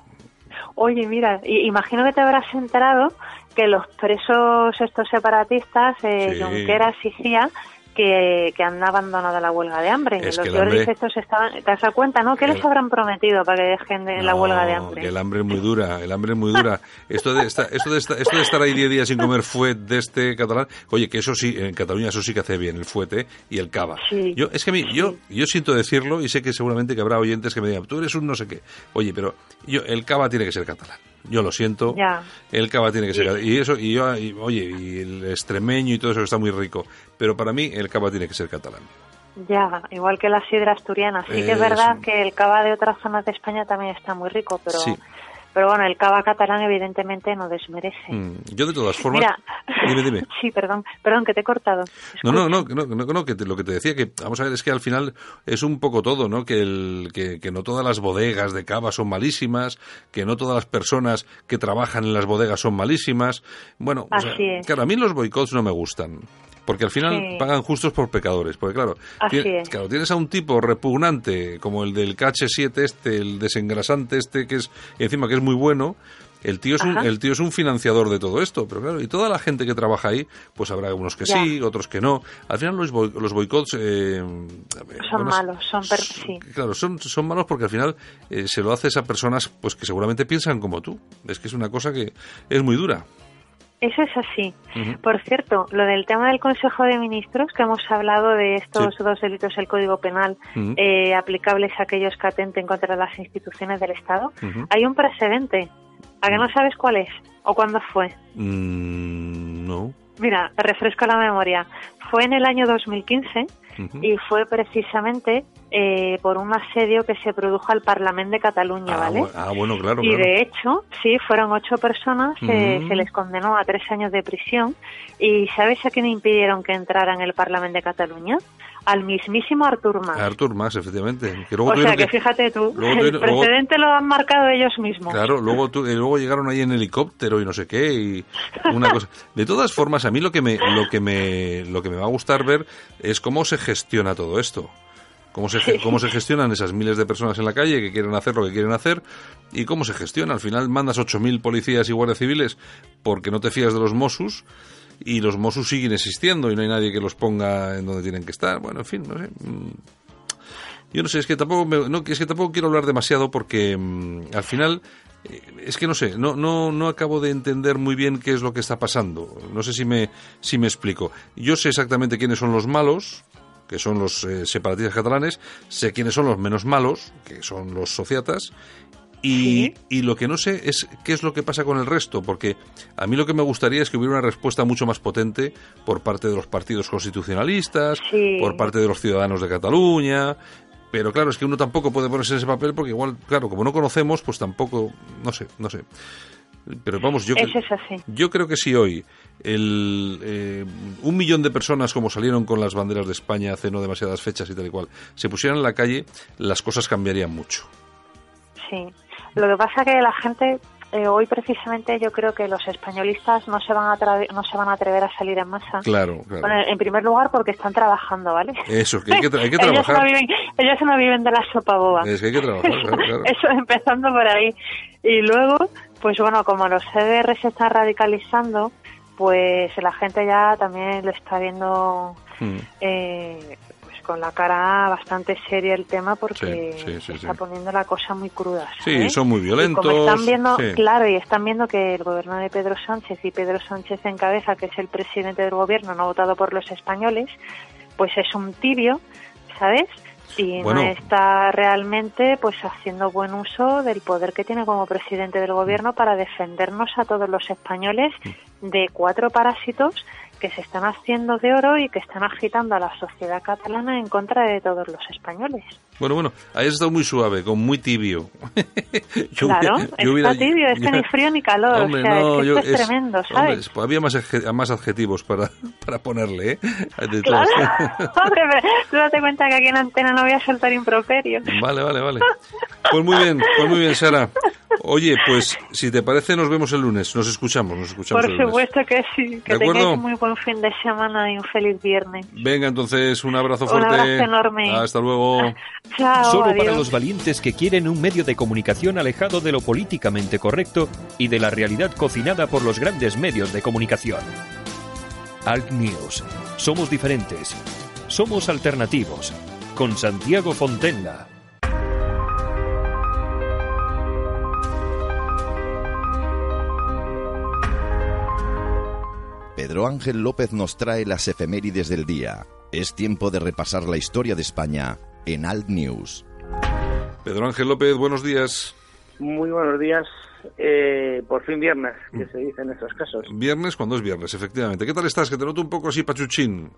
Oye, 0.76 1.06
mira, 1.08 1.40
imagino 1.44 2.04
que 2.04 2.14
te 2.14 2.22
habrás 2.22 2.46
enterado 2.54 3.14
que 3.56 3.68
los 3.68 3.86
presos 4.00 4.76
estos 4.80 5.08
separatistas, 5.10 5.96
eh, 6.04 6.40
Junqueras 6.42 6.96
y 7.04 7.12
Cía, 7.12 7.50
que, 7.94 8.54
han 8.64 8.84
abandonado 8.84 9.40
la 9.40 9.52
huelga 9.52 9.82
de 9.82 9.90
hambre. 9.90 10.22
los 10.24 10.38
Jordis 10.38 10.88
estos 10.88 11.16
estaban, 11.18 11.54
te 11.54 11.72
das 11.72 11.94
cuenta, 11.94 12.22
¿no? 12.22 12.36
¿Qué 12.36 12.48
les 12.48 12.64
habrán 12.64 12.90
prometido 12.90 13.44
para 13.44 13.58
que 13.58 13.70
dejen 13.70 14.06
de 14.06 14.22
la 14.22 14.36
huelga 14.36 14.66
de 14.66 14.74
hambre? 14.74 15.02
Que 15.02 15.08
el 15.10 15.18
hambre 15.18 15.40
es 15.40 15.46
muy 15.46 15.60
dura, 15.60 16.02
el 16.02 16.12
hambre 16.12 16.34
es 16.34 16.38
muy 16.38 16.52
dura. 16.52 16.80
esto 17.10 17.34
de, 17.34 17.48
esto 17.48 17.64
de, 17.64 17.98
esto 17.98 18.36
de 18.36 18.42
estar 18.42 18.62
ahí 18.62 18.74
10 18.74 18.90
días 18.90 19.08
sin 19.08 19.18
comer 19.18 19.44
fuet 19.44 19.78
de 19.78 19.98
este 20.00 20.36
catalán, 20.36 20.68
oye, 20.92 21.10
que 21.10 21.20
eso 21.20 21.36
sí, 21.36 21.56
en 21.58 21.74
Cataluña 21.74 22.10
eso 22.10 22.22
sí 22.22 22.34
que 22.34 22.42
hace 22.42 22.58
bien, 22.58 22.78
el 22.78 22.86
fuete 22.86 23.28
y 23.50 23.60
el 23.60 23.70
cava. 23.70 23.98
Yo, 24.12 24.48
es 24.52 24.64
que 24.64 24.72
a 24.72 24.74
mí, 24.74 24.86
yo, 24.94 25.16
yo 25.30 25.46
siento 25.46 25.74
decirlo 25.74 26.22
y 26.22 26.30
sé 26.30 26.42
que 26.42 26.54
seguramente 26.54 26.96
que 26.96 27.02
habrá 27.02 27.20
oyentes 27.20 27.54
que 27.54 27.62
me 27.62 27.70
digan, 27.70 27.86
tú 27.86 28.00
eres 28.00 28.16
un 28.16 28.28
no 28.28 28.36
sé 28.36 28.48
qué. 28.48 28.62
Oye, 28.94 29.14
pero 29.14 29.36
yo, 29.66 29.82
el 29.86 30.06
cava 30.06 30.30
tiene 30.30 30.46
que 30.46 30.52
ser 30.52 30.66
catalán 30.66 30.98
yo 31.30 31.42
lo 31.42 31.52
siento. 31.52 31.96
El 32.52 32.70
cava 32.70 32.92
tiene 32.92 33.08
que 33.08 33.14
ser. 33.14 33.44
Y 33.44 33.58
eso, 33.58 33.78
y 33.78 33.94
yo, 33.94 34.06
oye, 34.42 34.64
y 34.64 35.00
el 35.00 35.30
extremeño 35.30 35.94
y 35.94 36.00
todo 36.00 36.12
eso 36.12 36.24
está 36.24 36.38
muy 36.38 36.52
rico. 36.52 36.86
Pero 37.18 37.36
para 37.36 37.54
mí 37.54 37.72
el 37.74 37.90
cava 37.90 38.10
tiene 38.12 38.28
que 38.28 38.34
ser 38.34 38.50
catalán. 38.50 38.82
Ya, 39.48 39.82
igual 39.90 40.20
que 40.20 40.30
la 40.30 40.42
sidra 40.48 40.74
asturiana. 40.74 41.26
Sí 41.26 41.34
que 41.44 41.54
es 41.54 41.60
verdad 41.60 41.98
que 42.02 42.22
el 42.22 42.34
cava 42.34 42.64
de 42.64 42.74
otras 42.74 42.98
zonas 43.02 43.26
de 43.26 43.32
España 43.32 43.66
también 43.66 43.96
está 43.96 44.14
muy 44.14 44.30
rico, 44.30 44.62
pero 44.64 44.78
pero 45.54 45.68
bueno, 45.68 45.86
el 45.86 45.98
cava 45.98 46.24
catalán 46.24 46.62
evidentemente 46.62 47.36
no 47.36 47.48
desmerece. 47.48 48.12
Mm, 48.12 48.56
yo 48.56 48.66
de 48.66 48.74
todas 48.74 48.98
formas... 48.98 49.24
dime, 49.88 50.04
dime. 50.04 50.22
Sí, 50.42 50.52
perdón, 50.52 50.84
perdón, 51.02 51.26
que 51.26 51.34
te 51.34 51.42
he 51.42 51.44
cortado. 51.44 51.84
No, 52.24 52.32
no, 52.32 52.50
no, 52.50 52.64
no, 52.64 52.86
no, 52.86 53.26
que 53.26 53.36
lo 53.46 53.56
que 53.56 53.64
te 53.64 53.74
decía, 53.74 53.96
que 53.96 54.12
vamos 54.22 54.40
a 54.40 54.46
ver, 54.46 54.54
es 54.54 54.64
que 54.64 54.72
al 54.72 54.80
final 54.80 55.14
es 55.46 55.64
un 55.64 55.80
poco 55.80 56.02
todo, 56.02 56.28
¿no? 56.28 56.46
Que, 56.46 56.62
el, 56.62 57.10
que, 57.14 57.40
que 57.40 57.52
no 57.52 57.64
todas 57.64 57.86
las 57.86 58.00
bodegas 58.00 58.54
de 58.54 58.66
cava 58.66 58.92
son 58.92 59.10
malísimas, 59.10 59.80
que 60.12 60.26
no 60.26 60.38
todas 60.38 60.56
las 60.56 60.66
personas 60.66 61.26
que 61.48 61.58
trabajan 61.58 62.04
en 62.06 62.14
las 62.14 62.26
bodegas 62.26 62.60
son 62.60 62.76
malísimas. 62.76 63.44
Bueno, 63.78 64.08
claro, 64.66 64.82
a 64.82 64.86
mí 64.86 64.96
los 64.96 65.14
boicots 65.14 65.54
no 65.54 65.64
me 65.64 65.72
gustan. 65.72 66.22
Porque 66.66 66.86
al 66.86 66.92
final 66.92 67.36
pagan 67.38 67.62
justos 67.62 67.92
por 67.92 68.10
pecadores. 68.10 68.58
Porque 68.58 68.76
claro, 68.76 68.98
claro, 69.70 69.90
tienes 69.90 70.12
a 70.12 70.16
un 70.16 70.28
tipo 70.28 70.62
repugnante 70.62 71.60
como 71.60 71.84
el 71.84 71.94
del 71.94 72.16
KH7 72.16 72.84
este, 72.84 73.18
el 73.18 73.40
desengrasante 73.40 74.18
este, 74.18 74.48
que 74.48 74.56
es 74.56 74.72
encima 74.98 75.28
que 75.28 75.36
es 75.36 75.42
muy 75.42 75.56
bueno, 75.56 75.96
el 76.44 76.60
tío, 76.60 76.76
es 76.76 76.84
un, 76.84 76.98
el 76.98 77.20
tío 77.20 77.32
es 77.32 77.40
un 77.40 77.52
financiador 77.52 78.10
de 78.10 78.20
todo 78.20 78.42
esto, 78.42 78.68
pero 78.68 78.82
claro, 78.82 79.02
y 79.02 79.08
toda 79.08 79.30
la 79.30 79.40
gente 79.40 79.66
que 79.66 79.74
trabaja 79.74 80.10
ahí, 80.10 80.28
pues 80.54 80.72
habrá 80.72 80.94
unos 80.94 81.16
que 81.16 81.26
sí, 81.26 81.62
otros 81.62 81.88
que 81.88 82.02
no. 82.02 82.22
Al 82.50 82.60
final 82.60 82.76
los, 82.76 82.92
los 82.92 83.34
boicots... 83.34 83.78
Eh, 83.80 84.22
son 85.10 85.24
malos, 85.24 85.58
son... 85.72 85.84
sí. 85.84 86.40
Claro, 86.54 86.74
son, 86.74 87.00
son 87.00 87.28
malos 87.28 87.46
porque 87.48 87.64
al 87.66 87.70
final 87.70 87.96
eh, 88.30 88.46
se 88.48 88.62
lo 88.62 88.74
haces 88.74 88.98
a 88.98 89.04
personas 89.04 89.48
pues 89.48 89.76
que 89.76 89.86
seguramente 89.86 90.26
piensan 90.26 90.60
como 90.60 90.82
tú. 90.82 91.00
Es 91.28 91.40
que 91.40 91.48
es 91.48 91.54
una 91.54 91.70
cosa 91.70 91.94
que 91.94 92.14
es 92.50 92.62
muy 92.62 92.76
dura. 92.76 93.06
Eso 93.84 94.02
es 94.02 94.16
así. 94.16 94.54
Por 95.02 95.22
cierto, 95.24 95.66
lo 95.72 95.86
del 95.86 96.06
tema 96.06 96.30
del 96.30 96.40
Consejo 96.40 96.84
de 96.84 96.98
Ministros, 96.98 97.52
que 97.52 97.64
hemos 97.64 97.82
hablado 97.92 98.30
de 98.30 98.56
estos 98.56 98.98
dos 98.98 99.20
delitos 99.20 99.54
del 99.58 99.68
Código 99.68 99.98
Penal 99.98 100.38
eh, 100.78 101.14
aplicables 101.14 101.74
a 101.78 101.84
aquellos 101.84 102.16
que 102.16 102.28
atenten 102.28 102.66
contra 102.66 102.96
las 102.96 103.20
instituciones 103.20 103.82
del 103.82 103.92
Estado, 103.92 104.32
hay 104.70 104.86
un 104.86 104.96
precedente. 104.96 105.68
¿A 106.22 106.30
qué 106.30 106.38
no 106.38 106.48
sabes 106.52 106.78
cuál 106.78 106.96
es 106.96 107.10
o 107.44 107.54
cuándo 107.54 107.82
fue? 107.92 108.08
Mm, 108.36 109.68
no. 109.68 109.92
Mira, 110.18 110.54
refresco 110.56 111.06
la 111.06 111.18
memoria. 111.18 111.68
Fue 112.10 112.24
en 112.24 112.32
el 112.32 112.46
año 112.46 112.66
2015 112.66 113.48
y 114.02 114.18
fue 114.30 114.46
precisamente 114.46 115.44
eh, 115.72 116.20
por 116.22 116.38
un 116.38 116.54
asedio 116.54 117.04
que 117.04 117.16
se 117.16 117.34
produjo 117.34 117.72
al 117.72 117.82
Parlamento 117.82 118.32
de 118.32 118.40
Cataluña, 118.40 118.96
ah, 118.96 119.00
¿vale? 119.00 119.24
Ah, 119.36 119.52
bueno, 119.56 119.78
claro. 119.78 120.04
Y 120.04 120.16
de 120.16 120.42
hecho, 120.42 120.84
sí, 121.02 121.18
fueron 121.28 121.52
ocho 121.52 121.78
personas, 121.78 122.36
eh, 122.44 122.86
se 122.88 122.96
les 122.96 123.12
condenó 123.12 123.58
a 123.58 123.64
tres 123.64 123.82
años 123.90 124.12
de 124.12 124.22
prisión. 124.24 124.76
¿Y 125.20 125.48
sabes 125.56 125.84
a 125.86 125.90
quién 125.90 126.06
impidieron 126.06 126.64
que 126.64 126.74
entrara 126.74 127.14
en 127.14 127.22
el 127.22 127.34
Parlamento 127.34 127.78
de 127.78 127.82
Cataluña? 127.82 128.38
Al 128.86 129.04
mismísimo 129.04 129.66
Artur 129.66 130.06
Mas. 130.06 130.20
Artur 130.20 130.54
Mas, 130.54 130.76
efectivamente. 130.76 131.48
o 131.58 131.76
sea, 131.76 131.96
que, 131.96 132.08
fíjate 132.08 132.52
tú, 132.52 132.76
el 132.82 133.20
precedente 133.20 133.78
lo 133.78 133.88
han 133.88 134.08
marcado 134.08 134.50
ellos 134.50 134.78
mismos. 134.78 135.14
Claro, 135.14 135.40
luego, 135.40 135.70
luego 135.74 136.18
llegaron 136.18 136.50
ahí 136.50 136.62
en 136.62 136.72
helicóptero 136.72 137.40
y 137.42 137.46
no 137.46 137.54
sé 137.54 137.66
qué, 137.68 137.94
y 137.94 138.26
una 138.74 138.90
cosa. 138.90 139.08
De 139.36 139.46
todas 139.46 139.72
formas, 139.72 140.06
a 140.06 140.12
mí 140.12 140.20
lo 140.20 140.32
que 140.32 140.42
me, 140.42 140.58
lo 140.58 140.90
que 140.90 141.00
me, 141.00 141.64
lo 141.66 141.82
que 141.82 141.90
me 141.90 141.96
va 141.96 142.04
a 142.04 142.10
gustar 142.10 142.44
ver 142.44 142.66
es 143.00 143.22
cómo 143.22 143.46
se 143.46 143.58
gestiona 143.58 144.16
todo 144.16 144.40
esto 144.40 144.70
cómo 145.34 145.50
se, 145.50 145.80
cómo 145.82 146.00
se 146.00 146.10
gestionan 146.10 146.52
esas 146.54 146.72
miles 146.72 146.96
de 146.96 147.06
personas 147.06 147.38
en 147.38 147.44
la 147.46 147.54
calle 147.54 147.82
que 147.82 147.92
quieren 147.92 148.16
hacer 148.16 148.36
lo 148.36 148.46
que 148.46 148.54
quieren 148.54 148.72
hacer 148.72 149.04
y 149.52 149.66
cómo 149.66 149.84
se 149.84 149.94
gestiona. 149.94 150.36
Al 150.36 150.40
final 150.40 150.70
mandas 150.70 150.98
8.000 150.98 151.42
policías 151.42 151.90
y 151.90 151.92
guardias 151.92 152.20
civiles 152.20 152.58
porque 153.02 153.32
no 153.32 153.42
te 153.42 153.52
fías 153.52 153.74
de 153.74 153.80
los 153.80 153.94
Mossos 153.94 154.46
y 155.06 155.22
los 155.22 155.38
Mossos 155.38 155.68
siguen 155.68 155.94
existiendo 155.94 156.52
y 156.52 156.56
no 156.56 156.62
hay 156.62 156.68
nadie 156.68 156.92
que 156.92 157.00
los 157.00 157.16
ponga 157.16 157.78
en 157.78 157.86
donde 157.86 158.04
tienen 158.04 158.24
que 158.24 158.32
estar. 158.32 158.60
Bueno, 158.60 158.80
en 158.80 158.86
fin, 158.86 159.04
no 159.08 159.18
sé. 159.18 159.30
Mm. 159.44 159.72
Yo 160.94 161.02
no 161.02 161.10
sé, 161.10 161.20
es 161.20 161.26
que 161.26 161.36
tampoco, 161.36 161.66
no, 161.90 162.04
es 162.06 162.20
que 162.20 162.26
tampoco 162.26 162.52
quiero 162.52 162.68
hablar 162.68 162.86
demasiado 162.86 163.32
porque 163.32 163.76
mm, 163.76 164.36
al 164.36 164.44
final 164.44 164.82
eh, 165.24 165.42
es 165.66 165.78
que 165.78 165.88
no 165.88 165.96
sé, 165.96 166.18
no, 166.18 166.36
no, 166.36 166.72
no 166.72 166.88
acabo 166.88 167.20
de 167.20 167.32
entender 167.32 167.80
muy 167.80 167.96
bien 167.96 168.20
qué 168.20 168.34
es 168.34 168.42
lo 168.42 168.54
que 168.54 168.60
está 168.60 168.78
pasando. 168.78 169.36
No 169.54 169.64
sé 169.64 169.74
si 169.74 169.86
me, 169.86 170.10
si 170.40 170.58
me 170.58 170.68
explico. 170.68 171.12
Yo 171.36 171.56
sé 171.56 171.70
exactamente 171.70 172.18
quiénes 172.18 172.40
son 172.40 172.52
los 172.52 172.68
malos, 172.68 173.24
que 173.68 173.80
son 173.80 173.98
los 173.98 174.24
eh, 174.24 174.46
separatistas 174.46 174.94
catalanes, 174.94 175.40
sé 175.68 175.94
quiénes 175.94 176.14
son 176.14 176.28
los 176.28 176.38
menos 176.38 176.64
malos, 176.64 177.12
que 177.26 177.42
son 177.42 177.74
los 177.74 177.90
sociatas, 177.90 178.52
y, 179.24 179.74
y, 179.90 180.02
lo 180.02 180.16
que 180.16 180.28
no 180.28 180.38
sé 180.38 180.70
es 180.70 180.88
qué 181.04 181.14
es 181.14 181.24
lo 181.24 181.34
que 181.34 181.44
pasa 181.44 181.64
con 181.64 181.78
el 181.80 181.86
resto, 181.86 182.22
porque 182.22 182.58
a 182.98 183.08
mí 183.08 183.16
lo 183.16 183.26
que 183.26 183.34
me 183.34 183.42
gustaría 183.42 183.82
es 183.82 183.90
que 183.90 183.98
hubiera 183.98 184.14
una 184.14 184.22
respuesta 184.22 184.66
mucho 184.66 184.86
más 184.86 185.00
potente 185.00 185.54
por 185.86 186.02
parte 186.02 186.28
de 186.28 186.36
los 186.36 186.46
partidos 186.46 186.90
constitucionalistas, 186.90 188.00
por 188.40 188.58
parte 188.58 188.80
de 188.80 188.88
los 188.88 189.00
ciudadanos 189.00 189.42
de 189.42 189.48
Cataluña, 189.48 190.38
pero 190.94 191.12
claro, 191.12 191.32
es 191.32 191.40
que 191.40 191.46
uno 191.46 191.58
tampoco 191.58 191.92
puede 191.92 192.08
ponerse 192.08 192.34
en 192.34 192.38
ese 192.38 192.46
papel 192.46 192.76
porque 192.76 192.92
igual, 192.92 193.18
claro, 193.28 193.50
como 193.50 193.64
no 193.64 193.74
conocemos, 193.74 194.22
pues 194.22 194.38
tampoco, 194.38 194.92
no 195.24 195.32
sé, 195.32 195.48
no 195.58 195.68
sé. 195.68 195.86
Pero 196.84 197.00
vamos, 197.00 197.26
yo, 197.26 197.34
yo 198.08 198.30
creo 198.30 198.48
que 198.48 198.56
si 198.56 198.76
hoy 198.76 199.04
el, 199.44 200.20
eh, 200.22 200.66
un 201.02 201.18
millón 201.18 201.42
de 201.42 201.50
personas 201.50 201.94
como 201.94 202.12
salieron 202.12 202.46
con 202.46 202.60
las 202.60 202.76
banderas 202.76 203.08
de 203.08 203.14
España 203.14 203.54
hace 203.54 203.72
no 203.72 203.82
demasiadas 203.82 204.22
fechas 204.22 204.50
y 204.52 204.54
tal 204.54 204.68
y 204.68 204.70
cual, 204.70 204.88
se 205.16 205.30
pusieran 205.30 205.58
en 205.58 205.64
la 205.64 205.74
calle, 205.74 206.06
las 206.38 206.62
cosas 206.62 206.88
cambiarían 206.88 207.32
mucho. 207.32 207.64
Sí. 208.70 208.86
Lo 209.36 209.48
que 209.48 209.58
pasa 209.58 209.84
que 209.86 210.02
la 210.02 210.12
gente 210.12 210.60
eh, 210.94 211.08
hoy 211.08 211.26
precisamente 211.26 211.98
yo 212.00 212.12
creo 212.12 212.36
que 212.36 212.48
los 212.48 212.68
españolistas 212.68 213.48
no 213.48 213.60
se 213.60 213.74
van 213.74 214.00
a 214.00 214.18
no 214.32 214.44
se 214.44 214.56
van 214.56 214.70
a 214.70 214.74
atrever 214.74 215.04
a 215.04 215.10
salir 215.18 215.40
en 215.40 215.48
masa. 215.48 215.80
Claro, 215.84 216.22
claro. 216.28 216.48
en 216.68 216.78
primer 216.78 217.04
lugar 217.04 217.32
porque 217.32 217.50
están 217.50 217.74
trabajando, 217.74 218.32
¿vale? 218.32 218.54
Eso, 218.68 219.02
que 219.02 219.12
hay 219.12 219.22
que, 219.22 219.38
hay 219.40 219.50
que 219.50 219.58
trabajar. 219.58 220.06
ellos, 220.06 220.82
no 220.86 220.98
viven, 220.98 221.24
de 221.24 221.32
la 221.32 221.44
sopa 221.52 221.78
boba. 221.78 222.04
Es 222.06 222.22
que 222.22 222.28
hay 222.28 222.34
que 222.34 222.42
trabajar, 222.42 222.72
claro, 222.72 223.24
Eso 223.26 223.48
empezando 223.50 224.10
por 224.10 224.28
ahí. 224.28 224.54
Y 225.02 225.22
luego, 225.22 225.68
pues 226.00 226.16
bueno, 226.20 226.44
como 226.44 226.68
los 226.68 226.84
CDR 226.86 227.36
se 227.42 227.48
están 227.48 227.72
radicalizando, 227.72 228.72
pues 229.18 229.76
la 229.82 229.94
gente 229.94 230.28
ya 230.28 230.56
también 230.60 231.04
lo 231.04 231.10
está 231.10 231.40
viendo 231.40 232.16
hmm. 232.40 232.58
eh, 232.82 233.58
con 234.04 234.20
la 234.20 234.32
cara 234.32 234.90
bastante 234.90 235.38
seria 235.50 235.74
el 235.74 235.86
tema 235.86 236.16
porque 236.16 236.70
está 236.98 237.34
poniendo 237.34 237.72
la 237.72 237.86
cosa 237.86 238.14
muy 238.14 238.30
cruda. 238.30 238.70
Sí, 238.84 239.10
son 239.10 239.30
muy 239.30 239.40
violentos. 239.40 239.86
están 239.86 240.26
viendo, 240.26 240.58
claro, 240.76 241.08
y 241.08 241.16
están 241.16 241.44
viendo 241.44 241.68
que 241.68 241.96
el 241.96 242.04
gobierno 242.04 242.38
de 242.38 242.50
Pedro 242.50 242.76
Sánchez 242.86 243.20
y 243.24 243.32
Pedro 243.32 243.60
Sánchez 243.60 244.06
en 244.06 244.18
cabeza, 244.18 244.56
que 244.56 244.68
es 244.68 244.78
el 244.78 244.88
presidente 244.88 245.42
del 245.42 245.52
gobierno, 245.52 245.96
no 245.96 246.06
votado 246.06 246.36
por 246.36 246.54
los 246.54 246.70
españoles, 246.72 247.30
pues 247.98 248.12
es 248.18 248.36
un 248.36 248.54
tibio, 248.54 249.00
¿sabes? 249.58 249.90
y 250.38 250.62
no 250.62 250.82
está 250.82 251.52
realmente 251.52 252.38
pues 252.42 252.56
haciendo 252.64 253.12
buen 253.12 253.34
uso 253.34 253.84
del 253.84 254.02
poder 254.02 254.34
que 254.34 254.44
tiene 254.44 254.66
como 254.66 254.86
presidente 254.86 255.40
del 255.40 255.54
gobierno 255.54 255.94
para 255.94 256.16
defendernos 256.16 256.90
a 256.98 257.06
todos 257.06 257.30
los 257.30 257.50
españoles 257.50 258.14
mm. 258.24 258.70
de 258.70 258.90
cuatro 258.92 259.30
parásitos 259.30 260.06
que 260.44 260.50
se 260.50 260.60
están 260.60 260.84
haciendo 260.84 261.38
de 261.38 261.54
oro 261.54 261.78
y 261.78 261.88
que 261.88 262.00
están 262.00 262.22
agitando 262.22 262.76
a 262.76 262.80
la 262.80 262.94
sociedad 263.00 263.42
catalana 263.42 263.98
en 263.98 264.10
contra 264.10 264.46
de 264.46 264.60
todos 264.60 264.86
los 264.90 265.00
españoles. 265.10 265.64
Bueno, 266.00 266.16
bueno, 266.16 266.34
ahí 266.54 266.68
estado 266.68 266.92
muy 266.92 267.04
suave, 267.04 267.44
con 267.44 267.60
muy 267.60 267.78
tibio. 267.78 268.30
claro, 269.36 269.78
está 269.78 270.36
tibio, 270.36 270.68
es 270.68 270.80
que 270.80 270.92
ni 270.92 271.04
frío 271.04 271.30
ni 271.32 271.42
calor, 271.42 271.84
o 271.84 271.90
sea, 271.90 272.20
es, 272.20 272.62
que 272.62 272.72
es, 272.72 272.88
tremendo, 272.88 273.24
¿sabes? 273.32 273.70
pues 273.70 273.84
había 273.84 274.00
más, 274.00 274.18
más 274.54 274.72
adjetivos 274.72 275.24
para, 275.24 275.50
para 275.86 276.00
ponerle, 276.00 276.54
¿eh? 276.54 276.60
claro, 277.24 277.50
hombre, 278.24 278.42
pero 278.50 278.68
tú 278.90 278.98
date 278.98 279.20
cuenta 279.20 279.48
que 279.48 279.56
aquí 279.56 279.68
en 279.68 279.78
Antena 279.78 280.14
no 280.14 280.24
voy 280.24 280.32
a 280.32 280.40
soltar 280.40 280.74
improperios. 280.74 281.44
Vale, 281.62 281.84
vale, 281.84 282.02
vale. 282.02 282.20
Pues 282.92 283.04
muy 283.04 283.18
bien, 283.18 283.42
pues 283.58 283.70
muy 283.70 283.80
bien, 283.80 283.96
Sara. 283.96 284.30
Oye, 284.82 285.16
pues 285.26 285.58
si 285.72 285.92
te 285.92 286.02
parece, 286.02 286.36
nos 286.36 286.50
vemos 286.50 286.72
el 286.74 286.82
lunes. 286.82 287.16
Nos 287.16 287.28
escuchamos, 287.28 287.78
nos 287.78 287.90
escuchamos. 287.90 288.26
Por 288.26 288.38
supuesto 288.38 288.82
que 288.88 289.04
sí. 289.16 289.42
Que 289.42 289.58
tengáis 289.58 289.86
un 289.86 290.02
muy 290.02 290.16
buen 290.16 290.36
fin 290.38 290.60
de 290.62 290.72
semana 290.82 291.32
y 291.32 291.38
un 291.38 291.44
feliz 291.44 291.82
viernes. 291.82 292.26
Venga, 292.32 292.68
entonces, 292.68 293.24
un 293.24 293.36
abrazo 293.36 293.68
fuerte. 293.68 293.88
Un 293.88 293.94
abrazo 293.94 294.24
enorme. 294.24 294.76
Hasta 294.76 295.00
luego. 295.00 295.42
Chao. 295.98 296.32
Solo 296.32 296.56
para 296.58 296.76
los 296.76 296.90
valientes 296.90 297.40
que 297.40 297.54
quieren 297.54 297.88
un 297.88 298.02
medio 298.02 298.24
de 298.24 298.36
comunicación 298.36 298.98
alejado 298.98 299.42
de 299.42 299.52
lo 299.52 299.62
políticamente 299.62 300.40
correcto 300.40 300.90
y 301.18 301.28
de 301.28 301.40
la 301.40 301.50
realidad 301.50 301.92
cocinada 301.92 302.48
por 302.48 302.64
los 302.64 302.80
grandes 302.80 303.18
medios 303.18 303.54
de 303.54 303.62
comunicación. 303.62 304.22
Alt 305.46 305.72
News. 305.72 306.24
Somos 306.58 306.90
diferentes. 306.90 307.56
Somos 308.08 308.50
alternativos. 308.50 309.34
Con 309.76 309.98
Santiago 309.98 310.54
Fontenla. 310.54 311.28
Pedro 319.56 319.88
Ángel 319.88 320.22
López 320.22 320.52
nos 320.52 320.78
trae 320.78 321.06
las 321.06 321.28
efemérides 321.28 321.88
del 321.88 322.06
día. 322.06 322.48
Es 322.72 322.96
tiempo 322.96 323.30
de 323.30 323.40
repasar 323.40 323.84
la 323.84 323.98
historia 323.98 324.34
de 324.36 324.42
España 324.42 325.00
en 325.26 325.46
Alt 325.46 325.68
News. 325.68 326.26
Pedro 327.24 327.46
Ángel 327.46 327.68
López, 327.68 327.96
buenos 327.96 328.24
días. 328.24 328.76
Muy 329.20 329.50
buenos 329.52 329.80
días. 329.80 330.06
Eh, 330.58 331.24
por 331.28 331.44
fin 331.46 331.60
viernes, 331.60 331.94
que 332.12 332.26
se 332.26 332.38
dice 332.38 332.62
en 332.62 332.72
estos 332.72 332.94
casos. 332.94 333.26
Viernes 333.34 333.78
cuando 333.78 333.96
es 333.96 334.02
viernes, 334.02 334.34
efectivamente. 334.34 334.86
¿Qué 334.86 334.94
tal 334.94 335.06
estás? 335.06 335.30
Que 335.30 335.38
te 335.38 335.46
noto 335.46 335.62
un 335.62 335.70
poco 335.70 335.88
así 335.88 336.04
pachuchín. 336.04 336.70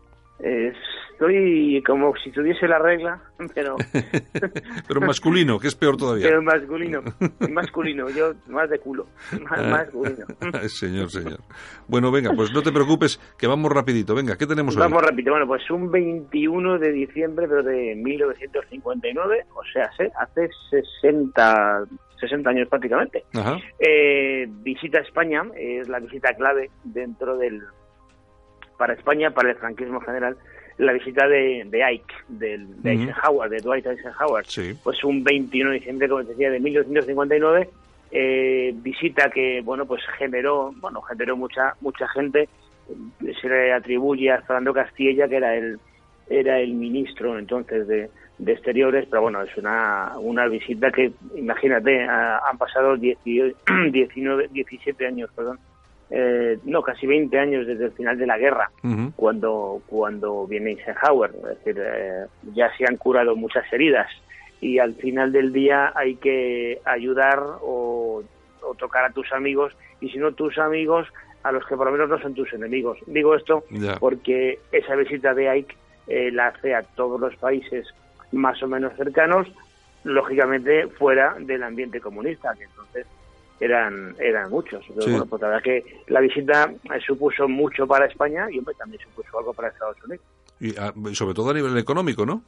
Estoy 1.15 1.81
como 1.83 2.13
si 2.17 2.31
tuviese 2.31 2.67
la 2.67 2.77
regla, 2.77 3.21
pero... 3.55 3.75
pero 4.87 5.01
masculino, 5.01 5.57
que 5.57 5.67
es 5.67 5.75
peor 5.75 5.97
todavía. 5.97 6.27
Pero 6.27 6.41
masculino, 6.41 7.01
masculino, 7.49 8.09
yo 8.09 8.33
más 8.47 8.69
de 8.69 8.79
culo, 8.79 9.07
más 9.49 9.59
ah. 9.59 9.69
masculino. 9.69 10.25
señor, 10.67 11.09
señor. 11.09 11.39
Bueno, 11.87 12.11
venga, 12.11 12.31
pues 12.35 12.51
no 12.53 12.61
te 12.61 12.71
preocupes, 12.71 13.19
que 13.37 13.47
vamos 13.47 13.71
rapidito. 13.71 14.13
Venga, 14.13 14.35
¿qué 14.37 14.45
tenemos 14.45 14.75
hoy? 14.75 14.81
Vamos 14.81 15.01
rapidito. 15.01 15.31
Bueno, 15.31 15.47
pues 15.47 15.69
un 15.71 15.89
21 15.89 16.79
de 16.79 16.91
diciembre, 16.91 17.47
pero 17.47 17.63
de 17.63 17.95
1959, 17.95 19.45
o 19.55 19.63
sea, 19.71 19.89
hace 20.19 20.49
60, 21.01 21.85
60 22.19 22.49
años 22.49 22.67
prácticamente. 22.67 23.23
Eh, 23.79 24.47
visita 24.63 24.99
a 24.99 25.01
España, 25.01 25.43
es 25.55 25.87
la 25.87 25.99
visita 25.99 26.33
clave 26.33 26.69
dentro 26.83 27.37
del 27.37 27.61
para 28.77 28.93
España, 28.93 29.31
para 29.31 29.51
el 29.51 29.55
franquismo 29.55 30.01
general, 30.01 30.37
la 30.77 30.93
visita 30.93 31.27
de, 31.27 31.63
de 31.67 31.83
Ike, 31.83 32.13
del, 32.27 32.81
de 32.81 32.91
Eisenhower, 32.91 33.49
de 33.49 33.57
Dwight 33.57 33.85
Eisenhower. 33.85 34.45
Pues 34.83 35.03
un 35.03 35.23
21 35.23 35.71
de 35.71 35.77
diciembre, 35.77 36.09
como 36.09 36.23
decía, 36.23 36.49
de 36.49 36.59
1959, 36.59 37.69
eh, 38.11 38.73
visita 38.77 39.29
que, 39.29 39.61
bueno, 39.61 39.85
pues 39.85 40.01
generó, 40.17 40.73
bueno, 40.77 41.01
generó 41.01 41.37
mucha, 41.37 41.75
mucha 41.81 42.07
gente, 42.09 42.49
se 43.41 43.47
le 43.47 43.73
atribuye 43.73 44.31
a 44.31 44.41
Fernando 44.41 44.73
Castilla, 44.73 45.27
que 45.27 45.37
era 45.37 45.55
el, 45.55 45.79
era 46.29 46.59
el 46.59 46.73
ministro 46.73 47.39
entonces 47.39 47.87
de, 47.87 48.09
de 48.37 48.51
Exteriores, 48.51 49.07
pero 49.09 49.23
bueno, 49.23 49.41
es 49.41 49.55
una, 49.57 50.13
una 50.19 50.47
visita 50.47 50.91
que, 50.91 51.11
imagínate, 51.35 52.03
han 52.03 52.57
pasado 52.57 52.97
19, 52.97 53.55
17 54.51 55.07
años, 55.07 55.29
perdón, 55.35 55.59
eh, 56.09 56.59
no, 56.65 56.81
casi 56.81 57.07
20 57.07 57.37
años 57.37 57.65
desde 57.65 57.85
el 57.85 57.91
final 57.91 58.17
de 58.17 58.27
la 58.27 58.37
guerra, 58.37 58.69
cuando, 59.15 59.81
cuando 59.87 60.45
viene 60.45 60.71
Eisenhower. 60.71 61.31
Es 61.35 61.63
decir, 61.63 61.83
eh, 61.83 62.25
ya 62.53 62.75
se 62.77 62.85
han 62.85 62.97
curado 62.97 63.35
muchas 63.35 63.71
heridas 63.73 64.07
y 64.61 64.79
al 64.79 64.95
final 64.95 65.31
del 65.31 65.51
día 65.51 65.91
hay 65.95 66.15
que 66.15 66.79
ayudar 66.85 67.39
o, 67.61 68.23
tocar 68.77 69.05
a 69.05 69.11
tus 69.11 69.31
amigos 69.31 69.75
y 70.01 70.09
si 70.09 70.17
no 70.17 70.33
tus 70.33 70.57
amigos, 70.57 71.07
a 71.43 71.51
los 71.51 71.65
que 71.67 71.75
por 71.75 71.85
lo 71.85 71.91
menos 71.91 72.09
no 72.09 72.19
son 72.19 72.33
tus 72.33 72.51
enemigos. 72.53 72.97
Digo 73.05 73.35
esto 73.35 73.63
porque 73.99 74.59
esa 74.71 74.95
visita 74.95 75.33
de 75.33 75.49
Ike 75.49 75.75
eh, 76.07 76.31
la 76.31 76.47
hace 76.47 76.73
a 76.73 76.81
todos 76.81 77.19
los 77.19 77.35
países 77.35 77.87
más 78.31 78.61
o 78.63 78.67
menos 78.67 78.93
cercanos, 78.97 79.47
lógicamente 80.03 80.87
fuera 80.87 81.35
del 81.39 81.63
ambiente 81.63 82.01
comunista, 82.01 82.53
que 82.55 82.63
entonces 82.63 83.07
eran 83.59 84.15
eran 84.19 84.49
muchos. 84.49 84.85
bueno, 84.95 85.25
pues 85.25 85.41
la 85.41 85.47
verdad 85.49 85.63
que 85.63 85.83
la 86.07 86.19
visita 86.19 86.73
supuso 87.05 87.47
mucho 87.47 87.87
para 87.87 88.05
España 88.05 88.47
y 88.51 88.59
hombre, 88.59 88.75
también 88.77 89.01
supuso 89.01 89.37
algo 89.39 89.53
para 89.53 89.69
Estados 89.69 89.97
Unidos. 90.03 90.25
Y 90.59 90.77
ah, 90.77 90.93
sobre 91.13 91.33
todo 91.33 91.49
a 91.49 91.53
nivel 91.53 91.77
económico, 91.77 92.25
¿no? 92.25 92.41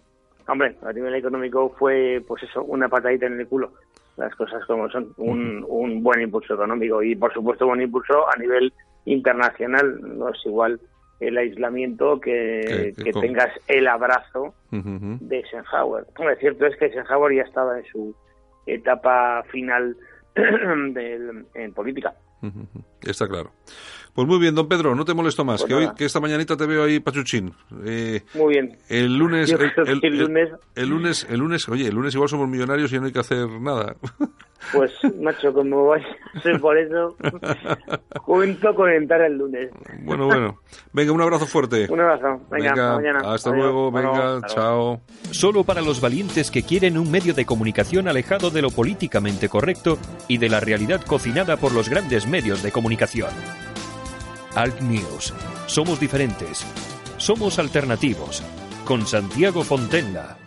Hombre, 0.47 0.75
a 0.81 0.93
nivel 0.93 1.15
económico 1.15 1.75
fue, 1.77 2.23
pues 2.25 2.43
eso, 2.43 2.63
una 2.63 2.87
patadita 2.87 3.25
en 3.25 3.39
el 3.39 3.47
culo. 3.47 3.73
Las 4.15 4.33
cosas 4.35 4.65
como 4.65 4.89
son, 4.89 5.13
un, 5.17 5.65
un 5.67 6.01
buen 6.01 6.21
impulso 6.21 6.53
económico 6.53 7.03
y, 7.03 7.15
por 7.15 7.33
supuesto, 7.33 7.65
un 7.65 7.71
buen 7.71 7.81
impulso 7.81 8.29
a 8.29 8.35
nivel 8.37 8.73
internacional. 9.05 9.99
No 10.17 10.29
es 10.29 10.45
igual 10.45 10.79
el 11.19 11.37
aislamiento 11.37 12.19
que, 12.19 12.93
que, 12.95 13.11
tengas 13.11 13.49
el 13.67 13.87
abrazo 13.87 14.53
de 14.71 15.37
Eisenhower. 15.37 16.05
Lo 16.17 16.35
cierto 16.35 16.65
es 16.65 16.77
que 16.77 16.85
Eisenhower 16.85 17.35
ya 17.35 17.43
estaba 17.43 17.79
en 17.79 17.85
su 17.85 18.15
etapa 18.65 19.43
final 19.51 19.97
en 21.55 21.73
política. 21.73 22.13
Está 23.01 23.27
claro. 23.27 23.51
Pues 24.13 24.27
muy 24.27 24.39
bien, 24.39 24.55
don 24.55 24.67
Pedro, 24.67 24.95
no 24.95 25.05
te 25.05 25.13
molesto 25.13 25.45
más, 25.45 25.61
pues 25.61 25.69
que 25.69 25.75
hoy, 25.75 25.89
que 25.95 26.05
esta 26.05 26.19
mañanita 26.19 26.57
te 26.57 26.65
veo 26.65 26.83
ahí 26.83 26.99
pachuchín. 26.99 27.53
Eh, 27.85 28.21
muy 28.33 28.55
bien. 28.55 28.77
El 28.89 29.15
lunes, 29.15 29.51
el, 29.51 29.59
lunes, 29.59 29.77
el, 30.75 30.89
lunes, 30.89 31.27
el 31.29 31.37
lunes, 31.37 31.69
oye, 31.69 31.87
el 31.87 31.93
lunes 31.93 32.15
igual 32.15 32.29
somos 32.29 32.49
millonarios 32.49 32.91
y 32.91 32.99
no 32.99 33.05
hay 33.05 33.11
que 33.11 33.19
hacer 33.19 33.47
nada. 33.61 33.95
Pues, 34.73 34.91
macho, 35.19 35.53
como 35.53 35.87
vais 35.87 36.05
a 36.33 36.39
ser 36.41 36.59
por 36.59 36.77
eso, 36.77 37.15
junto 38.21 38.75
con 38.75 38.89
entrar 38.91 39.21
el 39.21 39.37
lunes. 39.37 39.69
Bueno, 40.01 40.25
bueno. 40.25 40.59
Venga, 40.93 41.11
un 41.11 41.21
abrazo 41.21 41.45
fuerte. 41.45 41.87
Un 41.89 42.01
abrazo. 42.01 42.41
Venga, 42.49 42.71
hasta 42.71 42.95
mañana. 42.95 43.33
Hasta 43.33 43.51
luego, 43.51 43.91
venga, 43.91 44.41
chao. 44.47 45.01
Solo 45.31 45.63
para 45.63 45.81
los 45.81 46.01
valientes 46.01 46.51
que 46.51 46.63
quieren 46.63 46.97
un 46.97 47.09
medio 47.09 47.33
de 47.33 47.45
comunicación 47.45 48.07
alejado 48.07 48.49
de 48.49 48.61
lo 48.61 48.69
políticamente 48.69 49.49
correcto 49.49 49.97
y 50.27 50.37
de 50.37 50.49
la 50.49 50.59
realidad 50.59 51.01
cocinada 51.01 51.57
por 51.57 51.73
los 51.73 51.89
grandes 51.89 52.27
medios 52.27 52.63
de 52.63 52.71
comunicación. 52.71 53.29
Alt 54.55 54.81
News. 54.81 55.33
Somos 55.67 55.99
diferentes. 55.99 56.65
Somos 57.17 57.59
alternativos. 57.59 58.43
Con 58.85 59.05
Santiago 59.05 59.63
Fontenla. 59.63 60.46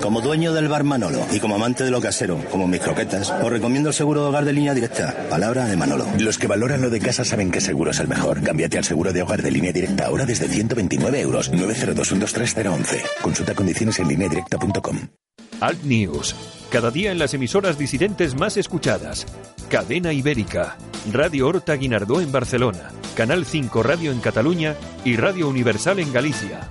Como 0.00 0.22
dueño 0.22 0.54
del 0.54 0.68
bar 0.68 0.82
Manolo 0.82 1.26
y 1.30 1.40
como 1.40 1.56
amante 1.56 1.84
de 1.84 1.90
lo 1.90 2.00
casero, 2.00 2.42
como 2.50 2.66
mis 2.66 2.80
croquetas, 2.80 3.30
os 3.30 3.50
recomiendo 3.50 3.90
el 3.90 3.94
seguro 3.94 4.22
de 4.22 4.28
hogar 4.28 4.44
de 4.46 4.54
línea 4.54 4.72
directa. 4.72 5.14
Palabra 5.28 5.66
de 5.66 5.76
Manolo. 5.76 6.06
Los 6.18 6.38
que 6.38 6.46
valoran 6.46 6.80
lo 6.80 6.88
de 6.88 7.00
casa 7.00 7.24
saben 7.24 7.50
que 7.50 7.60
seguro 7.60 7.90
es 7.90 8.00
el 8.00 8.08
mejor. 8.08 8.42
Cámbiate 8.42 8.78
al 8.78 8.84
seguro 8.84 9.12
de 9.12 9.20
hogar 9.22 9.42
de 9.42 9.50
línea 9.50 9.72
directa 9.72 10.06
ahora 10.06 10.24
desde 10.24 10.48
129 10.48 11.20
euros. 11.20 11.50
902 11.52 12.14
Consulta 13.20 13.54
condiciones 13.54 13.98
en 13.98 14.08
directa.com. 14.08 14.96
Alt 15.60 15.84
News. 15.84 16.34
Cada 16.70 16.90
día 16.90 17.12
en 17.12 17.18
las 17.18 17.34
emisoras 17.34 17.76
disidentes 17.76 18.34
más 18.34 18.56
escuchadas. 18.56 19.26
Cadena 19.68 20.14
Ibérica. 20.14 20.78
Radio 21.12 21.48
Horta 21.48 21.74
Guinardó 21.74 22.22
en 22.22 22.32
Barcelona. 22.32 22.90
Canal 23.14 23.44
5 23.44 23.82
Radio 23.82 24.12
en 24.12 24.20
Cataluña 24.20 24.76
y 25.04 25.16
Radio 25.16 25.48
Universal 25.48 25.98
en 25.98 26.10
Galicia. 26.12 26.70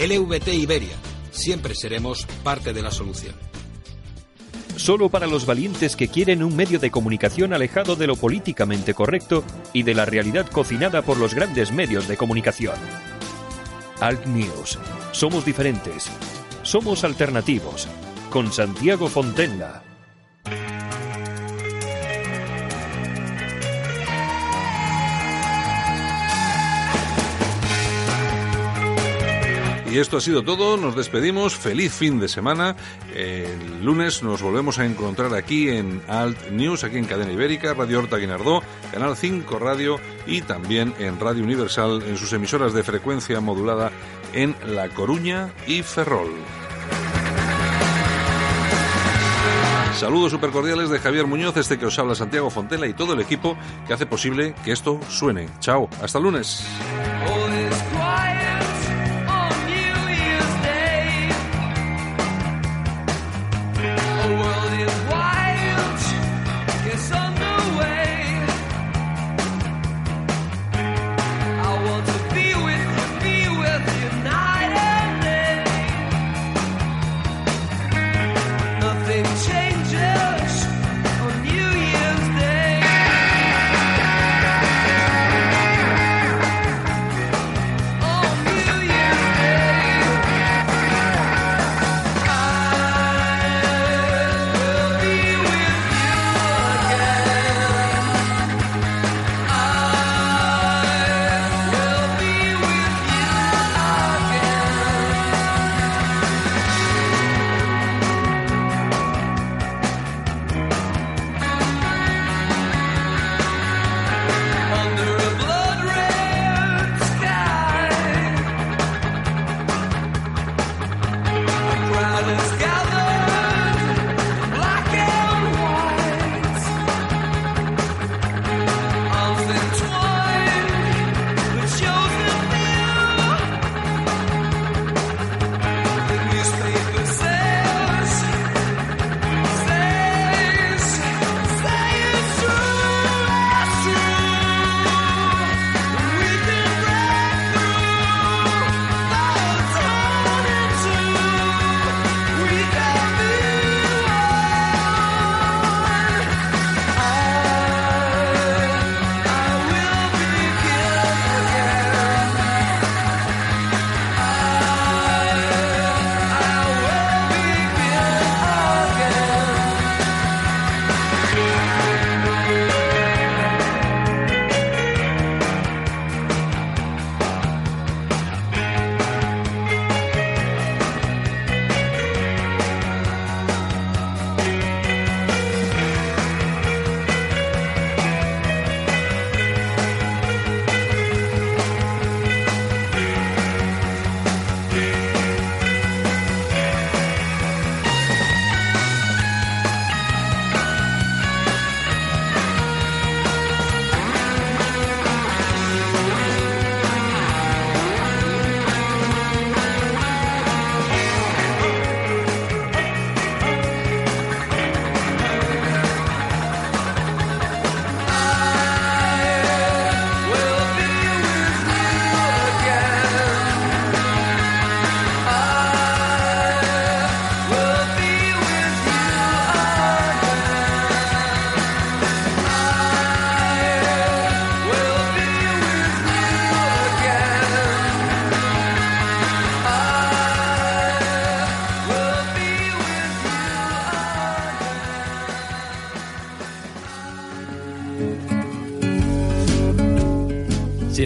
LVT 0.00 0.54
Iberia. 0.54 0.96
Siempre 1.30 1.74
seremos 1.74 2.24
parte 2.42 2.72
de 2.72 2.80
la 2.80 2.90
solución. 2.90 3.34
Solo 4.76 5.10
para 5.10 5.26
los 5.26 5.44
valientes 5.44 5.94
que 5.94 6.08
quieren 6.08 6.42
un 6.42 6.56
medio 6.56 6.78
de 6.78 6.90
comunicación 6.90 7.52
alejado 7.52 7.96
de 7.96 8.06
lo 8.06 8.16
políticamente 8.16 8.94
correcto 8.94 9.44
y 9.74 9.82
de 9.82 9.92
la 9.92 10.06
realidad 10.06 10.46
cocinada 10.46 11.02
por 11.02 11.18
los 11.18 11.34
grandes 11.34 11.70
medios 11.70 12.08
de 12.08 12.16
comunicación. 12.16 12.76
Alt 14.00 14.24
News. 14.24 14.78
Somos 15.12 15.44
diferentes. 15.44 16.06
Somos 16.62 17.04
alternativos. 17.04 17.86
Con 18.30 18.50
Santiago 18.50 19.06
Fontenla. 19.06 19.89
Y 29.90 29.98
esto 29.98 30.18
ha 30.18 30.20
sido 30.20 30.44
todo, 30.44 30.76
nos 30.76 30.94
despedimos, 30.94 31.56
feliz 31.56 31.92
fin 31.92 32.20
de 32.20 32.28
semana. 32.28 32.76
El 33.12 33.84
lunes 33.84 34.22
nos 34.22 34.40
volvemos 34.40 34.78
a 34.78 34.86
encontrar 34.86 35.34
aquí 35.34 35.68
en 35.68 36.00
Alt 36.06 36.50
News, 36.50 36.84
aquí 36.84 36.96
en 36.98 37.06
Cadena 37.06 37.32
Ibérica, 37.32 37.74
Radio 37.74 37.98
Horta 37.98 38.16
Guinardó, 38.16 38.62
Canal 38.92 39.16
5 39.16 39.58
Radio 39.58 39.98
y 40.28 40.42
también 40.42 40.94
en 41.00 41.18
Radio 41.18 41.42
Universal 41.42 42.04
en 42.06 42.16
sus 42.16 42.32
emisoras 42.32 42.72
de 42.72 42.84
frecuencia 42.84 43.40
modulada 43.40 43.90
en 44.32 44.54
La 44.64 44.88
Coruña 44.90 45.50
y 45.66 45.82
Ferrol. 45.82 46.30
Saludos 49.96 50.30
supercordiales 50.30 50.88
de 50.88 51.00
Javier 51.00 51.26
Muñoz, 51.26 51.56
este 51.56 51.80
que 51.80 51.86
os 51.86 51.98
habla 51.98 52.14
Santiago 52.14 52.48
Fontela 52.48 52.86
y 52.86 52.94
todo 52.94 53.14
el 53.14 53.20
equipo 53.20 53.56
que 53.88 53.92
hace 53.92 54.06
posible 54.06 54.54
que 54.64 54.70
esto 54.70 55.00
suene. 55.08 55.48
Chao, 55.58 55.90
hasta 56.00 56.20
lunes. 56.20 56.64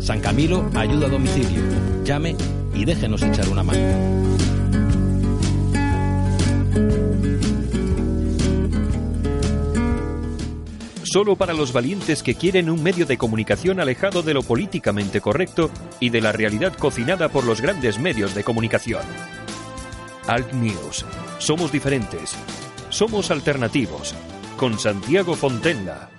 San 0.00 0.20
Camilo 0.20 0.70
ayuda 0.74 1.06
a 1.06 1.10
domicilio. 1.10 1.62
Llame 2.04 2.36
y 2.74 2.84
déjenos 2.84 3.22
echar 3.22 3.48
una 3.48 3.62
mano. 3.62 4.28
Solo 11.02 11.36
para 11.36 11.54
los 11.54 11.72
valientes 11.72 12.22
que 12.22 12.34
quieren 12.34 12.68
un 12.68 12.82
medio 12.82 13.06
de 13.06 13.16
comunicación 13.16 13.80
alejado 13.80 14.22
de 14.22 14.34
lo 14.34 14.42
políticamente 14.42 15.22
correcto 15.22 15.70
y 16.00 16.10
de 16.10 16.20
la 16.20 16.32
realidad 16.32 16.74
cocinada 16.74 17.30
por 17.30 17.44
los 17.44 17.62
grandes 17.62 17.98
medios 17.98 18.34
de 18.34 18.44
comunicación. 18.44 19.02
Alt 20.26 20.52
News. 20.52 21.06
Somos 21.38 21.72
diferentes. 21.72 22.36
Somos 22.90 23.30
alternativos. 23.30 24.14
Con 24.58 24.78
Santiago 24.78 25.34
Fontenla. 25.34 26.17